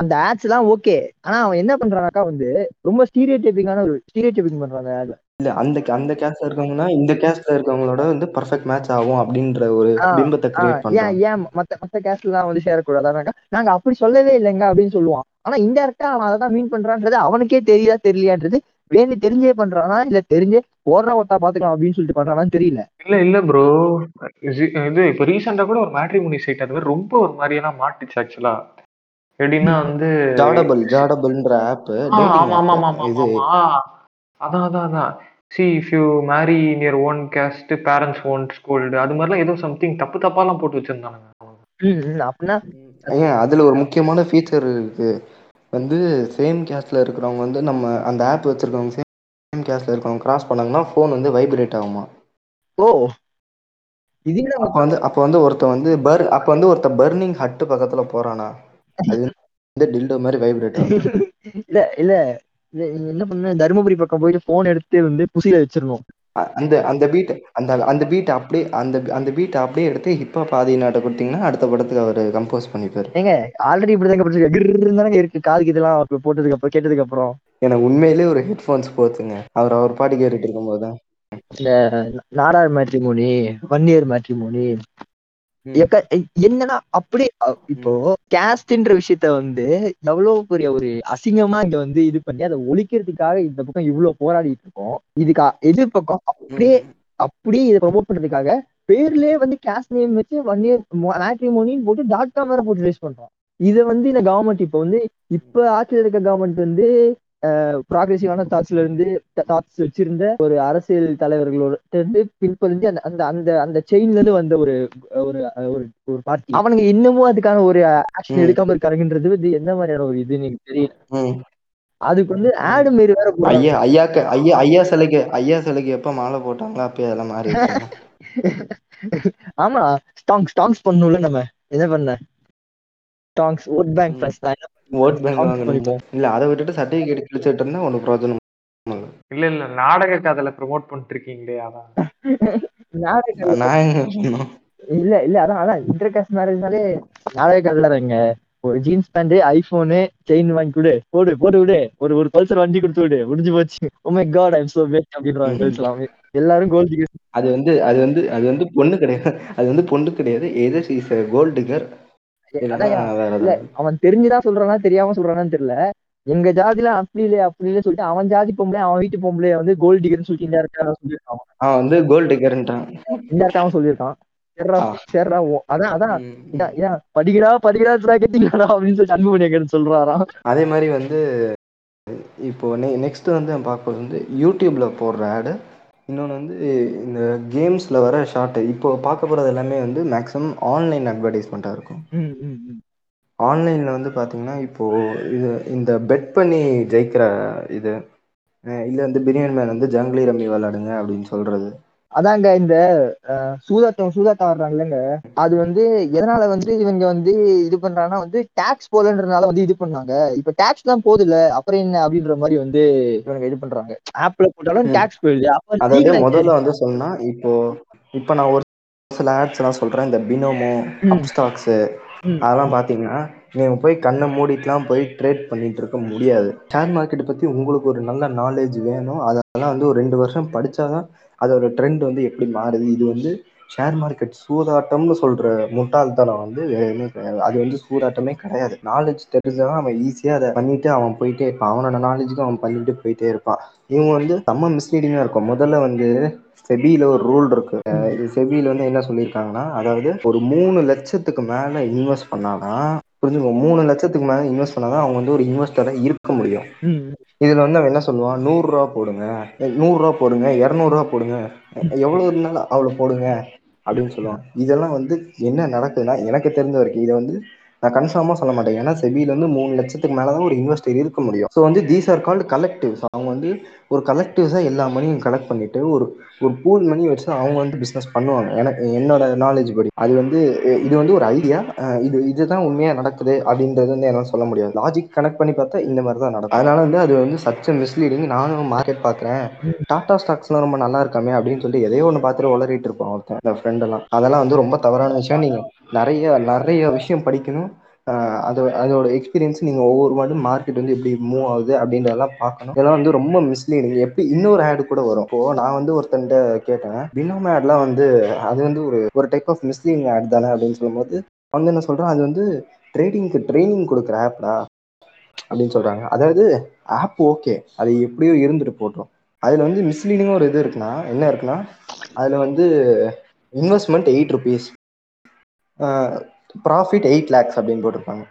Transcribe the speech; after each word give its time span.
அந்த 0.00 0.12
ஆட்ஸ் 0.26 0.46
எல்லாம் 0.46 0.68
ஓகே 0.74 0.96
ஆனா 1.26 1.38
அவன் 1.46 1.60
என்ன 1.62 1.72
பண்றானாக்கா 1.82 2.22
வந்து 2.30 2.48
ரொம்ப 2.82 3.04
ஸ்டீரியோ 3.10 3.38
டைப்பிங்கான 3.44 3.84
ஒரு 3.88 3.96
ஸ்டீரியோ 4.08 4.32
டைப்பிங் 4.36 4.62
பண்றான் 4.62 4.82
அந்த 4.84 4.94
ad. 5.02 5.12
இல்ல 5.40 5.50
அந்த 5.60 5.78
அந்த 5.94 6.12
கேஸ்ட்ல 6.14 6.46
இருக்கவங்கன்னா 6.46 6.84
இந்த 6.94 7.12
கேஸ்ட்ல 7.22 7.54
இருக்கவங்களோட 7.54 8.02
வந்து 8.06 8.26
பர்ஃபெக்ட் 8.36 8.68
மேட்ச் 8.70 8.90
ஆகும் 8.94 9.18
அப்படின்ற 9.22 9.66
ஒரு 9.78 9.90
ஆ, 9.98 10.06
பிம்பத்தை 10.18 10.48
ஆ, 10.50 10.54
கிரியேட் 10.54 10.86
ஏன் 11.00 11.16
ஏன் 11.24 11.42
மத்த 11.56 11.76
மத்த 11.80 11.96
கேஸ்ட்ல 12.04 12.30
எல்லாம் 12.30 12.46
வந்து 12.48 12.62
சேரக்கூடாதானாக்கா 12.64 13.32
நாங்க 13.54 13.70
அப்படி 13.74 13.96
சொல்லவே 13.98 14.32
இல்லைங்க 14.38 14.64
அப்படின்னு 14.68 14.94
சொல்லுவான். 14.96 15.26
ஆனா 15.44 15.56
இன்டெரக்டா 15.64 16.06
அவன் 16.12 16.26
அதை 16.28 16.38
தான் 16.38 16.54
மீன் 16.54 16.70
பண்றான்றது 16.72 17.16
அவனுக்கே 17.22 17.60
தெரியுதா 17.68 17.96
தெரியலையான்றது 18.06 18.58
வேண்டி 18.90 19.14
தெரிஞ்சே 19.18 19.52
பண்றானா 19.60 19.98
இல்ல 20.08 20.20
தெரிஞ்சே 20.32 20.60
போடுறா 20.86 21.14
ஒத்தா 21.20 21.36
பாத்துக்கலாம் 21.38 21.74
அப்படின்னு 21.74 21.96
சொல்லிட்டு 21.96 22.18
பண்றானான்னு 22.18 22.54
தெரியல. 22.56 22.80
இல்ல 23.04 23.16
இல்ல 23.24 23.38
ப்ரோ 23.46 23.64
இது 24.46 24.64
இப்ப 25.12 25.26
ரீசெண்டா 25.30 25.66
கூட 25.66 25.80
ஒரு 25.84 25.92
மேட்ரிமோனி 25.96 26.40
சைட் 26.44 26.64
அது 26.64 26.74
மாதிரி 26.74 26.92
ரொம்ப 26.92 27.12
ஒரு 27.24 27.34
மாதிரியெல்லாம் 27.38 27.80
மாட்டுச்சு 27.82 28.18
ஆக்சுவலா 28.22 28.54
எப்படின்னா 29.40 29.74
வந்து 29.82 30.08
ஜாடபிள் 30.38 30.82
ஜாடபிள்ன்ற 30.92 31.54
ஆப் 31.66 31.90
ஆ, 31.96 32.00
ஆமா 32.18 32.38
ஆமா 32.54 32.74
ஆமா 32.76 32.88
ஆமா 32.92 33.06
இது. 33.10 33.26
ஆமா 33.26 33.82
அதான் 34.40 34.64
அதான் 34.66 34.86
அதான். 34.88 35.12
See 35.52 35.64
if 35.76 35.90
you 35.92 36.02
marry 36.30 36.58
in 36.70 36.84
your 36.84 36.98
own 37.02 37.20
caste 37.34 37.72
parents 37.86 38.24
own 38.26 38.44
schooled 38.56 38.96
அது 38.98 39.14
மாதிரிலாம் 39.14 39.44
ஏதோ 39.44 39.54
சம்திங் 39.62 39.96
தப்பு 39.96 40.18
தப்பாலாம் 40.18 40.60
போட்டு 40.60 40.78
வச்சிருந்தானுங்க. 40.78 41.28
ம், 41.80 41.96
ம், 42.04 42.20
அப்படின்னா 42.26 42.56
ஏன் 43.06 43.36
அதுல 43.40 43.64
ஒரு 43.64 43.76
முக்கியமான 43.82 44.20
ஃபீச்சர் 44.28 44.66
இருக்கு. 44.72 45.10
வந்து 45.72 45.96
சேம் 46.36 46.60
கேஸ்ட்ல 46.68 47.02
இருக்கிறவங்க 47.04 47.42
வந்து 47.42 47.60
நம்ம 47.62 47.92
அந்த 48.04 48.22
ஆப் 48.26 48.48
வச்சிருக்கவங்க 48.48 48.94
சேம் 48.96 49.04
கேஸ்ட்ல 49.66 49.92
இருக்கவங்க 49.92 50.22
கிராஸ் 50.22 50.48
பண்ணாங்கன்னா 50.48 50.82
ஃபோன் 50.90 51.10
வந்து 51.10 51.30
வைப்ரேட் 51.30 51.76
ஆகுமா? 51.78 52.04
ஓ. 52.78 52.86
இது 54.26 54.40
என்ன? 54.42 54.54
அப்ப 54.60 54.78
வந்து 54.78 54.96
அப்ப 55.02 55.18
வந்து 55.20 55.40
ஒருத்தன் 55.40 55.74
வந்து 55.74 55.90
பர் 56.02 56.24
அப்ப 56.28 56.48
வந்து 56.52 56.68
ஒருத்த 56.68 56.88
பர்னிங் 57.00 57.36
ஹட்டு 57.40 57.64
பக்கத்துல 57.64 58.02
போறானா? 58.12 58.48
அது 58.98 59.20
வந்து 59.76 59.86
டில்டோ 59.92 60.18
மாதிரி 60.18 60.38
வைப்ரேட் 60.44 60.78
ஆகும் 60.78 60.90
இல்ல 61.62 61.80
இல்ல. 61.96 62.12
என்ன 63.10 63.24
பண்ண 63.24 63.54
தருமபுரி 63.62 63.96
பக்கம் 63.98 64.22
போயிட்டு 64.22 64.48
போன் 64.50 64.70
எடுத்து 64.72 65.02
வந்து 65.08 65.24
புசியில 65.34 65.60
வச்சிடணும். 65.62 66.04
அந்த 66.60 66.74
அந்த 66.90 67.04
பீட் 67.12 67.30
அந்த 67.52 67.76
அந்த 67.90 68.04
பீட் 68.10 68.30
அப்படியே 68.30 68.64
அந்த 68.80 68.96
அந்த 69.18 69.30
பீட் 69.36 69.56
அப்படியே 69.62 69.88
எடுத்து 69.90 70.16
ஹிப்ஹாப் 70.20 70.52
ஆதி 70.58 70.72
நாட்டை 70.76 71.00
கொடுத்தீங்கன்னா 71.00 71.46
அடுத்த 71.48 71.66
படத்துக்கு 71.66 72.02
அவர் 72.04 72.20
கம்போஸ் 72.36 72.72
பண்ணிப்பாரு. 72.72 73.08
ஏங்க 73.20 73.34
ஆல்ரெடி 73.70 73.94
இப்படிதாங்க 73.96 75.20
இருக்கு. 75.20 75.40
காதுக்கு 75.48 75.72
இதெல்லாம் 75.74 76.00
அப்ப 76.02 76.20
போட்டதுக்கு 76.26 76.56
அப்புறம் 76.56 76.74
கேட்டதுக்கு 76.76 77.06
அப்புறம் 77.06 77.32
எனக்கு 77.66 77.86
உண்மையிலேயே 77.88 78.30
ஒரு 78.32 78.40
ஹெட்ஃபோன்ஸ் 78.48 78.88
போத்துங்க 78.96 79.36
அவர் 79.52 79.76
அவர் 79.78 79.98
பாட்டு 80.00 80.20
கேட்டுட்டு 80.22 80.46
இருக்கும்போது 80.46 80.82
தான் 80.84 80.96
இந்த 81.54 81.70
Nadar 82.40 82.70
matrimony 82.76 83.30
one 83.76 83.88
year 83.90 84.06
matrimony 84.12 84.66
என்னன்னா 86.40 86.76
அப்படியே 86.90 87.30
அ- 87.44 87.56
இப்போ 87.68 87.92
கேஸ்ட்ன்ற 88.30 88.92
விஷயத்த 88.98 89.26
வந்து 89.32 89.66
எவ்வளவு 90.04 90.44
பெரிய 90.46 90.68
ஒரு 90.72 90.90
அசிங்கமா 91.12 91.58
இங்க 91.64 91.76
வந்து 91.78 92.00
இது 92.06 92.20
பண்ணி 92.22 92.42
அதை 92.42 92.58
ஒழிக்கிறதுக்காக 92.68 93.36
இந்த 93.44 93.60
பக்கம் 93.62 93.86
இவ்வளவு 93.86 94.20
போராடிட்டு 94.20 94.64
இருக்கோம். 94.66 94.96
இதுக்கா 95.20 95.46
எதிர் 95.62 95.90
பக்கம் 95.90 96.22
அப்படியே 96.32 96.76
அப்படியே 97.20 97.64
இதை 97.66 97.78
ப்ரொமோட் 97.82 98.08
பண்றதுக்காக 98.08 98.48
பேர்லயே 98.88 99.36
வந்து 99.38 99.58
கேஸ்ட் 99.66 99.94
நேம் 99.94 100.14
வச்சு 100.14 100.36
ஒன் 100.46 100.64
இயர் 100.64 100.82
மேட்ரிமோனின்னு 101.20 101.84
போட்டு 101.84 102.02
டாட் 102.06 102.32
காம் 102.32 102.48
வேற 102.48 102.62
போட்டு 102.62 102.82
ரிலீஸ் 102.82 103.04
பண்றோம். 103.04 103.30
இதை 103.60 103.82
வந்து 103.84 104.06
இந்த 104.08 104.22
கவர்மெண்ட் 104.22 104.60
இப்போ 104.60 104.78
வந்து 104.78 104.98
இப்ப 105.30 105.70
ஆட்சியில் 105.70 106.02
இருக்க 106.02 106.20
கவர்மெண்ட் 106.20 106.60
வந்து 106.62 106.86
ப்ராக்ரெசிவான 107.90 108.44
தாட்ஸ்ல 108.50 108.82
இருந்து 108.82 109.06
தாட்ஸ் 109.42 109.82
வச்சிருந்த 109.82 110.24
ஒரு 110.38 110.54
அரசியல் 110.66 111.08
தலைவர்களோட 111.20 111.74
இருந்து 111.94 112.20
பின்பற்றி 112.40 112.86
அந்த 112.86 113.02
அந்த 113.08 113.20
அந்த 113.30 113.50
அந்த 113.64 113.78
செயின்ல 113.90 114.18
இருந்து 114.18 114.38
வந்த 114.38 114.54
ஒரு 114.62 114.74
ஒரு 115.24 115.40
ஒரு 116.08 116.20
பார்ட்டி 116.28 116.56
அவனுங்க 116.58 116.84
இன்னமும் 116.92 117.30
அதுக்கான 117.30 117.64
ஒரு 117.64 117.82
ஆக்ஷன். 118.10 118.42
எடுக்காம 118.44 118.72
இருக்காருன்றது 118.74 119.34
வந்து 119.34 119.50
எந்த 119.58 119.70
மாதிரியான 119.78 120.06
ஒரு 120.06 120.18
இது 120.24 120.38
எனக்கு 120.40 120.58
தெரியல. 120.64 120.94
அதுக்கு 122.00 122.32
வந்து 122.34 122.50
ஆடு 122.70 122.88
மாரி 122.92 123.12
வேற. 123.14 123.28
ஐயா 123.52 123.74
ஐயாக்கு 123.84 124.20
ஐயா 124.34 124.54
ஐயா 124.64 124.82
சிலைக்கு 124.90 125.20
ஐயா 125.38 125.58
சிலைக்கு 125.62 125.90
எப்ப 125.98 126.12
மாலை 126.14 126.38
போட்டாங்களோ 126.40 126.84
அப்பயே 126.86 127.08
அதெல்லாம் 127.08 127.32
மாறி 127.32 127.52
ஆமா 129.64 129.82
ஸ்டாங்ஸ் 130.20 130.52
ஸ்டாங்ஸ் 130.52 130.84
பண்ணணும்ல 130.86 131.18
நம்ம 131.24 131.40
என்ன 131.74 131.84
பண்ண 131.88 132.10
ஸ்டாங்ஸ் 133.36 133.66
ஓட் 133.74 133.92
பேங்க். 133.98 134.16
ஃபர்ஸ்ட் 134.20 134.46
என்ன 134.46 134.66
ஓட் 134.90 135.20
பேங்க் 135.22 135.40
வாங்கணும். 135.40 136.00
இல்ல 136.12 136.26
அதை 136.30 136.44
விட்டுட்டு 136.48 136.76
சர்டிபிகேட் 136.78 137.26
கிழிச்சிட்டு 137.26 137.62
இருந்தா 137.62 137.84
ஒன்றும் 137.86 138.04
பிரயோஜனம் 138.04 138.42
இல்லை. 138.86 139.08
இல்ல 139.34 139.66
நாடக 139.80 140.18
கதையில 140.20 140.50
ப்ரோமோட் 140.58 140.88
பண்ணிட்டு 140.90 141.14
இருக்கீங்களே 141.14 141.58
அதான் 141.66 141.88
இல்ல 144.96 145.14
இல்ல 145.26 145.36
அதான் 145.44 145.60
அதான் 145.62 145.80
இன்டர் 145.86 146.12
காஸ்ட் 146.14 146.36
மேரேஜ்னாலே 146.36 146.82
நாடக 147.34 147.60
கதைங்க 147.68 148.16
ஒரு 148.64 148.78
ஜீன்ஸ் 148.78 149.10
பேண்ட் 149.14 149.34
ஐபோனு 149.48 149.98
செயின் 150.28 150.52
வாங்கி 150.52 150.72
கொடு. 150.72 150.92
போடு 151.10 151.32
போட்டு 151.42 151.58
விடு. 151.62 151.78
ஒரு 152.00 152.12
ஒரு 152.16 152.28
பல்சர் 152.34 152.60
வண்டி 152.60 152.78
கொடுத்து 152.80 153.04
விடு. 153.04 153.18
முடிஞ்சு 153.30 153.52
போச்சு. 153.52 153.84
ஓ 154.04 154.12
my 154.16 154.24
god 154.28 154.56
I'm 154.58 154.72
so 154.74 154.84
back 154.92 155.16
அப்படின்றாங்க 155.16 155.66
எல்லாமே. 155.72 156.06
எல்லாரும் 156.34 156.72
கோல்டு 156.72 157.06
அது 157.34 157.46
வந்து 157.50 157.72
அது 157.82 157.98
வந்து 158.00 158.22
அது 158.30 158.44
வந்து 158.46 158.66
பொண்ணு 158.74 158.96
கிடையாது. 159.02 159.30
அது 159.56 159.66
வந்து 159.68 159.84
பொண்ணு 159.92 160.10
கிடையாது. 160.12 160.48
எதர் 160.64 160.90
இஸ் 160.96 161.12
கோல்டு 161.34 161.62
கர் 161.70 161.86
அவன் 163.72 163.98
தெரிஞ்சுதான் 164.02 164.40
சொல்றானா 164.44 164.76
தெரியாம 164.76 165.12
சொல்றானான்னு 165.12 165.48
தெரியல. 165.48 165.90
எங்க 166.22 166.52
ஜாதில 166.52 166.84
அப்படி 166.84 167.24
இல்லையே 167.24 167.38
அப்படி 167.38 167.70
இல்லையே 167.70 167.80
சொல்லிட்டு 167.80 168.10
அவன் 168.10 168.28
ஜாதி 168.28 168.54
பொம்பளை 168.58 168.74
அவன் 168.74 168.98
வீட்டு 168.98 169.18
பொம்பளை 169.18 169.54
வந்து 169.54 169.76
கோல்டு 169.76 170.08
டிகர்னு 170.08 170.22
சொல்லிட்டு 170.22 170.44
இந்த 170.44 170.66
சொல்லியிருக்கான். 170.82 171.50
அவன் 171.56 171.76
வந்து 171.76 172.06
கோல்டு 172.06 172.34
கர்ன்ட்டான் 172.34 172.98
இந்த 173.30 173.46
அவன் 173.52 173.72
சொல்லியிருக்கான். 173.72 174.12
சரிடா 175.12 175.36
ஓ- 175.36 175.62
அதான் 175.72 175.94
அதான். 175.96 176.20
ஏன், 176.74 176.98
படிக்கிறா 177.18 177.56
படிக்கிறா 177.62 178.16
கேட்டீங்களா 178.16 178.66
அப்படின்னு 178.66 178.94
சொல்லி 178.94 179.06
அன்பு 179.06 179.30
பண்ணி 179.30 179.46
சொல்றாராம். 179.76 180.22
அதே 180.42 180.64
மாதிரி 180.64 180.88
வந்து 180.88 181.52
இப்போ 182.40 182.76
நெக்ஸ்ட் 182.76 183.30
வந்து 183.30 183.58
பார்க்கறது 183.58 183.80
வந்து 183.84 184.26
யூடியூப்ல 184.40 184.92
போடுற 185.00 185.24
ஆடு 185.24 185.56
இன்னொன்று 186.08 186.34
வந்து 186.34 186.56
இந்த 187.04 187.20
கேம்ஸில் 187.54 188.04
வர 188.04 188.16
ஷார்ட் 188.24 188.58
இப்போ 188.72 188.88
பார்க்க 189.06 189.28
போகிறது 189.28 189.50
எல்லாமே 189.52 189.78
வந்து 189.80 190.02
மேக்ஸிமம் 190.12 190.52
ஆன்லைன் 190.72 191.06
அட்வர்டைஸ்மெண்ட்டாக 191.12 191.76
இருக்கும். 191.76 192.02
ஆன்லைனில் 193.38 193.96
வந்து 193.96 194.10
பார்த்தீங்கன்னா 194.10 194.56
இப்போது 194.66 195.00
இது 195.36 195.48
இந்த 195.74 195.92
பெட் 196.10 196.28
பண்ணி 196.32 196.60
ஜெயிக்கிற 196.92 197.24
இது 197.78 197.92
இல்லை 198.86 199.02
வந்து 199.04 199.20
பிரியாணி 199.26 199.54
மேன் 199.56 199.72
வந்து 199.74 199.88
ஜங்கிலி 199.88 200.22
ரம்மி 200.28 200.46
விளாடுங்க 200.52 200.92
அப்படின்னு 201.00 201.26
சொல்கிறது 201.32 201.68
அதாங்க 202.16 202.48
இந்த 202.58 202.74
சூதாட்டம் 203.66 204.12
சூதாட்டம் 204.14 204.48
ஆடுறாங்கல்லங்க. 204.48 204.98
அது 205.42 205.54
வந்து 205.56 205.82
எதனால 206.12 206.42
வந்து 206.48 206.70
இவங்க 206.82 207.04
வந்து 207.06 207.32
இது 207.66 207.76
பண்றாங்கன்னா 207.76 208.20
வந்து 208.24 208.40
டாக்ஸ் 208.54 208.92
போலன்றதுனால 208.94 209.48
வந்து 209.50 209.64
இது 209.66 209.74
பண்ணாங்க. 209.74 210.12
இப்ப 210.40 210.54
டாக்ஸ் 210.56 210.88
தான் 210.90 211.04
போகுதுல்ல 211.06 211.38
அப்புறம் 211.58 211.82
என்ன 211.84 211.96
அப்படின்ற 212.04 212.36
மாதிரி 212.36 212.58
வந்து 212.64 212.82
இவங்க 213.20 213.46
இது 213.50 213.58
பண்றாங்க. 213.58 213.92
ஆப்ல 214.26 214.48
போட்டாலும். 214.54 214.92
டாக்ஸ் 214.96 215.22
போயிடுது. 215.22 215.48
அதாவது 215.78 216.22
முதல்ல 216.26 216.58
வந்து 216.58 216.74
சொன்னா 216.82 217.10
இப்போ 217.32 217.52
இப்போ 218.14 218.34
நான் 218.34 218.52
ஒரு 218.52 218.64
சில 219.10 219.30
ஆட்ஸ் 219.40 219.60
எல்லாம் 219.60 219.80
சொல்றேன். 219.80 220.08
இந்த 220.08 220.20
பினோமோ 220.28 220.70
ம். 222.26 222.38
அதெல்லாம் 222.42 222.72
பாத்தீங்கன்னா 222.74 223.18
நீங்க 223.52 223.74
போய் 223.82 223.94
கண்ணை 223.98 224.26
மூடிட்டுலாம் 224.28 224.86
போய் 224.86 225.02
ட்ரேட் 225.18 225.42
பண்ணிட்டு 225.48 225.80
இருக்க 225.82 225.98
முடியாது. 226.06 226.48
ஷேர் 226.72 226.94
மார்க்கெட் 226.96 227.28
பத்தி 227.28 227.44
உங்களுக்கு 227.52 227.90
ஒரு 227.92 228.00
நல்ல 228.02 228.28
நாலேஜ் 228.40 228.78
வேணும். 228.88 229.20
அதெல்லாம் 229.28 229.72
வந்து 229.72 229.86
ஒரு 229.86 229.96
ரெண்டு 230.00 230.16
வருஷம் 230.16 230.50
படிச்சாதான் 230.54 231.06
அதோட 231.40 231.66
ட்ரெண்ட் 231.78 232.02
வந்து 232.04 232.22
எப்படி 232.22 232.46
மாறுது? 232.52 232.86
இது 232.94 233.04
வந்து 233.06 233.30
ஷேர் 233.76 233.96
மார்க்கெட் 234.00 234.34
சூதாட்டம்னு 234.42 235.14
சொல்ற 235.22 235.44
முட்டாள்தனம் 235.70 236.42
வந்து 236.44 236.62
எதுவுமே 236.76 237.06
கிடையாது. 237.08 237.40
அது 237.40 237.56
வந்து 237.58 237.78
சூதாட்டமே 237.86 238.32
கிடையாது. 238.42 238.74
நாலேஜ் 238.84 239.24
தெரிஞ்சவன் 239.34 239.80
அவன் 239.80 239.98
ஈஸியா 240.06 240.34
அதை 240.34 240.48
பண்ணிட்டு 240.50 240.90
அவன் 240.90 241.16
போயிட்டே 241.20 241.46
இருப்பான். 241.48 241.72
அவனோட 241.74 242.00
நாலேஜுக்கு 242.08 242.44
அவன் 242.46 242.60
பண்ணிட்டு 242.60 242.94
போயிட்டே 243.02 243.28
இருப்பான். 243.28 243.62
இவங்க 243.86 244.12
வந்து 244.12 244.36
செம்ம 244.50 244.70
மிஸ்லீடிங்கா 244.76 245.24
இருக்கும். 245.24 245.50
முதல்ல 245.52 245.80
வந்து 245.80 246.08
செபியில 246.70 247.04
ஒரு 247.04 247.22
ரூல் 247.24 247.50
இருக்கு. 247.50 247.78
இது 248.14 248.24
செபியில 248.36 248.70
வந்து 248.72 248.88
என்ன 248.90 249.00
சொல்லியிருக்காங்கன்னா 249.08 249.64
அதாவது 249.72 250.10
ஒரு 250.22 250.38
மூணு 250.52 250.78
லட்சத்துக்கு 250.82 251.42
மேல 251.42 251.82
இன்வெஸ்ட் 251.92 252.32
பண்ணாதான் 252.32 252.88
புரிஞ்சுக்கோ? 253.26 253.52
மூணு 253.52 253.82
லட்சத்துக்கு 253.82 254.28
மேல 254.28 254.42
இன்வெஸ்ட் 254.42 254.76
பண்ணாதான் 254.76 255.04
அவங்க 255.04 255.14
வந்து 255.14 255.32
ஒரு 255.32 255.44
இன்வெஸ்டரா 255.44 256.02
இருக்க 256.02 256.32
முடியும். 256.32 256.66
இதுல 257.44 257.56
வந்து 257.56 257.78
அவன் 257.78 257.90
என்ன 257.92 258.02
சொல்லுவான்? 258.06 258.36
நூறு 258.36 258.68
ரூபா 258.68 258.86
போடுங்க. 258.86 259.24
நூறு 259.76 259.98
ரூபா 259.98 260.10
போடுங்க. 260.18 260.52
இருநூறு 260.54 260.96
ரூபா 260.96 261.02
போடுங்க. 261.02 261.36
எவ்வளவு 261.96 262.26
இருந்தாலும் 262.26 262.66
அவ்வளவு 262.68 262.96
போடுங்க 262.96 263.44
அப்படின்னு 263.86 264.14
சொல்லுவான். 264.16 264.42
இதெல்லாம் 264.54 264.90
வந்து 264.90 265.14
என்ன 265.38 265.66
நடக்குதுன்னா 265.66 266.24
எனக்கு 266.24 266.48
தெரிஞ்ச 266.48 266.70
வரைக்கும் 266.70 267.02
இதை 267.02 267.14
வந்து 267.14 267.34
நான் 267.82 267.92
கன்ஃபார்மா 267.92 268.32
சொல்ல 268.32 268.52
மாட்டேன். 268.54 268.78
ஏன்னா 268.82 268.92
செபியில 269.00 269.26
வந்து 269.26 269.48
மூணு 269.48 269.74
லட்சத்துக்கு 269.74 270.16
மேலதான் 270.20 270.44
ஒரு 270.44 270.54
இன்வெஸ்டர் 270.54 271.00
இருக்க 271.02 271.20
முடியும். 271.22 271.48
ஸோ 271.56 271.60
வந்து 271.60 271.80
தீஸ் 271.82 272.10
ஆர் 272.10 272.20
கால்டு 272.20 272.44
கலெக்டிவ்ஸ் 272.44 273.04
அவங்க 273.10 273.28
வந்து 273.28 273.50
ஒரு 273.94 274.00
கலெக்டிவ்ஸாக 274.08 274.68
எல்லா 274.70 274.84
மணியும் 274.94 275.24
கலெக்ட் 275.24 275.50
பண்ணிட்டு 275.50 275.80
ஒரு 275.94 276.06
ஒரு 276.44 276.54
பூல் 276.62 276.82
மணி 276.90 277.04
வச்சு 277.10 277.28
அவங்க 277.40 277.58
வந்து 277.62 277.76
பிஸ்னஸ் 277.82 278.08
பண்ணுவாங்க. 278.14 278.48
எனக்கு 278.60 278.82
என்னோட 278.98 279.22
நாலேஜ் 279.42 279.70
படி. 279.76 279.90
அது 280.04 280.12
வந்து 280.20 280.38
இது 280.86 280.94
வந்து 281.00 281.14
ஒரு 281.18 281.24
ஐடியா 281.34 281.58
இது 282.06 282.18
இதுதான் 282.32 282.64
உண்மையா 282.68 282.90
நடக்குது 282.98 283.34
அப்படின்றது 283.48 283.90
வந்து 283.94 284.08
என்னால் 284.10 284.30
சொல்ல 284.32 284.46
முடியாது. 284.50 284.72
லாஜிக் 284.80 285.14
கனெக்ட் 285.16 285.40
பண்ணி 285.40 285.54
பார்த்தா 285.60 285.80
இந்த 285.90 286.02
மாதிரி 286.06 286.22
தான் 286.24 286.36
நடக்கும். 286.36 286.56
அதனால 286.58 286.84
வந்து 286.86 287.00
அது 287.04 287.14
வந்து 287.22 287.38
சச்ச 287.46 287.76
மிஸ்லீடிங் 287.80 288.26
நானும் 288.34 288.72
மார்க்கெட் 288.74 289.04
பார்க்குறேன். 289.06 289.42
டாடா 289.92 290.16
ஸ்டாக்ஸ்லாம் 290.24 290.66
ரொம்ப 290.66 290.80
நல்லா 290.84 291.00
இருக்காமே 291.04 291.34
அப்படின்னு 291.38 291.62
சொல்லிட்டு 291.64 291.88
எதையோ 291.90 292.08
ஒன்று 292.10 292.24
பார்த்துட்டு 292.26 292.54
உளறிட்டு 292.56 292.90
இருப்பான் 292.90 293.14
ஒருத்தன் 293.14 293.42
இந்த 293.42 293.54
ஃப்ரெண்டெல்லாம் 293.60 294.06
அதெல்லாம் 294.18 294.44
வந்து 294.44 294.62
ரொம்ப 294.62 294.78
தவறான 294.86 295.18
விஷயம். 295.22 295.44
நீங்கள் 295.46 295.66
நிறைய 296.00 296.38
நிறைய 296.52 296.90
விஷயம் 296.98 297.26
படிக்கணும். 297.28 297.72
அது 298.48 298.60
அதோட 298.82 299.06
எக்ஸ்பீரியன்ஸ் 299.16 299.60
நீங்க 299.66 299.80
ஒவ்வொரு 299.82 300.12
வாட்டும் 300.18 300.44
மார்க்கெட் 300.46 300.78
வந்து 300.80 300.94
எப்படி 300.96 301.12
மூவ் 301.30 301.46
ஆகுது 301.52 301.72
அப்படின்றதெல்லாம் 301.78 302.34
பார்க்கணும். 302.42 302.74
இதெல்லாம் 302.74 302.96
வந்து 302.98 303.16
ரொம்ப 303.16 303.36
மிஸ்லீடிங் 303.48 303.96
எப்படி 304.04 304.24
இன்னொரு 304.34 304.62
ஆடு 304.66 304.82
கூட 304.90 305.00
வரும். 305.08 305.26
இப்போ 305.26 305.38
நான் 305.60 305.76
வந்து 305.78 305.92
ஒருத்தன்ட்ட 305.98 306.36
கேட்டேன். 306.68 307.00
பினோம் 307.16 307.48
ஆட்லாம் 307.54 307.82
வந்து 307.86 308.06
அது 308.50 308.60
வந்து 308.62 308.82
ஒரு 308.88 309.00
ஒரு 309.18 309.28
டைப் 309.32 309.50
ஆஃப் 309.54 309.64
மிஸ்லீடிங் 309.70 310.06
ஆட் 310.14 310.32
தானே 310.34 310.50
அப்படின்னு 310.52 310.78
சொல்லும்போது 310.80 311.14
அவங்க 311.52 311.58
வந்து 311.58 311.72
என்ன 311.74 311.84
சொல்றான்? 311.88 312.12
அது 312.12 312.22
வந்து 312.28 312.44
ட்ரேடிங்க்கு 312.94 313.40
ட்ரைனிங் 313.50 313.90
கொடுக்குற 313.90 314.16
ஆப்டா 314.26 314.54
அப்படின்னு 315.50 315.74
சொல்றாங்க. 315.76 316.04
அதாவது 316.14 316.44
ஆப் 317.00 317.20
ஓகே 317.30 317.54
அது 317.76 317.90
எப்படியோ 318.06 318.34
இருந்துட்டு 318.44 318.74
போட்டோம். 318.80 319.10
அதுல 319.42 319.66
வந்து 319.68 319.80
மிஸ்லீடிங்கும் 319.90 320.38
ஒரு 320.38 320.48
இது 320.50 320.62
இருக்குன்னா 320.64 320.92
என்ன 321.12 321.24
இருக்குன்னா 321.30 321.58
அதுல 322.14 322.38
வந்து 322.38 322.64
investment 323.54 324.08
eight 324.14 324.34
rupees 324.36 324.66
profit 326.64 327.06
eight 327.10 327.28
lakhs 327.28 327.58
அப்படின்னு 327.58 327.84
போட்டிருப்பாங்க. 327.84 328.24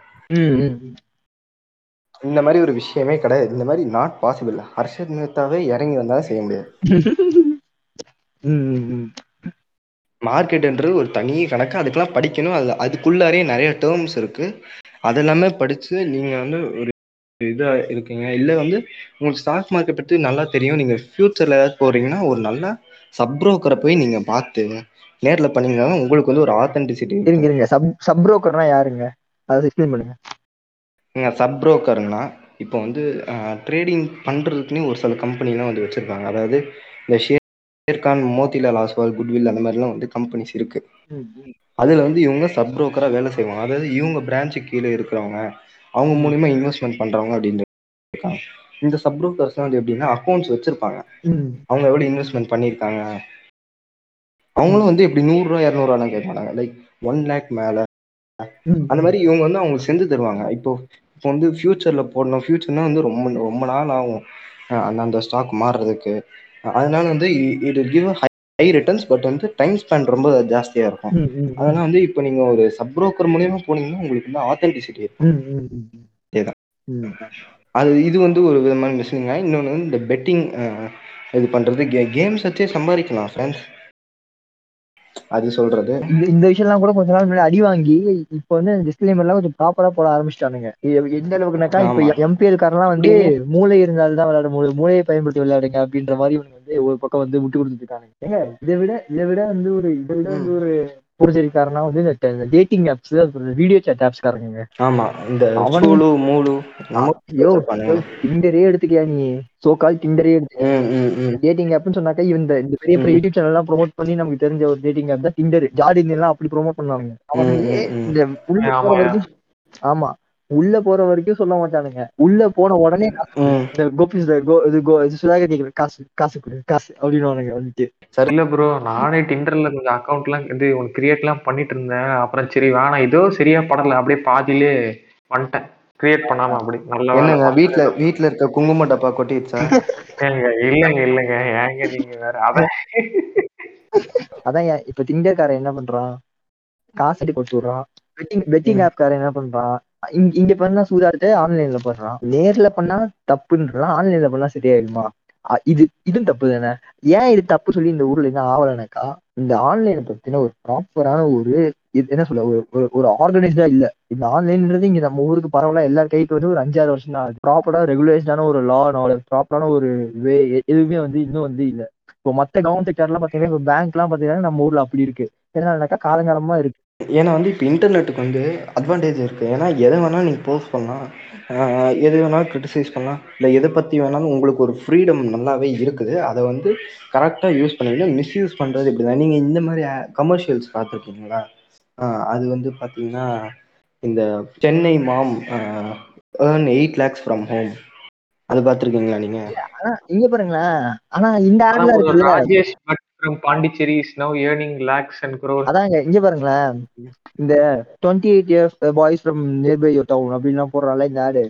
இந்த 2.22 2.42
மாதிரி 2.42 2.62
ஒரு 2.62 2.72
விஷயமே 2.72 3.18
கிடையாது. 3.18 3.50
இந்த 3.50 3.64
மாதிரி 3.64 3.88
நாட் 3.90 4.18
பாசிபிள் 4.22 4.58
ஹர்ஷத் 4.76 5.16
மேத்தாவே 5.16 5.58
இறங்கி 5.66 5.96
வந்தாலும் 5.96 6.24
செய்ய 6.24 6.42
முடியாது. 6.42 6.68
மார்க்கெட்ன்றது 10.22 10.92
ஒரு 10.94 11.10
தனி 11.10 11.46
கணக்கு. 11.46 11.78
அதுக்கெல்லாம் 11.78 12.14
படிக்கணும். 12.14 12.56
அது 12.58 12.70
அதுக்குள்ளாரே 12.84 13.44
நிறைய 13.44 13.70
டேர்ம்ஸ் 13.80 14.16
இருக்கு. 14.16 14.46
அதெல்லாமே 15.04 15.48
படிச்சு 15.56 16.06
நீங்க 16.06 16.38
வந்து 16.38 16.58
ஒரு 16.80 16.90
இதா 17.40 17.70
இருக்கீங்க. 17.90 18.26
இல்ல 18.32 18.56
வந்து 18.56 18.76
உங்களுக்கு 19.16 19.42
ஸ்டாக் 19.42 19.72
மார்க்கெட் 19.72 20.00
பத்தி 20.00 20.18
நல்லா 20.18 20.44
தெரியும். 20.46 20.76
நீங்க 20.76 20.94
ஃபியூச்சர்ல 21.04 21.56
ஏதாவது 21.58 21.76
போறீங்கன்னா 21.80 22.20
ஒரு 22.26 22.40
நல்ல 22.40 22.66
சப் 23.14 23.36
புரோக்கரை 23.40 23.76
போய் 23.76 23.94
நீங்க 23.94 24.20
பார்த்து 24.24 24.62
நேர்ல 25.22 25.48
பண்ணீங்கன்னா 25.52 25.98
உங்களுக்கு 26.00 26.30
வந்து 26.32 26.44
ஒரு 26.46 26.54
ஆத்தென்டிசிட்டி 26.62 27.16
இருங்க 27.28 27.46
இருங்க. 27.48 27.66
சப் 27.72 27.86
சப் 28.06 28.22
புரோக்கர்னா 28.24 28.64
யாருங்க? 28.74 29.04
அதை 29.48 29.68
எக்ஸ்பிளைன் 29.68 29.92
பண்ணுங்க. 29.92 30.14
சப் 31.40 31.58
புரோக்கர்னா 31.62 32.22
இப்போ 32.64 32.76
வந்து 32.80 33.02
ட்ரேடிங் 33.66 34.04
பண்றதுக்குன்னு 34.26 34.88
ஒரு 34.90 34.98
சில 35.02 35.14
கம்பெனிலாம் 35.22 35.70
வந்து 35.70 35.84
வச்சிருக்காங்க. 35.84 36.26
அதாவது 36.32 36.58
இந்த 37.06 37.18
ஷேர்கான் 37.24 38.22
மோத்திலால் 38.36 38.78
ஆஸ்வால் 38.82 39.16
குட்வில் 39.18 39.50
அந்த 39.50 39.62
மாதிரிலாம் 39.64 39.94
வந்து 39.94 40.08
கம்பெனிஸ் 40.14 40.54
இருக்கு. 40.58 40.80
அதுல 41.78 42.04
வந்து 42.06 42.20
இவங்க 42.26 42.46
சப் 42.56 42.72
புரோக்கரா 42.76 43.08
வேலை 43.16 43.30
செய்வாங்க. 43.36 43.64
அதாவது 43.66 43.88
இவங்க 43.98 44.18
பிரான்ச்சு 44.28 44.60
கீழே 44.68 44.90
இருக்கிறவங்க 44.96 45.40
அவங்க 45.94 46.14
மூலியமா 46.22 46.48
இன்வெஸ்ட்மெண்ட் 46.54 47.00
பண்றவங்க 47.00 47.34
அப்படின்னு 47.36 47.64
இருக்காங்க. 48.14 48.38
இந்த 48.84 48.96
சப் 49.02 49.18
புரோக்கர்ஸ் 49.18 49.62
வந்து 49.62 49.80
எப்படின்னா 49.80 50.06
அக்கௌண்ட்ஸ் 50.16 50.52
வச்சிருப்பாங்க. 50.54 50.98
அவங்க 51.70 51.86
எவ்வளவு 51.90 52.10
இன்வெஸ்ட்மெண்ட் 52.10 52.52
பண்ணியிருக்காங்க? 52.52 53.02
அவங்களும் 54.56 54.88
வந்து 54.90 55.06
இப்படி 55.06 55.22
நூறு 55.30 55.46
ரூபா 55.50 55.60
இரநூறுவா 55.66 56.08
கேட்க 56.12 56.26
மாட்டாங்க 56.28 56.52
லைக் 56.58 56.74
ஒன் 57.10 57.20
லேக் 57.30 57.48
மேல. 57.60 57.78
அந்த 58.90 59.00
மாதிரி 59.04 59.18
இவங்க 59.26 59.42
வந்து 59.46 59.60
அவங்களுக்கு 59.60 59.88
செஞ்சு 59.88 60.04
தருவாங்க. 60.12 60.44
இப்போ 60.56 60.70
இப்போ 61.16 61.26
வந்து 61.32 61.48
ஃபியூச்சர்ல 61.58 62.02
போடணும். 62.14 62.42
ஃபியூச்சர்னா 62.44 62.82
வந்து 62.88 63.04
ரொம்ப 63.08 63.24
ரொம்ப 63.48 63.66
நாள் 63.72 63.92
ஆகும். 63.98 64.22
அந்த 64.88 65.00
அந்த 65.06 65.18
ஸ்டாக் 65.26 65.52
மாறுறதுக்கு. 65.62 66.14
அதனால 66.78 67.04
வந்து 67.12 67.28
it 67.68 67.80
give 67.94 68.08
high 68.20 68.66
returns 68.76 69.06
but 69.10 69.26
வந்து 69.30 69.46
டைம் 69.60 69.76
ஸ்பேன் 69.82 70.10
ரொம்ப 70.14 70.28
ஜாஸ்தியா 70.52 70.84
இருக்கும். 70.90 71.14
அதனால 71.58 71.84
வந்து 71.86 72.00
இப்போ 72.08 72.20
நீங்க 72.26 72.42
ஒரு 72.52 72.64
சப் 72.78 72.92
புரோக்கர் 72.96 73.32
மூலியமா 73.34 73.58
போனீங்கன்னா 73.68 74.02
உங்களுக்கு 74.04 74.30
வந்து 74.30 74.44
ஆத்தென்டிசிட்டி 74.50 75.02
இருக்கும். 75.04 75.32
அது 77.80 77.90
இது 78.08 78.18
வந்து 78.26 78.40
ஒரு 78.48 78.58
விதமான 78.64 78.94
மிஸ்ஸிங்க 79.00 79.32
இன்னொன்று 79.44 79.72
இந்த 79.86 79.98
பெட்டிங் 80.10 80.44
இது 81.38 81.46
பண்றது. 81.56 81.82
கேம்ஸ் 82.18 82.46
வச்சே 82.46 82.66
சம்பாதிக்கலாம் 82.76 83.32
ஃப்ரெண்ட்ஸ் 83.32 83.62
அது 85.28 85.50
சொல்றது. 85.50 85.94
இந்த 86.32 86.44
விஷயம்லாம் 86.50 86.78
கூட 86.78 86.92
கொஞ்ச 86.92 87.12
நாள் 87.12 87.28
முன்னாடி 87.28 87.46
அடி 87.46 87.60
வாங்கி 87.60 87.96
இப்போ 88.38 88.52
வந்து 88.58 88.72
டிஸ்கிளைமர் 88.88 89.24
எல்லாம் 89.24 89.38
கொஞ்சம் 89.38 89.56
ப்ராப்பரா 89.60 89.90
போட 89.96 90.08
ஆரம்பிச்சிட்டானுங்க. 90.14 90.70
எந்த 91.20 91.32
அளவுக்குனாக்கா 91.38 91.80
இப்ப. 91.86 92.06
எம்பிஎல் 92.26 92.60
காரெல்லாம் 92.62 92.92
வந்து 92.94 93.12
மூளை 93.54 93.78
இருந்தால்தான் 93.80 94.28
விளையாட 94.30 94.48
முடியும். 94.48 94.78
மூளையை 94.82 95.02
பயன்படுத்தி 95.10 95.44
விளையாடுங்க 95.44 95.80
அப்படின்ற 95.84 96.16
மாதிரி 96.16 96.36
வந்து 96.44 96.84
ஒரு 96.84 96.96
பக்கம் 96.98 97.24
வந்து 97.24 97.40
விட்டு 97.42 97.58
கொடுத்துட்டு 97.58 97.84
இருக்கானுங்க. 97.84 98.42
இதை 98.64 98.76
விட 98.82 98.92
இதை 99.14 99.26
விட 99.32 99.40
வந்து 99.46 99.70
ஒரு 99.76 99.90
இதை 100.02 100.16
விட 100.16 100.28
வந்து 100.30 100.54
ஒரு 100.60 100.70
புரிஞ்சரிக்காரனா 101.20 101.80
வந்து 101.84 102.00
இந்த 102.04 102.14
dating 102.52 102.86
apps 102.92 103.12
video 103.58 103.78
chat 103.84 104.02
apps 104.06 104.22
காரங்க 104.22 104.64
ஆமா 104.86 105.04
இந்த 105.30 105.44
அவன் 105.60 105.84
மூலு 105.84 106.52
யோ. 107.38 107.50
டிண்டரே 108.22 108.62
எடுத்துக்கியா 108.68 109.02
நீ? 109.10 109.26
சோ 109.64 109.70
கால் 109.76 110.00
டிண்டரே 110.02 110.32
எடுத்து. 110.36 110.58
டேட்டிங் 111.44 111.72
ஆப்னு 111.76 111.96
சொன்னாக்கா 111.96 112.24
இந்த 112.32 112.52
இந்த 112.62 112.76
பெரிய 112.82 112.96
பெரிய. 112.98 113.14
யூடியூப் 113.16 113.36
சேனல் 113.36 113.52
எல்லாம் 113.52 113.68
ப்ரோமோட் 113.70 113.96
பண்ணி 113.96 114.14
நமக்கு 114.14 114.42
தெரிஞ்ச 114.44 114.64
ஒரு 114.66 114.80
டேட்டிங் 114.84 115.10
ஆப் 115.10 115.24
தான் 115.24 115.36
டிண்டர் 115.38 115.66
ஜாடின் 115.74 116.14
எல்லாம் 116.16 116.34
அப்படி 116.34 116.50
ப்ரோமோட் 116.50 116.78
பண்ணுவாங்க 116.78 117.10
ஆமா. 119.88 120.10
உள்ள 120.50 120.74
போற 120.86 121.00
வரைக்கும் 121.08 121.38
சொல்ல 121.38 121.54
மாட்டானுங்க. 121.60 122.02
உள்ள 122.24 122.48
போன 122.58 122.76
உடனே. 122.84 123.08
இந்த 123.38 123.84
கோபிஸ் 123.98 124.28
கோ 124.48 124.56
இது 124.68 124.78
கோ 124.88 124.94
இது 125.06 125.20
சுதாகர் 125.22 125.50
கேக்குற 125.52 125.70
காசு 125.80 126.00
காசு 126.20 126.36
கொடு 126.44 126.58
காசு 126.72 126.90
அப்படின்னு 127.02 127.54
வந்துட்டு. 127.58 127.86
இல்ல 128.32 128.44
ப்ரோ 128.52 128.68
நானே 128.88 129.20
டிண்டர்ல 129.30 129.70
கொஞ்சம் 129.76 129.96
அக்கௌண்ட் 129.98 130.28
எல்லாம் 130.28 130.44
இது 130.54 130.66
கிரியேட் 130.98 131.24
எல்லாம் 131.24 131.42
பண்ணிட்டு 131.46 131.74
இருந்தேன். 131.76 132.12
அப்புறம் 132.24 132.50
சரி 132.54 132.68
வேணாம். 132.78 133.04
ஏதோ 133.08 133.22
சரியா 133.38 133.62
படல. 133.72 133.98
அப்படியே 134.00 134.20
பாதியிலே 134.28 134.70
வந்துட்டேன். 135.30 135.66
கிரியேட் 136.00 136.28
பண்ணாம 136.30 136.56
அப்படி 136.60 136.78
நல்ல 136.94 137.08
பார்த்தேன். 137.18 137.54
வீட்ல 137.58 137.82
வீட்ல 138.00 138.28
இருக்க 138.28 138.46
குங்கும 138.56 138.86
டப்பா 138.90 139.10
கொட்டிடுச்சா? 139.18 139.60
ஏங்க 140.26 140.46
இல்லைங்க 140.68 141.00
இல்லைங்க. 141.08 141.36
ஏங்க 141.62 141.88
நீங்க 141.94 142.16
வேற? 142.24 142.34
அத 142.48 142.66
அதான் 144.48 144.66
ஏன் 144.72 144.82
இப்ப 144.90 145.04
திண்டர்காரன் 145.10 145.60
என்ன 145.60 145.70
பண்றான்? 145.78 146.12
காசு 146.96 147.24
விடுறான். 147.28 147.86
பெட்டிங் 148.18 148.44
பெட்டிங் 148.52 148.82
ஆப் 148.86 148.98
காரன் 149.00 149.20
என்ன 149.20 149.30
பண்றான்? 149.38 149.76
இங்க 150.10 150.54
பண்ணா 150.54 150.84
சூதாட்டத்தை 150.90 151.32
ஆன்லைன்ல 151.44 151.76
பண்றான் 151.84 152.16
நேர்ல 152.30 152.66
பண்ணா 152.68 153.08
தப்புன்றான். 153.32 153.94
ஆன்லைன்ல 153.98 154.28
பண்ணா 154.28 154.46
சரியாயிடுமா? 154.58 155.06
இது 155.64 155.88
இதுவும் 156.02 156.24
தப்பு 156.24 156.50
தானே? 156.52 156.74
ஏன் 157.02 157.32
இது 157.32 157.44
தப்பு 157.44 157.72
சொல்லி 157.72 157.88
இந்த 157.88 158.04
ஊர்ல 158.04 158.26
என்ன 158.26 158.42
ஆவலனாக்கா 158.54 159.16
இந்த 159.32 159.56
ஆன்லைனை 159.56 160.02
பத்தின 160.02 160.36
ஒரு 160.36 160.50
ப்ராப்பரான 160.68 161.34
ஒரு 161.34 161.72
இது 161.90 162.06
என்ன 162.08 162.24
சொல்ல 162.24 162.44
ஒரு 162.44 162.66
ஒரு- 162.72 162.88
ஒரு 162.90 163.16
ஆர்கனைஸ்டா 163.18 163.66
இல்ல. 163.66 163.92
இந்த 164.06 164.26
ஆன்லைன்ன்றது 164.26 164.82
இங்க 164.82 164.98
நம்ம 164.98 165.22
ஊருக்கு 165.22 165.58
பரவாயில்ல 165.58 165.82
எல்லார் 165.82 166.06
கைக்கு 166.06 166.34
வந்து 166.34 166.50
ஒரு 166.50 166.60
அஞ்சாறு 166.60 166.88
வருஷம் 166.88 167.12
தான் 167.12 167.22
ஆகுது. 167.22 167.38
ப்ராப்பரா 167.46 167.80
ரெகுலேஷனான 167.82 168.42
ஒரு 168.42 168.62
லா 168.62 168.90
நாலேஜ் 168.90 169.20
ப்ராப்பரான 169.34 169.68
ஒரு 169.68 170.10
வே 170.14 170.62
எதுவுமே 170.66 170.98
வந்து 170.98 171.22
இன்னும் 171.22 171.42
வந்து 171.42 171.66
இல்ல. 171.68 171.90
இப்போ 172.16 172.44
மத்த 172.44 172.62
கவர்மெண்ட் 172.62 172.88
செக்டர்லாம் 172.90 173.24
பாத்தீங்கன்னா 173.24 173.48
இப்போ 173.50 173.72
பேங்க்லாம் 173.72 174.10
பாத்தீங்கன்னா 174.10 174.38
நம்ம 174.38 174.62
ஊர்ல 174.62 174.80
அப்படி 174.80 175.02
இருக்கு. 175.02 175.30
என்னன்னாக்கா 175.54 175.96
காலங்காலமா 176.04 176.58
இருக்கு. 176.58 176.80
ஏன்னா 177.00 177.30
வந்து 177.36 177.50
இப்போ 177.52 177.64
இன்டர்நெட்டுக்கு 177.70 178.24
வந்து 178.24 178.42
அட்வான்டேஜ் 178.78 179.18
இருக்குது 179.24 179.50
ஏன்னா 179.54 179.66
எதை 179.86 179.96
வேணாலும் 180.02 180.28
நீங்கள் 180.28 180.46
போஸ்ட் 180.48 180.72
பண்ணலாம். 180.74 181.04
எது 182.06 182.16
வேணாலும் 182.22 182.48
கிரிட்டிசைஸ் 182.52 182.92
பண்ணலாம். 182.94 183.20
இல்லை 183.36 183.48
எதை 183.58 183.68
பற்றி 183.76 183.96
வேணாலும் 184.02 184.32
உங்களுக்கு 184.34 184.64
ஒரு 184.66 184.74
ஃப்ரீடம் 184.80 185.22
நல்லாவே 185.34 185.68
இருக்குது. 185.82 186.14
அதை 186.30 186.40
வந்து 186.50 186.70
கரெக்டாக 187.14 187.52
யூஸ் 187.60 187.76
பண்ணுவீங்க 187.78 188.08
மிஸ்யூஸ் 188.20 188.58
பண்ணுறது 188.60 188.90
இப்படி 188.92 189.06
தான் 189.08 189.22
நீங்கள் 189.22 189.42
இந்த 189.46 189.60
மாதிரி 189.66 189.84
கமர்ஷியல்ஸ் 190.20 190.68
பார்த்துருக்கீங்களா? 190.76 191.40
அது 192.32 192.44
வந்து 192.54 192.70
பார்த்தீங்கன்னா 192.80 193.26
இந்த 194.02 194.22
Chennai 194.64 194.94
mom 195.08 195.34
earn 196.48 196.68
eight 196.76 196.98
lakhs 197.02 197.24
from 197.26 197.46
home 197.52 197.72
அது 198.50 198.60
பார்த்துருக்கீங்களா 198.66 199.20
நீங்கள் 199.24 199.54
ஆனா 199.76 199.92
இங்க 200.14 200.26
பாருங்களேன். 200.32 200.82
ஆனா 201.16 201.28
இந்த 201.50 201.62
ஒரு 201.76 201.86
இருக்குல்ல? 201.94 202.32
Rajesh 202.34 202.74
but 202.88 203.02
from 203.26 203.38
Pondicherry 203.40 203.96
is 203.98 204.14
now 204.16 204.34
earning 204.46 204.76
lakhs 204.84 205.20
and 205.24 205.36
crores 205.42 205.68
அதாங்க 205.70 206.02
இங்க 206.02 206.20
பாருங்களேன். 206.20 206.76
இந்த 207.34 207.54
twenty 208.02 208.28
eight 208.34 208.50
years 208.54 208.76
boys 208.94 209.22
from 209.24 209.44
nearby 209.64 209.90
your 209.96 210.10
town 210.12 210.34
அப்படின்லாம் 210.36 210.72
போடுறான்ல 210.72 211.06
இந்த 211.06 211.22
ஆடு. 211.22 211.42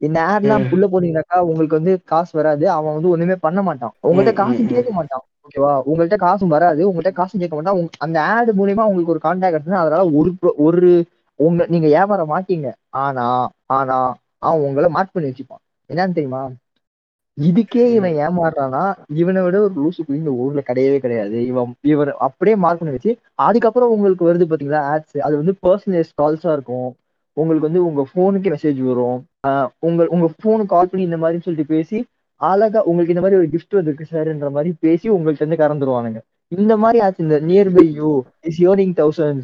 இந்த 0.00 0.18
ஆட்லாம். 0.26 0.64
உள்ள 0.72 0.86
போனீங்கன்னாக்கா 0.86 1.38
உங்களுக்கு 1.40 1.78
வந்து 1.78 2.02
காசு 2.04 2.38
வராது. 2.38 2.70
அவன் 2.70 2.94
வந்து 2.94 3.08
ஒண்ணுமே 3.08 3.36
பண்ண 3.36 3.62
மாட்டான். 3.62 3.92
உங்கள்ட்ட 4.02 4.32
ம், 4.32 4.34
காசு. 4.34 4.60
கேட்க 4.66 4.90
மாட்டான். 4.90 5.24
ஓகேவா? 5.46 5.72
உங்கள்ட்ட 5.90 6.16
காசும் 6.16 6.48
வராது. 6.48 6.82
உங்கள்ட்ட 6.90 7.12
காசும் 7.12 7.40
கேட்க 7.40 7.54
மாட்டான். 7.56 7.90
அந்த 7.98 8.22
ஆடு 8.32 8.52
மூலியமா 8.54 8.86
உங்களுக்கு 8.90 9.14
ஒரு 9.16 9.22
கான்டாக்ட் 9.22 9.58
எடுத்துனா 9.58 9.82
அதனால 9.84 10.02
ஒரு 10.12 10.32
ஒரு 10.58 10.90
உங்க 11.40 11.66
நீங்க 11.68 11.88
ஏமாற 12.00 12.22
மாட்டீங்க 12.32 12.68
ஆனா 13.02 13.26
ஆனா 13.74 13.98
அவன் 14.38 14.60
உங்களை 14.60 14.88
மார்க் 14.88 15.12
பண்ணி 15.12 15.30
வச்சுப்பான். 15.30 15.62
என்னன்னு 15.90 16.12
தெரியுமா? 16.12 16.42
இதுக்கே 17.40 17.84
இவன் 17.96 18.14
ஏமாறுறானா 18.20 18.82
இவனை 19.16 19.40
விட 19.42 19.56
ஒரு 19.60 19.74
லூசு 19.76 20.00
குழி 20.00 20.18
இந்த 20.18 20.32
ஊர்ல 20.42 20.60
கிடையவே 20.66 20.98
கிடையாது. 21.00 21.36
இவன் 21.50 21.74
இவன் 21.90 22.10
அப்படியே 22.26 22.56
மார்க் 22.56 22.80
பண்ணி 22.80 22.96
வச்சு 22.96 23.12
அதுக்கப்புறம் 23.46 23.92
உங்களுக்கு 23.94 24.28
வருது 24.28 24.48
பாத்தீங்களா 24.50 24.80
ஆட்ஸ் 24.92 25.18
அது 25.26 25.34
வந்து 25.36 25.54
பர்சனலைஸ் 25.62 26.10
கால்ஸா 26.20 26.50
இருக்கும். 26.56 26.88
உங்களுக்கு 27.36 27.68
வந்து 27.68 27.82
உங்க 27.88 28.02
போனுக்கு 28.14 28.48
மெசேஜ் 28.54 28.80
வரும். 28.88 29.18
உங்க 29.80 30.06
உங்க 30.14 30.26
போனுக்கு 30.44 30.74
கால் 30.74 30.90
பண்ணி 30.90 31.06
இந்த 31.08 31.18
மாதிரி 31.18 31.44
சொல்லிட்டு 31.44 31.72
பேசி 31.74 31.98
அழகா 32.40 32.80
உங்களுக்கு 32.90 33.14
இந்த 33.14 33.24
மாதிரி 33.24 33.38
ஒரு 33.40 33.48
கிஃப்ட் 33.54 33.78
வந்திருக்கு 33.78 34.10
சார்ன்ற 34.12 34.50
மாதிரி 34.50 34.70
பேசி 34.84 35.06
உங்கள்ட்ட 35.10 35.42
இருந்து 35.44 35.62
கறந்துருவானுங்க. 35.62 36.20
இந்த 36.52 36.74
மாதிரி 36.76 36.98
ஆச்சு 37.04 37.24
இந்த 37.24 37.36
nearby 37.48 37.84
you 37.98 38.10
is 38.44 38.60
earning 38.68 38.94
thousand 39.00 39.42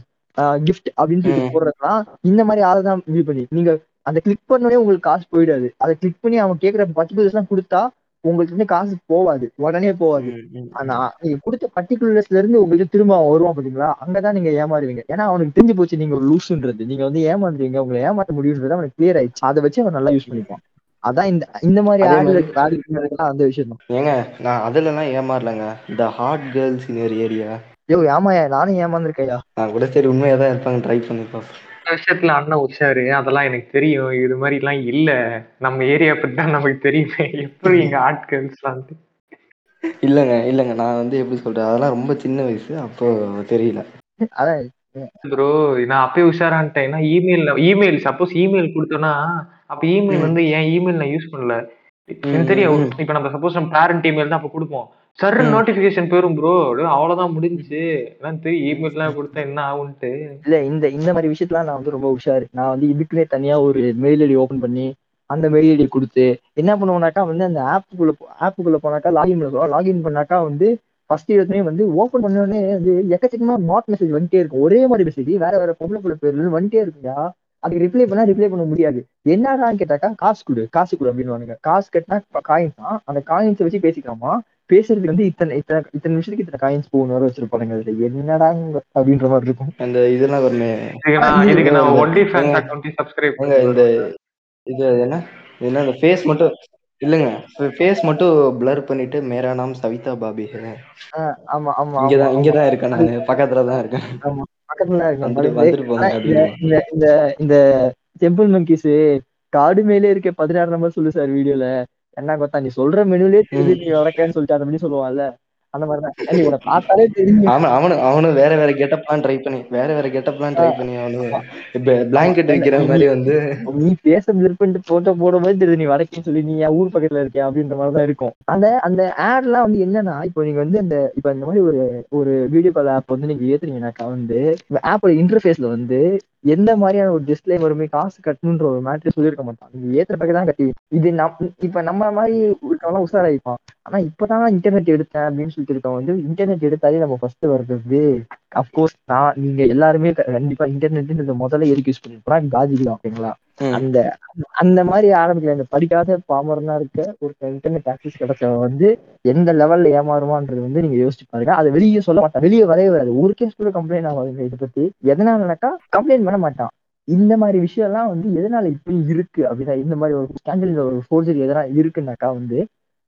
gift 0.64 0.88
அப்படின்னு 0.98 1.24
சொல்லிட்டு 1.24 1.48
ம். 1.48 1.54
போடுறதுலாம் 1.54 2.00
இந்த 2.24 2.42
மாதிரி 2.44 2.62
ஆளை 2.68 2.80
தான் 2.82 3.02
இது 3.12 3.22
பண்ணி 3.24 3.44
நீங்க 3.50 3.70
அந்த 4.06 4.20
கிளிக் 4.20 4.46
பண்ணோடனே 4.48 4.80
உங்களுக்கு 4.80 4.98
காசு 4.98 5.24
போயிடாது. 5.32 5.68
அதை 5.76 5.94
கிளிக் 6.00 6.16
பண்ணி 6.20 6.38
அவன் 6.38 6.58
கேட்குற 6.60 6.84
பர்டிகுலர்ஸ் 6.96 7.34
எல்லாம் 7.34 7.46
கொடுத்தா 7.50 7.80
உங்களுக்கு 8.20 8.56
வந்து 8.56 8.64
காசு 8.64 8.94
போவாது. 9.12 9.46
உடனே 9.56 9.90
போவாது. 9.92 10.30
ஆனா 10.72 11.14
நீங்க 11.20 11.38
கொடுத்த 11.42 11.68
பர்டிகுலர்ஸ்ல 11.76 12.36
இருந்து 12.36 12.62
உங்களுக்கு 12.62 12.86
திரும்ப 12.90 13.16
அவன் 13.16 13.30
வருவான் 13.30 13.54
பாத்தீங்களா? 13.54 13.92
அங்கதான் 14.06 14.40
நீங்க 14.40 14.66
ஏமாறுவீங்க. 14.66 15.02
ஏன்னா 15.08 15.26
அவனுக்கு 15.26 15.62
தெரிஞ்சு 15.62 15.74
போச்சு 15.76 15.96
நீங்க 15.96 16.14
ஒரு 16.14 16.26
லூசுன்றது 16.28 16.86
நீங்க 16.86 17.04
வந்து 17.04 17.20
ஏமாந்துறீங்க 17.20 17.78
உங்களை 17.78 18.02
ஏமாத்த 18.02 18.32
முடியுன்றது 18.36 18.68
அவனுக்கு 18.68 19.04
கிளியர் 19.04 19.16
ஆயிடுச்சு. 19.16 19.40
அதை 19.40 19.62
வச்சு 19.62 19.82
அவன் 19.82 20.02
நல்லா 20.02 20.10
யூஸ் 20.10 20.30
பண்ணிப்பான். 20.30 20.62
அதான் 21.02 21.24
இந்த 21.24 21.48
இந்த 21.60 21.82
மாதிரி 21.82 22.06
அதே 22.06 22.16
ஆடுல 22.16 22.34
மாதிரி- 22.34 22.58
ஆடு 22.58 22.82
அந்த 23.16 23.44
விஷயம் 23.44 23.70
தான். 23.70 23.98
ஏங்க 23.98 24.40
நான் 24.40 24.72
அதுலலாம் 24.72 25.10
ஏமாறலங்க. 25.18 25.94
The 25.96 26.08
hot 26.08 26.52
girls 26.52 26.88
in 26.88 26.96
area 26.96 27.58
யோ 27.92 27.96
ஏமாயா 27.96 28.48
நானும் 28.48 28.76
ஏமாந்துருக்கையா 28.76 29.38
நான் 29.54 29.70
கூட 29.70 29.86
சரி 29.86 30.06
உண்மையாக 30.06 30.38
தான் 30.40 30.54
இருப்பாங்க 30.54 30.78
ட்ரை 30.78 31.06
பண்ணி 31.06 31.22
பார்ப்போம் 31.32 31.64
விஷயத்துல 31.94 32.26
அண்ணன் 32.26 32.58
உஷாரு 32.58 33.10
அதெல்லாம் 33.10 33.44
எனக்கு 33.44 33.70
தெரியும். 33.70 34.12
இது 34.12 34.36
மாதிரி 34.36 34.56
எல்லாம் 34.56 34.82
இல்ல. 34.82 35.10
நம்ம 35.58 35.84
ஏரியா 35.84 36.14
பத்தி 36.14 36.34
தான் 36.34 36.50
நமக்கு 36.50 36.78
தெரியுமே. 36.78 37.30
எப்படி 37.40 37.80
எங்க 37.80 37.98
ஆட்கள்ஸ்லாம் 37.98 38.80
இல்லைங்க 40.02 40.32
இல்லைங்க. 40.50 40.74
நான் 40.74 40.96
வந்து 40.96 41.18
எப்படி 41.18 41.40
சொல்றது? 41.40 41.68
அதெல்லாம் 41.68 41.90
ரொம்ப 41.90 42.14
சின்ன 42.14 42.42
வயசு. 42.42 42.78
அப்போ 42.78 43.06
தெரியல. 43.48 43.84
அதான். 44.34 44.66
ப்ரோ 45.28 45.76
நான் 45.86 46.08
அப்பயே 46.08 46.26
உஷாரான்ட்டேன். 46.26 46.86
ஏன்னா 46.86 47.00
இமெயில் 47.14 47.46
இமெயில் 47.62 47.98
சப்போஸ் 48.04 48.32
இமெயில் 48.34 48.74
கொடுத்தோன்னா 48.74 49.12
அப்ப 49.66 49.86
இமெயில். 49.86 50.20
வந்து 50.20 50.48
என் 50.48 50.68
இமெயில் 50.76 50.94
நான் 50.94 51.08
யூஸ் 51.08 51.32
பண்ணல. 51.32 51.68
எனக்கு 52.08 52.46
தெரியும். 52.46 52.90
இப்ப 52.98 53.12
நம்ம 53.12 53.28
சப்போஸ் 53.28 53.52
நம்ம 53.52 53.78
பேரண்ட் 53.78 54.06
இமெயில் 54.06 54.28
தான் 54.28 54.40
அப்ப 54.40 54.48
கொடுப்போம். 54.48 54.86
சர். 55.18 55.36
நோட்டிபிகேஷன் 55.52 56.08
போயிரும் 56.10 56.34
ப்ரோ 56.38 56.50
அவ்வளவுதான் 56.94 57.34
முடிஞ்சுச்சு. 57.34 57.82
இமெயில் 58.70 58.96
எல்லாம் 58.96 59.14
கொடுத்தா 59.18 59.38
என்ன 59.48 59.60
ஆகும்ட்டு 59.70 60.10
இல்ல 60.46 60.56
இந்த 60.70 60.86
இந்த 60.96 61.08
மாதிரி 61.14 61.30
விஷயத்துல 61.32 61.62
நான் 61.66 61.78
வந்து 61.78 61.94
ரொம்ப 61.94 62.08
உஷாரு. 62.16 62.44
நான் 62.58 62.72
வந்து 62.72 62.86
இதுக்குன்னே 62.94 63.24
தனியா 63.34 63.54
ஒரு 63.66 63.82
மெயில் 64.04 64.24
ஐடி 64.26 64.36
ஓபன் 64.42 64.62
பண்ணி 64.64 64.86
அந்த 65.30 65.46
மெயில் 65.54 65.70
ஐடி 65.74 65.86
கொடுத்து 65.94 66.24
என்ன 66.62 66.72
பண்ணுவோம்னாக்கா 66.80 67.22
வந்து 67.30 67.46
அந்த 67.48 67.60
ஆப்புக்குள்ள 67.74 68.12
ஆப்புக்குள்ள 68.46 68.80
போனாக்கா 68.84 69.12
லாகின் 69.18 69.40
பண்ணுவோம் 69.44 69.72
லாகின் 69.74 70.04
பண்ணாக்கா 70.06 70.38
வந்து 70.48 70.68
ஃபர்ஸ்ட் 71.10 71.32
எடுத்துனே 71.36 71.62
வந்து 71.70 71.82
ஓப்பன் 72.02 72.24
பண்ண 72.24 72.42
உடனே 72.44 72.60
வந்து 72.78 72.92
எக்கச்சக்கமா 73.14 73.56
நாட் 73.70 73.88
மெசேஜ் 73.92 74.14
வந்துட்டே 74.16 74.40
இருக்கும். 74.42 74.64
ஒரே 74.66 74.80
மாதிரி 74.90 75.06
மெசேஜ் 75.08 75.32
வேற 75.44 75.54
வேற 75.62 75.72
பொம்பளை 75.80 76.00
புள்ள 76.04 76.16
பேர்ல 76.22 76.54
வந்துட்டே 76.56 76.82
இருக்குங்க 76.84 77.12
அதுக்கு 77.62 77.84
ரிப்ளை 77.84 78.06
பண்ணா 78.10 78.24
ரிப்ளை 78.30 78.48
பண்ண 78.52 78.64
முடியாது. 78.72 79.00
என்னடான்னு 79.34 79.80
கேட்டாக்கா 79.82 80.08
காசு 80.24 80.42
கொடு 80.48 80.62
காசு 80.76 80.92
கொடு 80.98 81.10
அப்படின்னு 81.12 81.56
காசு 81.68 81.88
கட்டினா 81.94 82.18
காயின்ஸ் 82.50 82.78
தான் 82.82 82.98
அந்த 83.10 83.22
காயின்ஸை 83.30 83.64
வச்சு 83.66 83.80
பேசிக்கலாமா? 83.86 84.32
பேசுறதுக்கு 84.70 85.12
வந்து 85.12 85.26
இத்தனை 85.30 85.56
இத்தனை 85.60 85.78
இத்தனை 85.96 86.12
நிமிஷத்துக்கு 86.14 86.44
இத்தனை 86.44 86.60
காயின்ஸ் 86.62 86.92
போகணும் 86.92 87.16
வர 87.16 87.26
வச்சிருப்பாங்க 87.26 87.76
அதுல 87.76 87.92
என்னடா 88.10 88.48
அப்படின்ற 88.96 89.26
மாதிரி 89.32 89.48
இருக்கும். 89.48 89.72
அந்த 89.84 89.98
இதெல்லாம் 90.14 90.44
வருமே 90.46 90.70
இதுக்கு 91.52 91.74
நான் 91.76 91.98
ஒன்லி 92.02 92.22
ஃபேன்ஸ் 92.30 92.48
ஏங்க, 92.48 92.60
அக்கௌண்ட் 92.60 92.88
சப்ஸ்கிரைப் 93.00 93.38
இந்த 93.42 93.82
இது 94.66 94.84
என்ன? 95.04 95.18
இது 95.60 95.68
என்ன 95.68 95.82
இந்த 95.82 95.94
ஃபேஸ் 96.00 96.24
மட்டும் 96.30 96.54
இல்லைங்க. 97.02 97.30
ஃபேஸ் 97.76 98.00
மட்டும் 98.08 98.34
blur 98.60 98.78
பண்ணிட்டு 98.88 99.18
மேரா 99.30 99.50
நாம் 99.58 99.74
சவிதா 99.80 100.12
பாபி 100.22 100.44
ஆமா 101.54 101.70
ஆமா 101.80 101.96
இங்கதான் 102.02 102.28
ஆமா, 102.28 102.36
இங்கதான் 102.36 102.68
இருக்கேன் 102.70 102.94
நான். 102.94 103.10
பக்கத்துல 103.30 103.64
தான் 103.70 103.80
இருக்கேன். 103.82 104.06
ஆமா 104.26 104.42
பக்கத்துல 104.70 105.00
தான் 105.00 105.74
இருக்கேன். 106.14 106.52
இந்த 106.62 106.76
இந்த 106.94 107.06
இந்த 107.42 107.56
டெம்பிள் 108.22 108.48
மங்கீஸ் 108.54 108.88
காடு 109.52 109.82
மேலே 109.90 110.08
இருக்க 110.12 110.30
பதினாறு 110.40 110.74
நம்பர் 110.74 110.96
சொல்லு 110.96 111.10
சார் 111.16 111.30
வீடியோல 111.36 111.66
என்ன 112.16 112.36
கொத்தா 112.36 112.60
நீ 112.60 112.70
சொல்ற 112.76 113.00
மெனுலே 113.08 113.42
தெரியுது 113.50 113.74
நீ 113.80 113.88
வளர்க்கன்னு 113.92 114.34
சொல்லிட்டு 114.36 114.56
அந்த 114.56 114.66
மாதிரி 114.66 114.84
சொல்லுவான்ல. 114.84 115.24
அந்த 115.76 115.86
மாதிரி 115.88 116.02
தான் 116.04 116.14
உன 116.48 116.58
பார்த்தாலே 116.66 117.06
தெரியும். 117.16 117.46
அவனு 117.52 117.68
அவனு 117.76 117.96
அவனும் 118.08 118.36
வேற 118.40 118.52
வேற 118.60 118.70
கெட்டப்லாம் 118.80 119.24
ட்ரை 119.24 119.36
பண்ணி 119.44 119.60
வேற 119.76 119.88
வேற 119.98 120.06
கெட்டப்லாம் 120.16 120.56
ட்ரை 120.58 120.70
பண்ணி 120.78 120.94
அவனு 121.02 121.22
பிளாங்கெட் 122.10 122.52
விக்கிற 122.52 122.78
மாதிரி 122.90 123.08
வந்து. 123.14 123.36
நீ 123.80 123.90
பேச 124.08 124.24
விருப்பம் 124.40 124.74
போட்டோ 124.90 125.14
போடும் 125.22 125.46
போது 125.46 125.60
தெரியுது 125.62 125.80
நீ 125.82 125.88
வடக்கேன்னு 125.92 126.28
சொல்லி 126.28 126.42
நீ 126.50 126.56
ஊர் 126.78 126.94
பக்கத்துல 126.94 127.22
இருக்க 127.24 127.38
அப்படின்ற 127.48 127.76
மாதிரி 127.80 127.96
தான் 127.98 128.06
இருக்கும். 128.08 128.34
அந்த 128.54 128.66
அந்த 128.88 129.02
ஆட்லாம் 129.30 129.66
வந்து 129.66 129.82
என்னன்னா 129.86 130.16
இப்போ 130.28 130.44
நீங்க 130.48 130.60
வந்து 130.64 130.80
அந்த 130.84 130.96
இப்போ 131.18 131.30
இந்த 131.36 131.46
மாதிரி 131.48 131.62
ஒரு 131.70 131.82
ஒரு 132.18 132.34
வீடியோ 132.54 132.72
கால் 132.76 132.94
ஆப் 132.94 133.14
வந்து 133.14 133.30
நீங்க 133.32 133.44
ஏத்துறீங்கன்னாக்கா 133.52 134.06
வந்து 134.16 134.40
ஆப்போட 134.92 135.12
இன்டர்ஃபேஸ்ல 135.22 135.68
வந்து 135.76 136.00
எந்த 136.54 136.70
மாதிரியான 136.80 137.12
ஒரு 137.14 137.24
டிஸ்பிளே 137.28 137.56
வருமே 137.62 137.86
காசு 137.94 138.18
கட்டணுன்ற 138.26 138.64
ஒரு 138.70 138.80
மேட்ரு 138.86 139.14
சொல்லியிருக்க 139.14 139.44
மாட்டான். 139.46 139.70
நீங்க 139.74 139.96
ஏத்துற 140.00 140.16
பக்கம் 140.18 140.38
தான் 140.38 140.48
கட்டி 140.48 140.66
இது 140.96 141.08
நம் 141.20 141.38
இப்ப 141.66 141.82
நம்ம 141.88 142.10
மாதிரி 142.18 142.34
இருக்கவங்க 142.68 143.00
உஷாராயிப்பான் 143.06 143.58
ஆனா 143.86 143.98
இப்பதான் 144.08 144.44
இன்டர்நெட் 144.54 144.92
எடுத்தேன் 144.94 145.26
அப்படின்னு 145.26 145.54
சொல்லிட்டு 145.54 145.65
இருக்கவன் 145.68 145.98
வந்து 146.00 146.14
இன்டர்நெட் 146.26 146.66
எடுத்தாலே 146.68 146.98
நம்ம 146.98 147.18
ஃபர்ஸ்ட் 147.20 147.46
வருது 147.46 148.00
அப்கோர்ஸ் 148.60 148.96
நான் 149.04 149.34
நீங்க 149.36 149.62
எல்லாருமே 149.66 150.12
கண்டிப்பா 150.28 150.66
இன்டர்நெட் 150.66 151.12
முதல்ல 151.42 151.70
எதுக்கு 151.72 151.92
யூஸ் 151.92 152.04
பண்ணிருப்போம் 152.04 152.54
தான் 152.54 152.94
ஓகேங்களா. 152.94 153.32
அந்த 153.76 153.98
அந்த 154.62 154.80
மாதிரி 154.84 155.08
ஆரம்பிக்கல. 155.20 155.54
இந்த 155.56 155.66
படிக்காத 155.68 156.18
பாமரனா 156.28 156.74
இருக்க 156.78 157.00
ஒரு 157.18 157.32
இன்டர்நெட் 157.50 157.88
ஆக்சஸ் 157.92 158.18
கிடைச்சவன் 158.18 158.64
வந்து 158.64 158.88
எந்த 159.24 159.52
லெவல்ல 159.52 159.92
ஏமாறுவான்றது 159.94 160.60
வந்து 160.60 160.82
நீங்க 160.84 160.98
யோசிச்சு 161.02 161.26
பாருங்க. 161.26 161.52
அதை 161.54 161.70
வெளியே 161.70 162.00
சொல்ல 162.00 162.20
மாட்டான். 162.20 162.44
வெளியே 162.46 162.64
வரவே 162.64 162.90
வராது. 162.90 163.12
ஒரு 163.22 163.34
கேஸ் 163.34 163.58
கூட 163.60 163.70
கம்ப்ளைண்ட் 163.70 164.10
ஆகாதுங்க 164.10 164.48
இதை 164.48 164.58
பத்தி. 164.58 164.84
எதனாலனாக்கா 165.04 165.70
கம்ப்ளைண்ட் 165.96 166.26
பண்ண 166.26 166.38
மாட்டான். 166.38 166.72
இந்த 167.08 167.32
மாதிரி 167.36 167.58
விஷயம் 167.64 167.88
எல்லாம் 167.88 168.08
வந்து 168.12 168.28
எதனால 168.38 168.70
இப்படி 168.74 168.96
இருக்கு 169.06 169.42
அப்படின்னா 169.48 169.74
இந்த 169.84 169.96
மாதிரி 169.96 170.14
ஒரு 170.20 170.28
ஸ்கேண்டல் 170.40 170.72
ஒரு 170.86 170.98
ஃபோர்ஜரி 171.06 171.40
எதனா 171.46 171.62
இருக்குன்னாக்கா 171.76 172.28
வந்து 172.32 172.58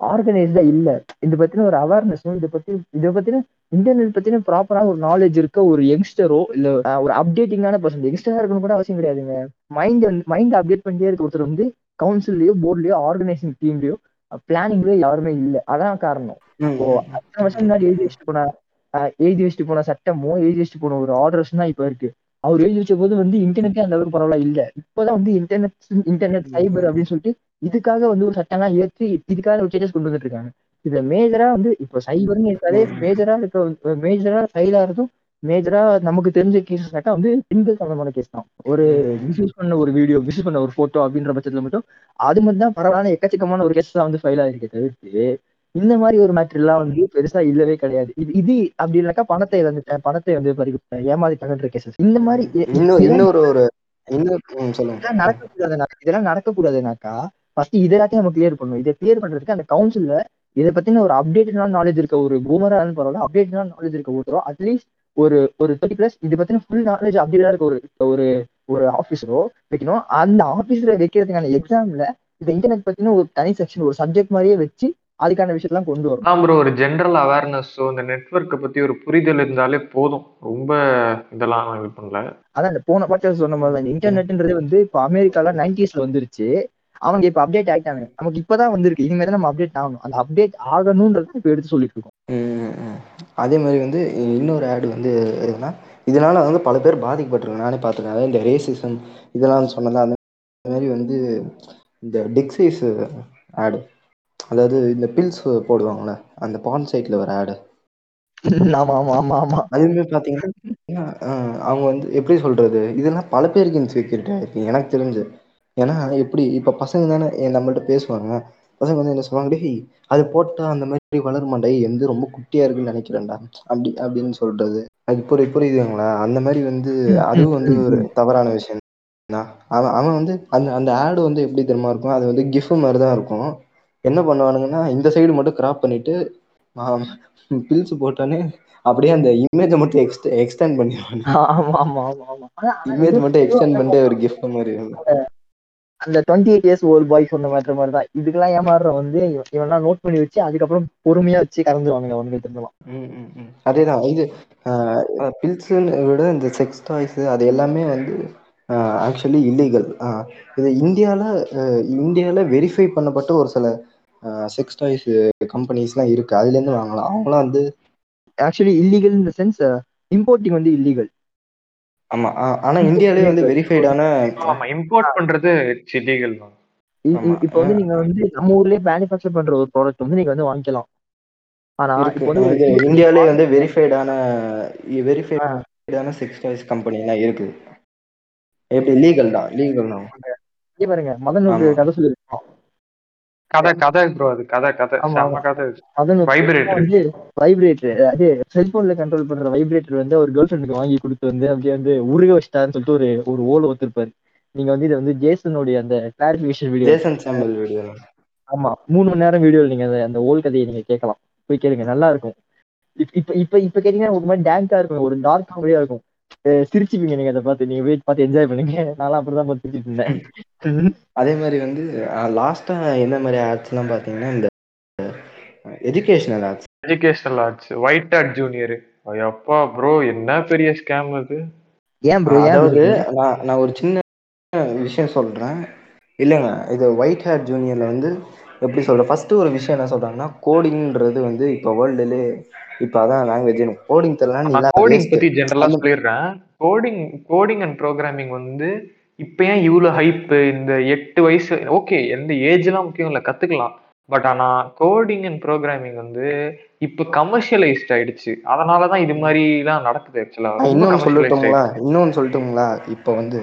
ஆர்கனைஸ்டா 0.01 0.63
இல்ல. 0.71 0.89
இதை 1.23 1.37
பத்தின 1.39 1.65
ஒரு 1.65 1.77
அவேர்னஸும் 1.77 2.37
இதை 2.37 2.49
பத்தி 2.49 2.71
இதை 2.93 3.11
பத்தின 3.11 3.41
இன்டர்நெட் 3.73 4.13
பத்தின 4.17 4.41
ப்ராப்பரா 4.47 4.83
ஒரு 4.91 4.99
நாலேஜ் 5.01 5.39
இருக்க 5.39 5.65
ஒரு 5.71 5.83
யங்ஸ்டரோ 5.89 6.41
இல்ல 6.57 6.69
ஒரு 7.05 7.13
அப்டேட்டிங்கான 7.17 7.81
பர்சன் 7.83 8.07
யங்ஸ்டரா 8.09 8.39
இருக்கணும் 8.41 8.67
கூட 8.67 8.77
அவசியம் 8.77 8.99
கிடையாதுங்க 9.01 9.37
மைண்ட் 9.79 10.05
மைண்ட் 10.27 10.55
அப்டேட் 10.59 10.85
பண்ணிட்டே 10.85 11.09
இருக்க 11.09 11.27
ஒருத்தர் 11.27 11.49
வந்து 11.49 11.67
கவுன்சில்லயோ 12.01 12.55
போர்ட்லயோ 12.63 12.97
ஆர்கனைசிங் 13.09 13.57
டீம்லயோ 13.63 13.97
பிளானிங்லயோ 14.49 14.97
யாருமே 15.01 15.33
இல்ல. 15.39 15.57
அதான் 15.73 16.01
காரணம். 16.01 16.39
அத்தனை 17.19 17.43
வருஷம் 17.45 17.63
முன்னாடி 17.63 17.87
எழுதி 17.89 18.03
வச்சுட்டு 18.05 18.27
போன 18.27 18.41
எழுதி 19.25 19.43
வச்சுட்டு 19.45 19.67
போன 19.67 19.83
சட்டமோ 19.89 20.33
எழுதி 20.43 20.61
வச்சுட்டு 20.61 20.83
போன 20.83 20.99
ஒரு 21.05 21.13
ஆர்டர்ஸ் 21.23 21.53
தான் 21.53 21.71
இப்ப 21.73 21.85
இருக்கு. 21.87 22.09
அவர் 22.45 22.63
எழுதி 22.65 22.79
வச்ச 22.79 22.95
போது 22.97 23.15
வந்து 23.17 23.37
இன்டர்நெட்டே 23.47 23.83
அந்த 23.85 23.95
அளவுக்கு 23.95 24.17
பரவாயில்ல 24.17 24.47
இல்ல. 24.49 24.61
இப்பதான் 24.81 25.17
வந்து 25.19 25.33
இன்டர்நெட் 25.41 25.77
இன்டர்நெட் 26.11 26.49
சைபர் 26.55 26.87
அப்படின்னு 26.89 27.11
சொல்லிட்டு 27.11 27.33
இதுக்காக 27.63 28.03
வந்து 28.11 28.27
ஒரு 28.27 28.37
சட்டம்லாம் 28.37 28.75
ஏற்றி 28.83 29.05
இதுக்காக 29.27 29.61
ஒரு 29.61 29.73
சேஞ்சஸ் 29.73 29.95
கொண்டு 29.95 30.09
வந்துட்டு 30.09 30.27
இருக்காங்க 30.27 30.51
இதுல 30.85 31.01
மேஜரா 31.11 31.47
வந்து 31.55 31.71
இப்போ 31.85 31.99
சைபர்னு 32.05 32.51
இருக்காலே 32.53 32.83
மேஜரா 33.01 33.37
இருக்க 33.39 33.63
மேஜரா 34.05 34.43
ஃபைல் 34.53 34.77
ஆகிறதும் 34.81 35.11
மேஜரா 35.43 35.81
நமக்கு 36.07 36.31
தெரிஞ்ச 36.37 36.59
கேசஸ்னாக்கா 36.69 37.11
வந்து 37.17 37.31
பெண்கள் 37.51 37.77
சம்பந்தமான 37.77 38.13
கேஸ் 38.15 38.31
தான். 38.31 38.47
ஒரு 38.71 38.85
மிஸ்யூஸ் 39.27 39.53
பண்ண 39.59 39.77
ஒரு 39.83 39.91
வீடியோ 39.97 40.19
மிஸ்யூஸ் 40.25 40.47
பண்ண 40.47 40.61
ஒரு 40.65 40.73
போட்டோ 40.79 41.01
அப்படின்ற 41.05 41.35
பட்சத்துல 41.37 41.63
மட்டும் 41.67 41.85
அது 42.19 42.39
மட்டும் 42.41 42.65
தான் 42.65 42.77
பரவாயில்ல 42.79 43.13
எக்கச்சக்கமான 43.15 43.67
ஒரு 43.67 43.75
கேஸ் 43.77 43.93
தான் 43.93 44.09
வந்து 44.09 44.23
ஃபைல் 44.23 44.43
ஆகிருக்கே 44.45 44.71
தவிர்த்து 44.73 45.27
இந்த 45.75 45.95
மாதிரி 46.01 46.19
ஒரு 46.25 46.33
மேட்டர் 46.37 46.61
எல்லாம் 46.61 46.81
வந்து 46.83 47.03
பெருசா 47.15 47.41
இல்லவே 47.49 47.75
கிடையாது. 47.77 48.11
இது 48.23 48.31
இது 48.41 48.55
அப்படி 48.79 48.99
இல்லைனாக்கா 48.99 49.25
பணத்தை 49.31 49.59
இழந்துட்டேன் 49.63 50.05
பணத்தை 50.07 50.35
வந்து 50.39 50.55
பறிக்க 50.59 50.79
ஏமாதிட்டாங்கன்ற 51.13 51.71
கேசஸ் 51.75 52.01
இந்த 52.05 52.21
மாதிரி 52.27 52.45
இன்னொரு 52.79 53.43
ஒரு 53.45 53.65
இதெல்லாம் 54.09 55.21
நடக்கக்கூடாதுனாக்கா 55.23 55.97
இதெல்லாம் 56.03 56.29
நடக்கக்கூடாதுனாக்கா 56.29 57.15
ஃபர்ஸ்ட் 57.59 57.77
இது 57.85 57.95
எல்லாத்தையும் 57.97 58.23
நம்ம 58.23 58.35
கிளியர் 58.37 58.59
பண்ணணும். 58.59 58.83
இதை 58.83 58.93
கிளியர் 59.01 59.23
பண்றதுக்கு 59.23 59.55
அந்த 59.55 59.65
கவுன்சில்ல 59.73 60.17
இதை 60.57 60.71
பத்தின 60.77 61.01
ஒரு 61.07 61.15
அப்டேட்டடான 61.17 61.73
நாலேஜ் 61.79 61.99
இருக்க 62.01 62.17
ஒரு 62.27 62.37
பூமரான்னு 62.47 62.95
பரவாயில்ல 62.99 63.25
அப்டேட்டடான 63.25 63.71
நாலேஜ் 63.75 63.97
இருக்க 63.97 64.15
ஒருத்தரோ 64.17 64.41
அட்லீஸ்ட் 64.51 64.89
ஒரு 65.17 65.39
ஒரு 65.63 65.73
தேர்ட்டி 65.81 65.97
பிளஸ் 65.99 66.17
இதை 66.27 66.37
பத்தின 66.41 66.61
ஃபுல் 66.65 66.87
நாலேஜ் 66.91 67.19
அப்டேட்டா 67.23 67.51
இருக்க 67.53 67.67
ஒரு 67.71 67.79
ஒரு 68.13 68.27
ஒரு 68.75 68.85
ஆஃபீஸரோ 69.01 69.41
வைக்கணும். 69.73 70.01
அந்த 70.21 70.41
ஆஃபீஸரை 70.57 70.95
வைக்கிறதுக்கான 71.03 71.51
எக்ஸாம்ல 71.59 72.07
இந்த 72.41 72.51
இன்டர்நெட் 72.57 72.87
பத்தின 72.89 73.13
ஒரு 73.19 73.29
தனி 73.39 73.53
செக்ஷன் 73.61 73.87
ஒரு 73.89 73.97
சப்ஜெக்ட் 74.01 74.35
மாதிரியே 74.37 74.57
வச்சு 74.63 74.89
அதுக்கான 75.25 75.55
விஷயத்தெல்லாம் 75.55 75.89
கொண்டு 75.89 76.09
வரும் 76.11 76.43
ப்ரோ 76.43 76.57
ஒரு 76.63 76.71
ஜென்ரல் 76.81 77.17
அவேர்னஸோ 77.23 77.85
இந்த 77.93 78.03
நெட்வொர்க்கை 78.11 78.57
பத்தி 78.65 78.79
ஒரு 78.87 78.95
புரிதல் 79.05 79.43
இருந்தாலே 79.45 79.79
போதும். 79.95 80.27
ரொம்ப 80.49 80.71
இதெல்லாம் 81.35 81.71
இது 81.79 81.89
பண்ணல. 81.97 82.21
அதான் 82.57 82.73
இந்த 82.73 82.83
போன 82.91 83.07
பாட்டு 83.11 83.33
சொன்ன 83.43 83.59
மாதிரி 83.63 83.77
தான் 83.77 83.91
இன்டர்நெட்ன்றது 83.93 84.55
வந்து 84.61 84.79
இப்போ 84.87 85.01
அமெரிக்கால 85.09 85.55
நைன்டிஸ்ல 85.61 86.05
வந்துருச்சு. 86.05 86.49
அவங்க 87.03 87.25
இப்ப 87.27 87.41
அப்டேட் 87.45 87.71
ஆயிட்டாங்க. 87.73 88.03
நமக்கு 88.15 88.41
இப்பதான் 88.43 88.73
வந்திருக்கு. 88.75 89.07
இனிமே 89.07 89.25
தான் 89.25 89.37
நம்ம 89.37 89.51
அப்டேட் 89.51 89.79
ஆகணும். 89.81 90.03
அந்த 90.05 90.17
அப்டேட் 90.23 90.55
ஆகணும்ன்றது 90.73 91.39
இப்ப 91.39 91.51
எடுத்து 91.51 91.73
சொல்லிட்டு 91.73 91.97
இருக்கோம். 91.97 92.17
அதே 93.43 93.57
மாதிரி 93.59 93.79
வந்து 93.83 94.01
இன்னொரு 94.37 94.67
ஆடு 94.67 94.87
வந்து 94.89 95.11
எதுனா 95.45 95.71
இதனால 96.07 96.43
வந்து 96.45 96.61
பல 96.67 96.77
பேர் 96.81 97.03
பாதிக்கப்பட்டிருக்காங்க. 97.03 97.65
நானே 97.65 97.79
பார்த்துருக்கேன். 97.79 98.15
அதாவது 98.15 98.31
இந்த 98.31 98.43
ரேசிசம் 98.47 98.97
இதெல்லாம் 99.35 99.73
சொன்னதா 99.75 100.03
அந்த 100.05 100.17
மாதிரி 100.65 100.89
வந்து 100.95 101.17
இந்த 102.03 102.19
டிக்ஸைஸ் 102.37 102.83
ஆடு 103.59 103.79
அதாவது 104.51 104.79
இந்த 104.95 105.07
பில்ஸ் 105.15 105.41
போடுவாங்கள்ல 105.69 106.13
அந்த 106.45 106.57
பான் 106.65 106.91
சைட்ல 106.91 107.19
வர 107.19 107.31
ஆடு 107.37 107.55
ஆமா 108.79 108.95
ஆமா 108.97 109.13
ஆமா 109.17 109.37
ஆமா. 109.43 109.61
அதுவுமே 109.75 110.03
பார்த்தீங்கன்னா 110.07 110.49
அஹ், 111.23 111.57
அவங்க 111.65 111.85
வந்து 111.85 112.07
எப்படி 112.19 112.37
சொல்றது? 112.41 112.81
இதெல்லாம் 113.01 113.31
பல 113.31 113.45
பேருக்கு 113.51 113.81
இன்செக்யூரிட்டி 113.81 114.33
ஆயிருக்கு. 114.35 114.61
எனக்கு 114.71 114.89
தெரிஞ்சு. 114.91 115.23
ஏன்னா 115.79 115.95
எப்படி 116.23 116.45
இப்போ 116.59 116.73
பசங்க 116.81 117.05
தானே 117.13 117.27
நம்மள்ட்ட 117.55 117.83
பேசுவாங்க. 117.89 118.31
பசங்க 118.81 118.97
வந்து 118.99 119.15
என்ன 119.15 119.25
சொல்லுவாங்க 119.27 119.53
டேய் 119.55 119.79
அது 120.11 120.23
போட்டா 120.33 120.65
அந்த 120.75 120.85
மாதிரி 120.89 121.21
வளருமாண்டா 121.25 121.69
ஏய் 121.69 121.87
எந்த 121.89 122.11
ரொம்ப 122.11 122.27
குட்டியா 122.35 122.65
இருக்குன்னு 122.65 122.93
நினைக்கிறேன்டா. 122.93 123.37
அப்படி 123.67 123.91
அப்படின்னு 124.05 124.35
சொல்றது. 124.41 124.81
அது 125.09 125.21
புரி 125.31 125.45
புரியுதுங்களா? 125.53 126.09
அந்த 126.25 126.39
மாதிரி 126.41 126.61
வந்து 126.71 126.93
அதுவும் 127.29 127.57
வந்து 127.59 127.75
ஒரு 127.87 127.99
தவறான 128.19 128.49
விஷயம் 128.55 128.83
தான். 129.31 129.49
அவன் 129.77 129.95
அவன் 129.95 130.17
வந்து 130.17 130.35
அந்த 130.57 130.69
அந்த 130.79 130.91
ஆடு 131.03 131.21
வந்து 131.27 131.41
எப்படி 131.43 131.63
தெரியுமா 131.65 131.93
இருக்கும்? 131.93 132.17
அது 132.17 132.25
வந்து 132.31 132.45
கிஃப் 132.55 132.73
மாதிரி 132.83 132.99
தான் 132.99 133.17
இருக்கும். 133.17 133.49
என்ன 134.05 134.21
பண்ணுவானுங்கன்னா 134.27 134.81
இந்த 134.95 135.09
சைடு 135.15 135.37
மட்டும் 135.37 135.59
கிராப் 135.59 135.83
பண்ணிட்டு 135.83 136.15
பில்ஸ் 137.51 138.01
போட்டானே 138.01 138.39
அப்படியே 138.85 139.13
அந்த 139.15 139.29
இமேஜை 139.45 139.79
மட்டும் 139.79 140.03
எக்ஸ்ட் 140.05 140.27
எக்ஸ்டெண்ட் 140.43 140.79
பண்ணிடுவானு 140.79 141.25
ஆமா 141.47 141.79
ஆமா 141.83 142.03
ஆமா 142.05 142.27
ஆமா. 142.29 142.47
ஆனா 142.59 142.73
இமேஜ் 142.93 143.19
மட்டும் 143.25 143.45
எக்ஸ்டெண்ட் 143.45 143.79
பண்ணிட்டு 143.79 144.07
ஒரு 144.09 144.17
கிஃப்ட் 144.23 144.47
மாதிரி. 144.57 144.75
அந்த 146.01 146.19
twenty 146.27 146.51
eight 146.53 146.67
years 146.67 146.85
old 146.85 147.09
boy 147.09 147.31
சொன்ன 147.31 147.49
மாதிரி 147.49 147.75
மாதிரி 147.75 147.93
தான் 147.93 148.09
இதுக்கெல்லாம் 148.19 148.53
ஏமாறுற 148.57 148.91
வந்து 148.99 149.21
இவன் 149.29 149.49
இவன்லாம் 149.57 149.85
நோட் 149.87 150.03
பண்ணி 150.03 150.19
வச்சு 150.19 150.39
அதுக்கப்புறம் 150.43 150.87
பொறுமையா 151.07 151.39
வச்சு 151.39 151.61
கறந்துருவாங்க 151.63 152.17
அவனுக்கு 152.17 152.43
திருந்தலாம் 152.45 152.75
ம், 152.93 153.09
ம், 153.17 153.31
ம். 153.37 153.49
அதேதான். 153.67 154.05
இது 154.13 154.25
பில்ஸ்ன்னு 155.41 155.97
விட 156.09 156.23
இந்த 156.31 156.51
செக்ஸ் 156.59 156.85
டாய்ஸ் 156.87 157.19
அது 157.27 157.45
எல்லாமே 157.47 157.83
வந்து 157.87 158.15
ஆக்சுவலி 159.05 159.41
இல்லீகல் 159.51 159.89
இது 160.57 160.71
இந்தியாவில் 160.79 161.27
இந்தியாவில் 161.99 162.51
வெரிஃபை 162.55 162.87
பண்ணப்பட்ட 162.97 163.31
ஒரு 163.41 163.49
சில 163.49 163.67
செக்ஸ் 164.57 164.79
டாய்ஸ் 164.79 165.09
கம்பெனிஸ்லாம் 165.53 166.13
இருக்கு. 166.15 166.35
அதுலேருந்து 166.37 166.79
வாங்கலாம். 166.79 167.09
அவங்களாம் 167.09 167.45
வந்து 167.45 167.63
ஆக்சுவலி 168.39 168.75
இல்லீகல் 168.83 169.17
இந்த 169.21 169.33
சென்ஸ் 169.39 169.61
இம்போர்ட்டிங் 170.11 170.57
வந்து 170.59 170.73
இல்லீகல் 170.73 171.09
ஆமா 172.11 172.29
ஆனா 172.63 172.79
இந்தியாவிலே 172.89 173.25
வந்து 173.27 173.43
வெரிஃபைடான 173.49 174.03
ஆமா 174.47 174.65
இம்போர்ட் 174.73 175.17
பண்றது 175.17 175.51
ஆமா. 177.05 177.35
இப்போ 177.45 177.59
வந்து 177.61 177.75
நீங்க 177.75 177.95
வந்து 177.97 178.23
நம்ம 178.33 178.55
ஊர்லயே 178.55 178.81
மேனுஃபேக்சர் 178.87 179.37
பண்ற 179.37 179.53
ஒரு 179.57 179.69
ப்ராடக்ட் 179.75 180.05
வந்து 180.05 180.19
நீங்க 180.21 180.33
வந்து 180.35 180.49
வாங்கிக்கலாம். 180.49 180.89
ஆனா 181.79 181.95
இப்போ 182.11 182.31
வந்து 182.31 182.47
இந்தியாவிலே 182.87 183.25
வந்து 183.31 183.45
வெரிஃபைடான 183.53 184.11
வெரிஃபைடான 185.09 186.13
செக்ஸ் 186.19 186.43
டாய்ஸ் 186.43 186.65
கம்பெனிலாம் 186.71 187.21
இருக்குது 187.23 187.53
எப்படி 188.71 188.95
லீகல் 189.03 189.35
தான் 189.37 189.51
லீகல் 189.59 189.93
தான். 189.93 190.07
பாருங்க 190.81 191.13
மதன். 191.27 191.47
கதை 191.79 191.93
சொல்லிருக்கோம் 191.97 192.45
கதை 193.51 193.73
கதை. 193.77 194.05
ப்ரோ 194.13 194.27
அது 194.33 194.43
கதை 194.49 194.71
கதை. 194.75 194.99
ஆமா. 195.09 195.39
கதை 195.47 195.67
வைப்ரேட்டர் 196.31 196.87
வைப்ரேட்டர் 197.41 198.01
அது 198.11 198.27
செல்போன்ல 198.55 198.95
கண்ட்ரோல் 198.99 199.29
பண்ற 199.29 199.51
வைப்ரேட்டர் 199.55 200.01
வந்து 200.01 200.17
அவர் 200.19 200.35
கேர்ள் 200.35 200.49
ஃப்ரெண்டுக்கு 200.49 200.79
வாங்கி 200.79 200.97
கொடுத்து 200.99 201.31
வந்து 201.31 201.47
அப்படியே 201.53 201.75
வந்து 201.77 201.93
உருக 202.13 202.31
வச்சிட்டாருன்னு 202.37 202.77
சொல்லிட்டு 202.77 202.97
ஒரு 202.97 203.09
ஒரு 203.33 203.43
ஓல 203.53 203.71
ஒத்துருப்பாரு. 203.71 204.11
நீங்க 204.55 204.71
வந்து 204.73 204.87
இதை 204.89 204.97
வந்து 204.97 205.15
ஜேசனுடைய 205.23 205.77
அந்த 205.83 205.95
கிளாரிபிகேஷன் 206.17 206.73
வீடியோ 206.75 206.91
ஜேசன் 206.91 207.19
சாம்பல் 207.25 207.57
வீடியோ 207.61 207.83
ஆமா 208.49 208.71
மூணு 208.87 209.07
மணி 209.11 209.23
நேரம் 209.23 209.45
வீடியோல 209.45 209.71
நீங்க 209.73 209.87
அந்த 209.89 209.99
அந்த 210.07 210.19
ஓல் 210.29 210.45
கதையை 210.45 210.67
நீங்க 210.69 210.83
கேட்கலாம். 210.87 211.19
போய் 211.51 211.63
கேளுங்க 211.63 211.85
நல்லா 211.91 212.09
இருக்கும். 212.13 212.37
இப்ப 212.99 213.13
இப்ப 213.21 213.33
இப்ப 213.43 213.59
இப்ப 213.67 213.81
கேட்டீங்கன்னா 213.81 214.17
ஒரு 214.17 214.27
மாதிரி 214.29 214.47
டேங்கா 214.49 214.79
இருக்கும் 214.81 215.07
ஒரு 215.07 215.17
டார்க் 215.21 215.51
காமெடியா 215.51 215.81
இருக்கும். 215.81 216.03
சிரிச்சுப்பீங்க 216.71 217.17
நீங்க 217.19 217.33
அதை 217.35 217.43
பார்த்து. 217.47 217.69
நீங்க 217.71 217.83
போய் 217.87 218.07
பார்த்து 218.09 218.27
என்ஜாய் 218.27 218.49
பண்ணுங்க. 218.51 218.77
நான்லாம் 219.01 219.21
அப்படிதான் 219.21 219.49
பார்த்து 219.49 219.65
சிரிச்சிட்டு 219.67 219.91
இருந்தேன். 219.91 220.93
அதே 221.21 221.33
மாதிரி 221.43 221.59
வந்து 221.65 221.83
லாஸ்டா 222.39 222.77
என்ன 223.05 223.17
மாதிரி 223.25 223.39
ஆட்ஸ்லாம் 223.49 223.91
பார்த்தீங்கன்னா 223.93 224.31
இந்த 224.37 224.49
educational 225.91 226.45
ads 226.51 226.69
educational 226.87 227.41
arts 227.45 227.71
white 227.87 228.15
art 228.19 228.35
junior 228.39 228.77
அப்பா 229.31 229.59
ப்ரோ 229.77 229.93
என்ன 230.13 230.31
பெரிய 230.51 230.71
ஸ்கேம் 230.81 231.11
அது? 231.21 231.37
ஏன் 232.05 232.25
ப்ரோ 232.27 232.41
அதாவது 232.47 232.83
bro? 232.85 233.15
நான் 233.19 233.39
நான் 233.47 233.63
ஒரு 233.65 233.73
சின்ன 233.81 234.01
விஷயம் 234.87 235.15
சொல்றேன். 235.17 235.59
இல்லைங்க 236.19 236.51
இது 236.75 236.85
ஒயிட் 237.03 237.25
ஹேர் 237.29 237.47
ஜூனியர்ல 237.51 237.87
வந்து 237.93 238.09
எப்படி 238.65 238.83
சொல்றேன் 238.87 239.09
ஃபர்ஸ்ட் 239.11 239.33
ஒரு 239.41 239.51
விஷயம் 239.57 239.77
என்ன 239.77 239.89
சொல்றாங்கன்னா 239.93 240.29
கோடிங்ன்றது 240.47 241.19
வந்து 241.27 241.47
இப்போ 241.57 241.73
வேர்ல்டுலே 241.79 242.23
இப்போ 242.81 242.99
அதான் 243.05 243.27
லாங்குவேஜ் 243.31 243.63
கோடிங் 243.91 244.19
தெரியல 244.21 244.71
கோடிங். 244.79 245.09
பத்தி 245.13 245.29
ஜென்ரலா 245.39 245.69
சொல்லிடுறேன். 245.75 246.29
கோடிங் 246.65 247.03
கோடிங் 247.33 247.63
அண்ட் 247.67 247.77
ப்ரோக்ராமிங் 247.83 248.33
வந்து 248.39 248.69
இப்ப 249.19 249.45
ஏன் 249.53 249.63
இவ்வளவு 249.69 249.97
ஹைப் 249.99 250.33
இந்த 250.55 250.73
எட்டு 250.95 251.21
வயசு 251.27 251.55
ஓகே 251.79 251.99
எந்த 252.17 252.33
ஏஜ்லாம் 252.51 252.87
முக்கியம் 252.89 253.11
இல்ல 253.13 253.21
கத்துக்கலாம். 253.29 253.75
பட் 254.09 254.27
ஆனா 254.31 254.49
கோடிங் 254.83 255.25
அண்ட் 255.29 255.41
ப்ரோக்ராமிங் 255.45 255.97
வந்து 256.03 256.27
இப்ப 256.87 257.07
கமர்ஷியலைஸ்ட் 257.19 257.93
ஆயிடுச்சு. 257.95 258.33
அதனாலதான் 258.53 259.05
இது 259.07 259.15
மாதிரி 259.25 259.43
எல்லாம் 259.63 259.87
நடக்குது 259.89 260.21
ஆக்சுவலா 260.25 260.53
நான் 260.59 260.73
இன்னொன்னு 260.75 261.05
சொல்லட்டுங்களா? 261.07 261.63
இன்னொன்னு 261.85 262.17
சொல்லட்டுங்களா? 262.19 262.69
இப்போ 262.95 263.13
வந்து 263.21 263.39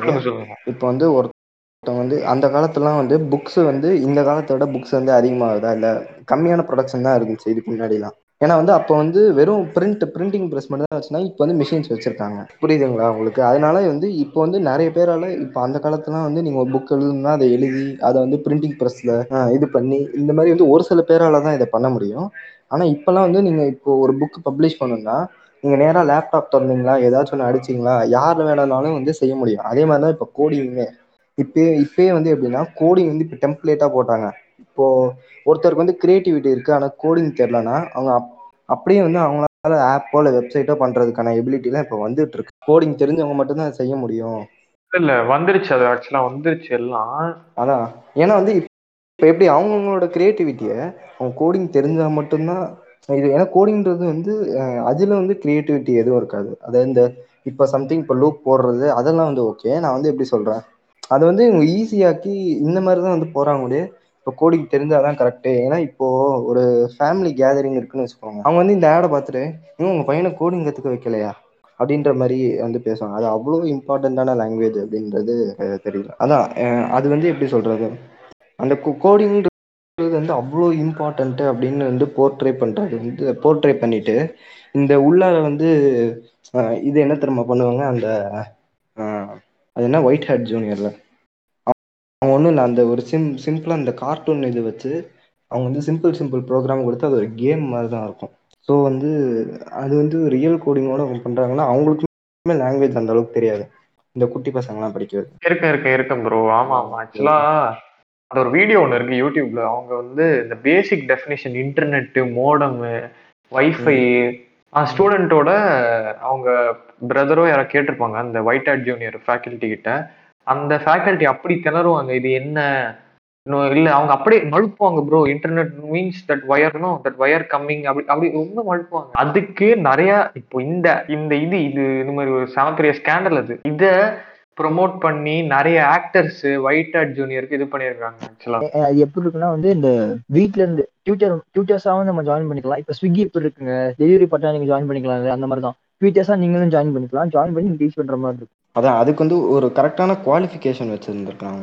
இப்போ 0.71 0.85
வந்து 0.91 1.07
ஒருத்தன் 1.17 2.01
வந்து 2.03 2.17
அந்த 2.33 2.45
காலத்துலலாம் 2.55 3.01
வந்து 3.01 3.17
புக்ஸ் 3.33 3.59
வந்து 3.71 3.89
இந்த 4.07 4.19
காலத்தை 4.29 4.53
விட 4.55 4.67
புக்ஸ் 4.75 4.97
வந்து 4.99 5.11
அதிகமாகுதா 5.19 5.71
இல்லை 5.77 5.91
கம்மியான 6.31 6.65
ப்ரொடக்ஷன் 6.69 7.07
தான் 7.07 7.17
இருந்துச்சு 7.19 7.51
இதுக்கு 7.53 7.71
முன்னாடிலாம். 7.73 8.15
ஏன்னா 8.41 8.55
வந்து 8.59 8.73
அப்போ 8.77 8.93
வந்து 9.01 9.21
வெறும் 9.37 9.67
பிரிண்ட் 9.75 10.03
பிரிண்டிங் 10.13 10.47
ப்ரெஸ் 10.51 10.67
மட்டும் 10.71 10.89
தான் 10.89 10.99
வச்சுனா 10.99 11.19
இப்போ 11.27 11.41
வந்து 11.43 11.57
மிஷின்ஸ் 11.59 11.91
வச்சிருக்காங்க. 11.91 12.39
புரியுதுங்களா 12.63 13.05
உங்களுக்கு? 13.13 13.41
அதனால 13.49 13.83
வந்து 13.91 14.07
இப்போ 14.23 14.39
வந்து 14.45 14.59
நிறைய 14.69 14.89
பேரால 14.97 15.29
இப்போ 15.45 15.59
அந்த 15.65 15.77
காலத்துலாம் 15.83 16.25
வந்து 16.27 16.43
நீங்கள் 16.47 16.61
ஒரு 16.63 16.71
புக் 16.75 16.91
எழுதுனா 16.95 17.31
அதை 17.37 17.47
எழுதி 17.57 17.85
அதை 18.07 18.17
வந்து 18.25 18.39
பிரிண்டிங் 18.45 18.75
ப்ரெஸ்ல 18.81 19.13
இது 19.57 19.67
பண்ணி 19.75 19.99
இந்த 20.19 20.31
மாதிரி 20.37 20.53
வந்து 20.55 20.69
ஒரு 20.73 20.85
சில 20.89 21.01
பேரால 21.11 21.41
தான் 21.47 21.57
இதை 21.59 21.67
பண்ண 21.75 21.89
முடியும். 21.95 22.27
ஆனால் 22.73 22.91
இப்போலாம் 22.95 23.27
வந்து 23.27 23.41
நீங்கள் 23.47 23.71
இப்போ 23.73 23.91
ஒரு 24.03 24.15
புக் 24.21 24.39
பப்ளிஷ் 24.47 24.79
பண்ணணும்னா 24.81 25.17
நீங்கள் 25.63 25.81
நேராக 25.83 26.05
லேப்டாப் 26.11 26.51
திறந்தீங்களா? 26.53 26.95
ஏதாச்சும் 27.07 27.35
ஒன்று 27.37 27.49
அடிச்சிங்களா? 27.49 27.95
யார் 28.17 28.41
வேணாலும் 28.47 28.97
வந்து 28.99 29.13
செய்ய 29.21 29.33
முடியும். 29.41 29.65
அதே 29.71 29.83
மாதிரி 29.89 30.03
தான் 30.05 30.15
இப்போ 30.15 30.27
கோடிங்குமே 30.39 30.87
இப்போ 31.37 31.61
இப்பயே 31.85 32.11
வந்து 32.17 32.29
எப்படின்னா 32.33 32.63
கோடிங் 32.81 33.09
வந்து 33.11 33.25
இப்போ 33.27 33.37
டெம்ப்ளேட்டாக 33.45 33.89
போட்டாங்க. 33.95 34.27
இப்போ 34.75 34.87
ஒருத்தருக்கு 35.45 35.83
வந்து 35.83 35.97
கிரியேட்டிவிட்டி 36.01 36.49
இருக்கு 36.49 36.73
ஆனால் 36.73 36.95
கோடிங் 37.03 37.29
தெரிலனா 37.37 37.75
அவங்க 37.93 38.11
அப்- 38.13 38.31
அப்படியே 38.69 39.01
வந்து 39.01 39.19
அவங்களால 39.19 39.75
ஆப்போ 39.91 40.17
இல்லை 40.17 40.31
வெப்சைட்டோ 40.33 40.73
பண்றதுக்கான 40.79 41.33
எபிலிட்டிலாம் 41.35 41.83
இப்போ 41.83 41.97
வந்துட்டு 42.01 42.35
இருக்கு. 42.35 42.53
கோடிங் 42.67 42.95
தெரிஞ்சவங்க 42.95 43.33
மட்டும்தான் 43.33 43.65
அதை 43.65 43.75
செய்ய 43.75 43.95
முடியும். 43.95 44.41
இல்ல 44.91 45.13
வந்துருச்சு. 45.23 45.71
அது 45.73 45.85
ஆக்சுவலா 45.85 46.21
வந்துருச்சு 46.27 46.69
எல்லாம். 46.71 47.13
அதான். 47.57 47.85
ஏன்னா 48.15 48.33
வந்து 48.33 48.53
இப்போ 48.55 49.27
எப்படி 49.27 49.49
அவங்கவுங்களோட 49.49 50.05
கிரியேட்டிவிட்டியை 50.13 50.77
அவங்க 51.17 51.33
கோடிங் 51.39 51.69
தெரிஞ்சா 51.69 52.07
மட்டும்தான் 52.11 52.63
இது 53.09 53.27
ஏன்னா 53.33 53.47
கோடிங்கிறது 53.55 54.05
வந்து 54.05 54.33
அதுல 54.85 55.15
வந்து 55.15 55.33
கிரியேட்டிவிட்டி 55.43 55.93
எதுவும் 55.95 56.17
இருக்காது. 56.17 56.57
அதாவது 56.61 56.87
இந்த 56.87 57.01
இப்போ 57.43 57.65
சம்திங் 57.65 58.01
இப்போ 58.01 58.15
லூப் 58.15 58.39
போடுறது 58.45 58.87
அதெல்லாம் 58.91 59.25
வந்து 59.25 59.43
ஓகே 59.43 59.79
நான் 59.79 59.93
வந்து 59.93 60.09
எப்படி 60.09 60.27
சொல்றேன்? 60.27 60.63
அது 61.07 61.25
வந்து 61.25 61.43
இவங்க 61.47 61.65
ஈஸியாக்கி 61.73 62.33
இந்த 62.63 62.81
மாதிரி 62.81 63.01
தான் 63.01 63.15
வந்து 63.17 63.29
போறாங்க 63.35 63.61
முடியே 63.61 63.83
இப்போ 64.25 64.33
கோடிங் 64.39 64.63
தெரிஞ்சால் 64.71 65.03
தான் 65.05 65.17
கரெக்டு 65.19 65.51
ஏன்னா 65.63 65.77
இப்போது 65.87 66.45
ஒரு 66.51 66.61
ஃபேமிலி 66.93 67.31
கேதரிங் 67.41 67.75
இருக்குன்னு 67.79 68.05
வச்சுக்கோங்க. 68.05 68.39
அவங்க 68.45 68.59
வந்து 68.61 68.75
இந்த 68.77 68.87
ஆடை 68.93 69.07
பார்த்துட்டு 69.11 69.43
இவங்க 69.77 69.91
உங்கள் 69.91 70.07
பையனை 70.07 70.29
கோடிங் 70.39 70.63
கற்றுக்க 70.67 70.93
வைக்கலையா? 70.93 71.31
அப்படின்ற 71.79 72.11
மாதிரி 72.21 72.37
வந்து 72.63 72.79
பேசுவாங்க. 72.87 73.17
அது 73.19 73.27
அவ்வளோ 73.33 73.59
இம்பார்ட்டண்ட்டான 73.73 74.35
லாங்குவேஜ் 74.41 74.79
அப்படின்றது 74.83 75.35
தெரியல. 75.85 76.09
அதான் 76.23 76.47
அது 76.97 77.05
வந்து 77.13 77.29
எப்படி 77.33 77.49
சொல்கிறது 77.53 77.89
அந்த 78.63 78.73
கோடிங்ன்றது 79.05 80.17
வந்து 80.19 80.35
அவ்வளோ 80.39 80.71
இம்பார்ட்டண்ட்டு 80.85 81.45
அப்படின்னு 81.51 81.91
வந்து 81.91 82.07
போர்ட்ரே 82.17 82.53
பண்ணுறது 82.63 82.99
வந்து 83.03 83.37
போர்ட்ரே 83.45 83.75
பண்ணிட்டு 83.83 84.17
இந்த 84.79 84.93
உள்ளார 85.07 85.35
வந்து 85.49 85.69
இது 86.89 86.97
என்ன 87.05 87.17
திரும்ப 87.25 87.47
பண்ணுவாங்க? 87.51 87.83
அந்த 87.93 88.07
அது 89.75 89.85
என்ன? 89.89 90.01
ஒயிட் 90.09 90.29
ஹேட் 90.31 90.51
ஜூனியரில் 90.53 90.91
அவங்க 92.21 92.35
ஒன்றும் 92.35 92.51
இல்லை 92.51 92.63
அந்த 92.67 92.81
ஒரு 92.91 93.01
சிம் 93.09 93.27
சிம்பிளாக 93.43 93.79
அந்த 93.79 93.93
கார்ட்டூன் 94.01 94.49
இது 94.51 94.61
வச்சு 94.67 94.91
அவங்க 95.51 95.65
வந்து 95.69 95.81
சிம்பிள் 95.87 96.17
சிம்பிள் 96.19 96.41
ப்ரோக்ராம் 96.49 96.85
கொடுத்து 96.85 97.07
அது 97.07 97.19
ஒரு 97.21 97.29
கேம் 97.41 97.63
மாதிரி 97.71 97.89
தான் 97.93 98.05
இருக்கும். 98.07 98.31
ஸோ 98.67 98.73
வந்து 98.87 99.09
அது 99.81 99.93
வந்து 100.01 100.17
ரியல் 100.35 100.63
கோடிங்கோட 100.63 101.01
அவங்க 101.05 101.23
பண்ணுறாங்கன்னா 101.25 101.65
அவங்களுக்குமே 101.71 102.55
லாங்குவேஜ் 102.61 102.99
அந்த 103.01 103.13
அளவுக்கு 103.13 103.37
தெரியாது. 103.37 103.65
இந்த 104.15 104.25
குட்டி 104.33 104.51
பசங்கலாம் 104.57 104.95
படிக்கிறது. 104.95 105.27
இருக்க 105.47 105.65
இருக்க 105.73 105.87
இருக்க 105.97 106.15
ப்ரோ 106.25 106.39
ஆமா 106.59 106.75
ஆமா. 106.81 106.97
ஆக்சுவலா 107.01 107.37
அது 108.31 108.39
ஒரு 108.43 108.51
வீடியோ 108.57 108.77
ஒன்று 108.83 108.97
இருக்கு 108.99 109.21
யூடியூப்ல 109.23 109.61
அவங்க 109.71 109.91
வந்து 110.01 110.25
இந்த 110.43 110.55
basic 110.67 111.05
definition 111.11 111.55
internet 111.63 112.19
modem 112.37 112.79
wifi 113.51 113.97
ஸ்டூடெண்ட்டோட 114.73 115.49
அவங்க 116.29 116.47
பிரதரோ 117.11 117.43
யாரோ 117.49 117.65
கேட்டிருப்பாங்க 117.73 118.17
அந்த 118.23 118.39
ஒயிட் 118.49 118.69
ஹேட் 118.69 118.87
ஜூனியர் 118.89 119.17
ஃபேக்கல்ட்டி 119.25 119.67
கிட்ட. 119.73 119.91
அந்த 120.53 120.73
ஃபேக்கல்ட்டி 120.83 121.25
அப்படி 121.33 121.55
திணறுவாங்க. 121.67 122.11
இது 122.19 122.29
என்ன? 122.41 122.59
இன்னும் 123.45 123.73
இல்ல 123.77 123.87
அவங்க 123.95 124.11
அப்படியே 124.15 124.39
மழுப்புவாங்க 124.53 124.99
ப்ரோ 125.07 125.19
இன்டர்நெட் 125.31 125.73
மீன்ஸ் 125.93 126.21
தட் 126.29 126.45
வயர்னோ 126.51 126.91
தட் 127.03 127.19
வயர் 127.23 127.43
கம்மிங் 127.51 127.83
அப்படி 127.89 128.05
அப்படி 128.11 128.29
ரொம்ப 128.37 128.59
மழுப்புவாங்க. 128.69 129.11
அதுக்கு 129.23 129.67
நிறைய 129.89 130.11
இப்போ 130.39 130.61
இந்த 130.69 130.87
இந்த 131.15 131.33
இது 131.45 131.57
இது 131.67 131.83
இந்த 132.03 132.13
மாதிரி 132.19 132.33
ஒரு 132.37 132.47
செம 132.55 132.73
பெரிய 132.79 132.93
ஸ்கேண்டல் 133.01 133.41
அது. 133.43 133.55
இத 133.71 133.91
ப்ரொமோட் 134.59 134.93
பண்ணி 135.05 135.35
நிறைய 135.53 135.77
ஆக்டர்ஸ் 135.95 136.41
ஒயிட் 136.67 136.97
ஆட் 136.99 137.15
ஜூனியருக்கு 137.19 137.57
இது 137.59 137.65
பண்ணியிருக்காங்க 137.71 138.19
ஆக்சுவலா 138.27 138.59
எப்படி 139.05 139.23
இருக்குன்னா 139.23 139.49
வந்து 139.55 139.69
இந்த 139.77 139.89
வீட்ல 140.37 140.61
இருந்து 140.65 140.83
டியூட்டர் 141.05 141.87
வந்து 141.95 142.11
நம்ம 142.11 142.25
ஜாயின் 142.29 142.49
பண்ணிக்கலாம். 142.49 142.81
இப்ப 142.83 142.95
ஸ்விக்கி 142.99 143.23
எப்படி 143.27 143.45
இருக்குங்க? 143.47 143.75
டெலிவரி 144.01 144.27
பட்டா 144.33 144.53
நீங்க 144.57 144.69
ஜாயின் 144.73 144.89
பண்ணிக்கலாம் 144.91 145.33
அந்த 145.37 145.49
மாதிரி 145.51 145.65
தான் 145.67 145.77
டியூட்டர்ஸா 146.01 146.37
நீங்களும் 146.43 146.75
ஜாயின் 146.75 146.95
பண்ணிக்கலாம். 146.95 147.31
ஜாயின் 147.35 147.55
பண்ணி 147.57 147.79
டீச் 147.81 147.99
பண்ற 148.01 148.17
மாதிரி 148.23 148.39
இருக்கும். 148.41 148.61
அதான் 148.75 148.97
அதுக்கு 149.01 149.23
வந்து 149.23 149.37
ஒரு 149.55 149.67
கரெக்டான 149.77 150.17
குவாலிஃபிகேஷன் 150.25 150.93
வச்சிருந்துருக்காங்க 150.93 151.61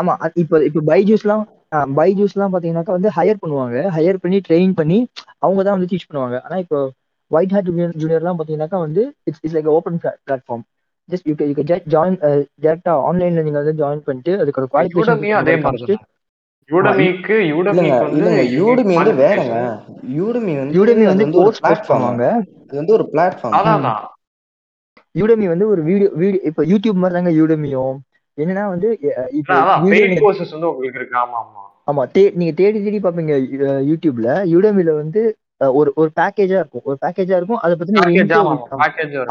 ஆமா 0.00 0.12
இப்போ 0.42 0.56
இப்போ 0.68 0.80
பைஜூஸ்லாம் 0.90 1.44
பைஜூஸ்லாம் 1.96 2.52
பாத்தீங்கன்னாக்கா 2.54 2.96
வந்து 2.96 3.10
ஹையர் 3.16 3.42
பண்ணுவாங்க. 3.42 3.76
ஹையர் 3.96 4.22
பண்ணி 4.22 4.38
ட்ரெயின் 4.46 4.72
பண்ணி 4.80 4.98
அவங்க 5.44 5.60
தான் 5.62 5.76
வந்து 5.76 5.90
டீச் 5.92 6.08
பண்ணுவாங்க. 6.08 6.36
ஆனா 6.46 6.56
இப்போ 6.64 6.78
ஒயிட் 7.30 7.52
ஹேட் 7.54 7.68
ஜூனியர் 7.68 7.98
ஜூனியர்லாம் 8.02 8.38
பாத்தீங்கன்னாக்கா 8.38 8.80
வந்து 8.86 9.02
it's 9.26 9.42
it's 9.42 9.56
like 9.56 9.68
open 9.74 9.98
platform 10.22 10.64
just 11.08 11.26
you 11.28 11.34
you 11.50 11.64
join 11.94 12.16
டேரக்டா 12.64 12.94
ஆன்லைன்ல 13.08 13.44
நீங்க 13.46 13.58
வந்து 13.62 13.76
ஜாயின் 13.82 14.06
பண்ணிட்டு 14.08 14.34
அதுக்கு 14.40 14.62
ஒரு 14.62 14.70
யூடமியும் 14.96 15.40
அதே 15.40 15.56
மாதிரி 15.58 15.84
குவாலிஃபிகேஷன் 15.84 16.08
யூடமிக்கு 16.70 17.36
யூடமிக்கு 17.50 18.00
வந்து 18.00 18.18
இல்லைங்க 18.18 18.42
யூடுமி 18.56 18.94
வந்து 18.98 19.14
வேறங்க. 19.22 19.54
யூடுமி 20.18 20.52
வந்து 20.60 20.76
யூடமி 20.78 21.04
வந்து 21.10 21.24
கோர்ஸ் 21.36 21.60
பிளாட்ஃபார்ம் 21.62 22.06
அது 22.10 22.28
வந்து 22.74 22.96
ஒரு 22.98 23.06
பிளாட்ஃபார்ம் 23.12 23.56
அதான் 23.60 23.86
தான் 23.88 24.00
யூடமி 25.14 25.46
வந்து 25.48 25.66
ஒரு 25.68 25.82
வீடியோ 25.82 26.10
வீடியோ 26.14 26.40
இப்போ 26.48 26.62
யூடியூப் 26.64 27.00
மாதிரி 27.02 27.16
தாங்க 27.18 27.32
யூடமியும் 27.36 27.96
என்னன்னா 28.38 28.64
வந்து 28.68 28.88
உங்களுக்கு 30.68 30.98
இருக்கு. 31.00 31.16
ஆமா 31.16 31.38
ஆமா. 31.40 31.62
ஆமா 31.88 32.02
தே 32.14 32.22
நீங்க 32.34 32.52
தேடி 32.52 32.78
தேடி 32.82 32.98
பாப்பீங்க 32.98 33.34
யூடியூப்ல 33.88 34.28
யூடமில 34.52 34.90
வந்து 34.96 35.22
ஒரு 35.78 35.90
ஒரு 36.00 36.10
பேக்கேஜா 36.18 36.58
இருக்கும். 36.60 36.84
ஒரு 36.90 36.96
பேக்கேஜா 37.04 37.34
இருக்கும். 37.38 37.60
அதை 37.64 37.74
பத்தின 37.80 38.04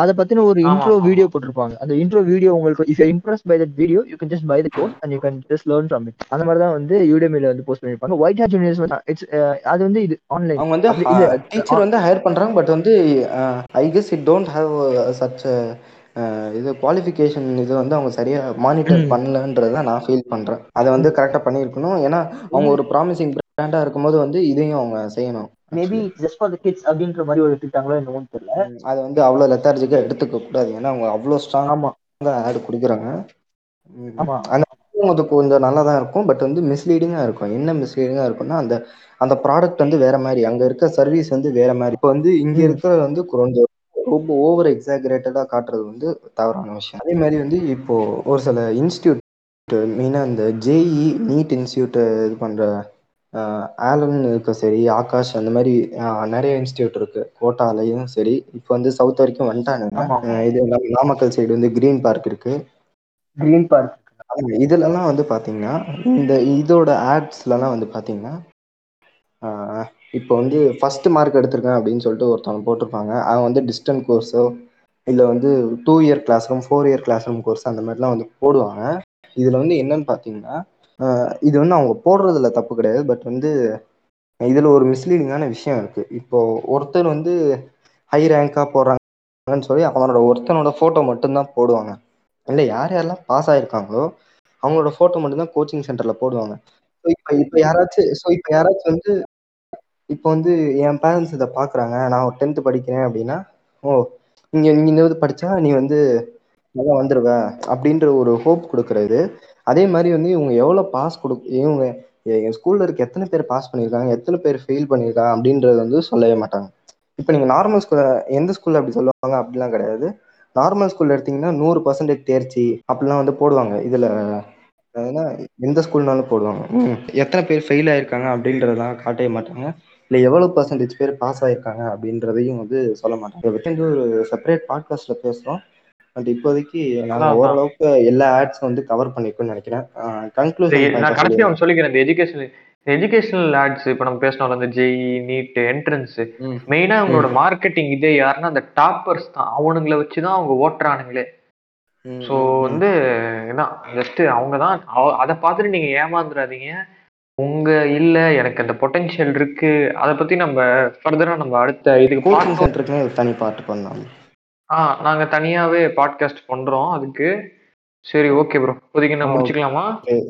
அதை 0.03 0.13
பத்தின 0.19 0.43
ஒரு 0.49 0.59
இன்ட்ரோ. 0.71 0.95
வீடியோ 1.07 1.25
போட்டிருப்பாங்க. 1.33 1.75
அந்த 1.83 1.93
இன்ட்ரோ 2.01 2.21
வீடியோ 2.31 2.51
உங்களுக்கு 2.57 2.85
if 2.93 3.03
impress 3.13 3.43
by 3.51 3.57
that 3.61 3.75
video 3.81 4.01
you 4.11 4.17
can 4.21 4.31
just 4.33 4.47
buy 4.51 4.59
the 4.67 4.71
course 4.77 4.95
and 5.03 5.13
you 5.15 5.19
can 5.25 5.39
just 5.51 5.67
learn 5.71 5.89
from 5.91 6.05
it 6.09 6.27
அந்த 6.35 6.43
மாதிரி 6.47 6.61
தான் 6.65 6.75
வந்து 6.77 6.97
யூடமில 7.11 7.51
வந்து 7.53 7.65
போஸ்ட் 7.69 7.83
பண்ணிருப்பாங்க. 7.83 8.17
ஒயிட் 8.23 8.41
ஹேட் 8.43 8.55
ஜூனியர்ஸ் 8.55 8.81
வந்து 8.83 8.99
இட்ஸ் 9.13 9.27
அது 9.73 9.81
வந்து 9.87 10.03
இது 10.07 10.17
ஆன்லைன் 10.37 10.61
அவங்க 10.61 10.75
வந்து 10.77 11.39
டீச்சர் 11.53 11.83
வந்து 11.85 12.03
ஹையர் 12.05 12.25
பண்றாங்க 12.27 12.53
பட் 12.59 12.73
வந்து 12.75 12.93
I 13.83 13.85
guess 13.97 14.13
it 14.17 14.27
don't 14.31 14.51
have 14.57 14.73
such 15.21 15.45
இது 16.59 16.69
குவாலிஃபிகேஷன் 16.83 17.49
இது 17.63 17.73
வந்து 17.81 17.95
அவங்க 17.97 18.11
சரியா 18.19 18.39
மானிட்டர். 18.65 19.03
பண்ணலன்றத 19.11 19.81
நான் 19.89 20.03
ஃபீல் 20.05 20.29
பண்றேன். 20.31 20.61
அதை 20.79 20.87
வந்து 20.95 21.09
கரெக்டா 21.17 21.39
பண்ணியிருக்கணும். 21.45 21.99
ஏன்னா 22.07 22.19
அவங்க 22.53 22.69
ஒரு 22.77 22.83
ப்ராமிசிங் 22.91 23.31
பிராண்டா 23.59 23.81
இருக்கும்போது 23.81 24.17
வந்து 24.19 24.41
இதையும் 24.49 24.79
அவங்க 24.79 24.99
செய்யணும். 25.15 25.49
Maybe 25.75 25.99
just 26.17 26.39
for 26.39 26.51
the 26.53 26.59
kids 26.61 26.85
அப்படின்ற 26.89 27.25
மாதிரி 27.25 27.43
ஒரு 27.43 27.53
எடுத்துட்டாங்களோ 27.53 27.97
என்னமோ 27.99 28.21
தெரியல. 28.29 28.55
அது 28.89 28.99
வந்து 29.05 29.19
அவ்வளவு 29.27 29.51
லெத்தார்ஜிக்கா 29.53 29.97
எடுத்துக்க 30.03 30.39
கூடாது. 30.39 30.69
ஏன்னா 30.77 30.91
அவங்க 30.91 31.07
அவ்வளவு 31.11 31.43
ஸ்ட்ராங்கா 31.43 31.75
ஆமா. 31.75 31.91
ஆட் 32.41 32.65
கொடுக்குறாங்க. 32.65 33.07
அந்த 34.49 34.65
அது 35.11 35.23
கொஞ்சம் 35.29 35.63
நல்லா 35.65 35.81
தான் 35.83 35.99
இருக்கும். 35.99 36.27
பட் 36.29 36.45
வந்து 36.45 36.61
மிஸ்லீடிங்கா 36.71 37.21
இருக்கும். 37.23 37.51
என்ன 37.57 37.73
மிஸ்லீடிங்கா 37.79 38.23
இருக்கும்னா 38.27 38.57
அந்த 38.59 38.75
அந்த 39.21 39.35
ப்ராடக்ட் 39.43 39.83
வந்து 39.83 39.97
வேற 39.97 40.15
மாதிரி. 40.19 40.41
அங்க 40.45 40.61
இருக்க 40.65 40.87
சர்வீஸ் 40.97 41.29
வந்து 41.29 41.49
வேற 41.53 41.71
மாதிரி. 41.79 41.97
இப்போ 41.97 42.09
வந்து 42.13 42.31
இங்க 42.43 42.57
ம். 42.57 42.65
இருக்கிறது 42.67 43.01
வந்து 43.07 43.21
கொஞ்சம் 43.33 43.69
ரொம்ப 43.95 44.29
ஓவர் 44.43 44.69
எக்ஸாகரேட்டடா 44.73 45.43
காட்டுறது 45.51 45.83
வந்து 45.85 46.07
தவறான 46.33 46.75
விஷயம். 46.75 47.01
அதே 47.01 47.15
மாதிரி 47.17 47.37
வந்து 47.37 47.57
இப்போ 47.75 47.95
ஒரு 48.25 48.41
சில 48.41 48.59
இன்ஸ்டியூட் 48.79 49.21
மெயினா 49.93 50.21
இந்த 50.29 50.43
ஜேஇ 50.63 50.85
நீட் 51.27 51.53
இன்ஸ்டியூட் 51.57 51.97
இது 52.21 52.37
பண்ற 52.39 52.61
ஆலன் 53.89 54.19
இருக்க 54.29 54.51
சரி 54.59 54.79
ஆகாஷ் 54.95 55.31
அந்த 55.39 55.49
மாதிரி 55.55 55.73
நிறைய 56.33 56.53
இன்ஸ்டியூட் 56.61 56.97
இருக்கு. 56.99 57.21
கோட்டாலையும் 57.39 58.05
சரி 58.13 58.35
இப்போ 58.57 58.71
வந்து 58.75 58.91
சவுத் 58.97 59.21
வரைக்கும் 59.21 59.49
வந்துட்டானுங்க. 59.49 60.03
இது 60.49 60.61
நாமக்கல் 60.97 61.33
சைடு 61.35 61.51
வந்து 61.57 61.71
கிரீன் 61.77 62.01
பார்க் 62.05 62.29
இருக்கு. 62.31 62.53
கிரீன் 63.37 63.67
பார்க் 63.71 63.95
இதுலலாம் 64.59 65.09
வந்து 65.09 65.23
பாத்தீங்கன்னா 65.29 65.73
இந்த 66.13 66.33
இதோட 66.55 66.89
ஆட்ஸ்லலாம் 67.13 67.73
வந்து 67.75 67.89
பாத்தீங்கன்னா 67.93 68.33
ஆஹ், 69.41 69.85
இப்போ 70.13 70.33
வந்து 70.39 70.59
ஃபர்ஸ்ட் 70.79 71.07
மார்க் 71.15 71.37
எடுத்திருக்கேன் 71.39 71.77
அப்படின்னு 71.77 72.03
சொல்லிட்டு 72.05 72.29
ஒருத்தவங்க 72.31 72.63
போட்டிருப்பாங்க. 72.65 73.11
அவன் 73.29 73.45
வந்து 73.45 73.61
டிஸ்டன்ட் 73.69 74.03
கோர்ஸோ 74.07 74.43
இல்லை 75.07 75.25
வந்து 75.31 75.49
two 75.85 75.93
year 76.05 76.23
class 76.25 76.47
room 76.49 76.65
four 76.65 76.87
year 76.89 77.05
class 77.05 77.27
room 77.27 77.41
course 77.45 77.69
அந்த 77.69 77.81
மாதிரிலாம் 77.85 78.13
வந்து 78.15 78.27
போடுவாங்க. 78.41 78.81
இதில் 79.37 79.59
வந்து 79.61 79.75
என்னன்னு 79.81 80.07
பார்த்தீங்கன்னா 80.09 80.55
இது 81.47 81.55
வந்து 81.61 81.77
அவங்க 81.77 81.93
போடுறதுல 82.05 82.49
தப்பு 82.57 82.73
கிடையாது. 82.79 83.03
பட் 83.11 83.23
வந்து 83.29 83.49
இதில் 84.39 84.73
ஒரு 84.75 84.85
மிஸ்லீடிங்கான 84.91 85.47
விஷயம் 85.53 85.79
இருக்கு. 85.81 86.01
இப்போ 86.19 86.39
ஒருத்தர் 86.75 87.07
வந்து 87.13 87.33
ஹை 88.11 88.21
ரேங்காக 88.33 88.65
போடுறாங்கன்னு 88.73 89.67
சொல்லி 89.69 89.83
அவனோட 89.89 90.19
ஒருத்தனோட 90.29 90.71
ஃபோட்டோ 90.77 91.01
மட்டும்தான் 91.09 91.53
போடுவாங்க. 91.57 91.91
இல்லை 92.47 92.63
யார் 92.67 92.93
யாரெல்லாம் 92.95 93.23
பாஸ் 93.29 93.49
ஆகிருக்காங்களோ 93.53 94.03
அவங்களோட 94.63 94.89
ஃபோட்டோ 94.95 95.19
மட்டும்தான் 95.23 95.53
கோச்சிங் 95.55 95.85
சென்டரில் 95.87 96.21
போடுவாங்க. 96.21 96.53
ஸோ 97.05 97.07
இப்போ 97.15 97.31
இப்போ 97.43 97.57
யாராச்சும் 97.65 98.09
ஸோ 98.21 98.27
இப்போ 98.37 98.49
யாராச்சும் 98.55 98.91
வந்து 98.91 99.11
இப்போ 100.09 100.27
வந்து 100.33 100.51
என் 100.85 101.01
பேரண்ட்ஸ் 101.03 101.35
இதை 101.37 101.47
பார்க்குறாங்க 101.57 101.95
நான் 102.11 102.25
ஒரு 102.27 102.35
டென்த்து 102.39 102.61
படிக்கிறேன் 102.67 103.05
அப்படின்னா 103.07 103.37
ஓ 103.83 103.91
இங்கே 104.53 104.71
நீங்கள் 104.77 104.91
இந்த 104.91 105.07
இது 105.07 105.23
படித்தா 105.23 105.49
நீ 105.65 105.69
வந்து 105.79 105.97
நல்லா 106.75 106.93
வந்துடுவ 106.99 107.29
அப்படின்ற 107.73 108.07
ஒரு 108.21 108.31
ஹோப் 108.43 108.69
கொடுக்குறது 108.71 109.19
அதே 109.71 109.83
மாதிரி 109.93 110.09
வந்து 110.15 110.29
இவங்க 110.35 110.51
எவ்வளோ 110.63 110.83
பாஸ் 110.95 111.19
கொடு 111.21 111.35
இவங்க 111.61 111.85
என் 112.47 112.55
ஸ்கூலில் 112.57 112.85
இருக்க 112.85 113.07
எத்தனை 113.07 113.25
பேர் 113.31 113.49
பாஸ் 113.51 113.69
பண்ணியிருக்காங்க 113.71 114.15
எத்தனை 114.17 114.37
பேர் 114.45 114.57
ஃபெயில் 114.63 114.89
பண்ணியிருக்காங்க 114.91 115.31
அப்படின்றது 115.35 115.77
வந்து 115.83 115.99
சொல்லவே 116.09 116.35
மாட்டாங்க. 116.41 116.67
இப்போ 117.19 117.31
நீங்கள் 117.35 117.51
நார்மல் 117.53 117.81
ஸ்கூல்ல 117.83 118.03
எந்த 118.39 118.51
ஸ்கூலில் 118.57 118.79
அப்படி 118.79 118.95
சொல்லுவாங்க? 118.97 119.35
அப்படிலாம் 119.41 119.73
கிடையாது. 119.75 120.07
நார்மல் 120.55 120.91
ஸ்கூல்ல 120.91 121.15
எடுத்தீங்கன்னா 121.15 121.51
நூறு 121.61 121.79
பர்சன்டேஜ் 121.85 122.27
தேர்ச்சி 122.29 122.65
அப்படிலாம் 122.91 123.21
வந்து 123.21 123.35
போடுவாங்க. 123.41 123.75
இதில் 123.87 124.07
அதனா 124.95 125.23
எந்த 125.67 125.79
ஸ்கூல்னாலும் 125.85 126.29
போடுவாங்க. 126.31 126.61
எத்தனை 127.23 127.41
பேர் 127.49 127.65
ஃபெயில் 127.67 127.89
ஆயிருக்காங்க 127.93 128.27
அப்படின்றதெல்லாம் 128.35 128.95
காட்டவே 129.03 129.29
மாட்டாங்க. 129.35 129.67
இல்லை 130.11 130.19
எவ்வளோ 130.27 130.45
பர்சன்டேஜ் 130.55 130.95
பேர் 130.99 131.11
பாஸ் 131.23 131.41
ஆயிருக்காங்க 131.47 131.83
அப்படின்றதையும் 131.93 132.61
வந்து 132.61 132.79
சொல்ல 133.01 133.15
மாட்டாங்க. 133.21 133.43
இதை 133.43 133.51
பற்றி 133.55 133.69
வந்து 133.71 133.87
ஒரு 133.89 134.05
செப்பரேட் 134.31 134.63
பாட்காஸ்ட்ல 134.71 135.15
பேசுகிறோம் 135.25 135.61
பட் 136.19 136.31
இப்போதைக்கு 136.35 136.79
அதான். 137.15 137.35
ஓரளவுக்கு 137.41 137.89
எல்லா 138.11 138.29
ஆட்ஸும் 138.37 138.69
வந்து 138.69 138.81
கவர் 138.89 139.13
பண்ணிருக்கோம்னு 139.15 139.53
நினைக்கிறேன். 139.53 139.85
கன்க்ளூஷன் 140.39 141.03
நான் 141.03 141.19
கடைசியா 141.19 141.45
ஒன்று 141.47 141.61
சொல்லிக்கிறேன். 141.61 141.91
இந்த 141.91 142.03
எஜுகேஷன் 142.05 142.49
எஜுகேஷனல் 142.87 143.55
ஆட்ஸ் 143.61 143.87
இப்போ 143.91 144.05
நம்ம 144.07 144.19
பேசணும்ல 144.23 144.57
இந்த 144.59 144.69
ஜெய் 144.77 144.99
நீட் 145.29 145.57
என்ட்ரன்ஸ் 145.71 146.15
மெயினா 146.71 146.97
அவங்களோட 146.99 147.29
மார்க்கெட்டிங் 147.39 147.89
இதே 147.95 148.11
யாருன்னா 148.17 148.51
அந்த 148.51 148.63
டாப்பர்ஸ் 148.79 149.27
தான். 149.37 149.49
அவனுங்களை 149.59 149.97
வச்சு 150.01 150.19
தான் 150.25 150.37
அவங்க 150.37 150.53
ஓட்டுறானுங்களே. 150.65 151.25
ஸோ 152.27 152.35
வந்து 152.67 152.89
என்ன 153.51 153.63
ஜஸ்ட் 153.97 154.21
அவங்க 154.37 154.57
தான். 154.65 154.79
அதை 155.23 155.35
பார்த்துட்டு 155.43 155.75
நீங்க 155.75 155.89
ஏமாந்துடாதீங்க 156.03 156.71
உங்க 157.37 157.69
இல்ல 157.99 158.17
எனக்கு 158.41 158.63
அந்த 158.63 158.73
பொட்டன்ஷியல் 158.79 159.33
இருக்கு. 159.39 159.71
அதை 160.03 160.13
பத்தி 160.21 160.35
நம்ம 160.43 160.61
ஃபர்தரா 161.01 161.35
நம்ம 161.43 161.59
அடுத்த 161.63 161.99
இதுக்கு 162.05 162.25
கோச்சிங். 162.27 162.57
சென்டருக்குன்னு 162.61 163.17
தனி 163.19 163.33
பாட்டு 163.43 163.63
பண்ணலாம் 163.69 164.01
ஆ 164.73 164.99
நாங்க 165.01 165.23
தனியாவே 165.23 165.81
பாட்காஸ்ட் 165.99 166.41
பண்றோம் 166.47 166.91
அதுக்கு. 166.91 167.57
சரி 168.05 168.29
ஓகே 168.29 168.57
ப்ரோ 168.63 168.73
இப்போதைக்கு 168.79 169.15
okay. 169.15 169.29
முடிச்சுக்கலாமா? 169.31 169.85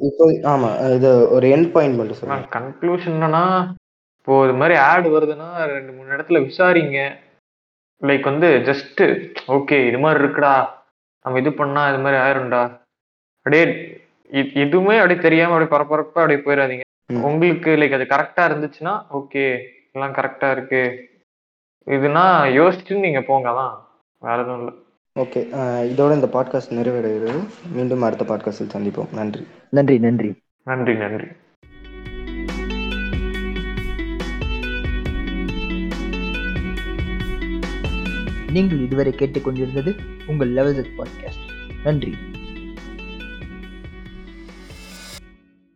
இப்போ 0.07 0.25
ஆமா 0.53 0.93
இது 0.95 1.29
ஒரு 1.29 1.47
எண்ட் 1.47 1.71
பாயிண்ட் 1.71 1.97
மட்டும் 1.97 2.19
சொல்லுங்க. 2.19 2.47
கன்க்ளூஷன் 2.59 3.15
என்னன்னா 3.17 3.73
இப்போ 4.17 4.43
இது 4.43 4.53
மாதிரி 4.53 4.79
ஆட் 4.79 5.07
வருதுன்னா 5.07 5.65
ரெண்டு 5.65 5.91
மூணு 5.91 6.09
இடத்துல 6.15 6.39
விசாரிங்க. 6.47 6.99
லைக் 8.01 8.21
வந்து 8.21 8.49
ஜஸ்ட் 8.69 9.03
ஓகே 9.47 9.87
இது 9.87 9.99
மாதிரி 9.99 10.23
இருக்குடா. 10.23 10.69
நம்ம 11.21 11.39
இது 11.39 11.53
பண்ணா 11.53 11.89
இது 11.89 11.97
மாதிரி 11.97 12.21
ஆயிரும்டா. 12.21 12.61
அப்படியே 13.37 13.63
எதுவுமே 14.65 14.97
அப்படியே 14.97 15.19
தெரியாம 15.21 15.53
அப்படியே 15.55 15.73
பரபரப்பா 15.75 16.21
அப்படியே 16.23 16.41
போயிடாதீங்க. 16.45 16.81
உங்களுக்கு 17.09 17.69
லைக் 17.69 17.97
அது 17.99 18.07
கரெக்டா 18.15 18.43
இருந்துச்சுன்னா 18.49 19.01
ஓகே 19.19 19.45
எல்லாம் 19.91 20.13
கரெக்டா 20.13 20.51
இருக்கு. 20.51 20.83
இதுனா 21.87 22.25
யோசிச்சு 22.59 22.99
நீங்க 22.99 23.21
போங்க 23.21 23.51
தான் 23.51 23.75
வேற 24.19 24.41
எதுவும் 24.41 24.59
இல்லை. 24.59 24.73
ஓகே 25.19 25.41
இதோட 25.91 26.13
இந்த 26.13 26.29
பாட்காஸ்ட் 26.33 26.73
நிறைவடைகிறது. 26.77 27.33
மீண்டும் 27.73 28.01
அடுத்த 28.01 28.25
பாட்காஸ்டில் 28.25 28.73
சந்திப்போம். 28.73 29.13
நன்றி. 29.13 29.47
நன்றி 29.69 29.99
நன்றி. 29.99 30.33
நன்றி 30.63 30.95
நன்றி. 30.95 31.27
நீங்கள் 38.51 38.79
இதுவரை 38.79 39.13
கேட்டுக்கொண்டிருந்தது 39.13 39.91
உங்கள் 40.27 40.53
லெவல் 40.57 40.85
பாட்காஸ்ட் 40.97 41.45
நன்றி. 41.83 42.13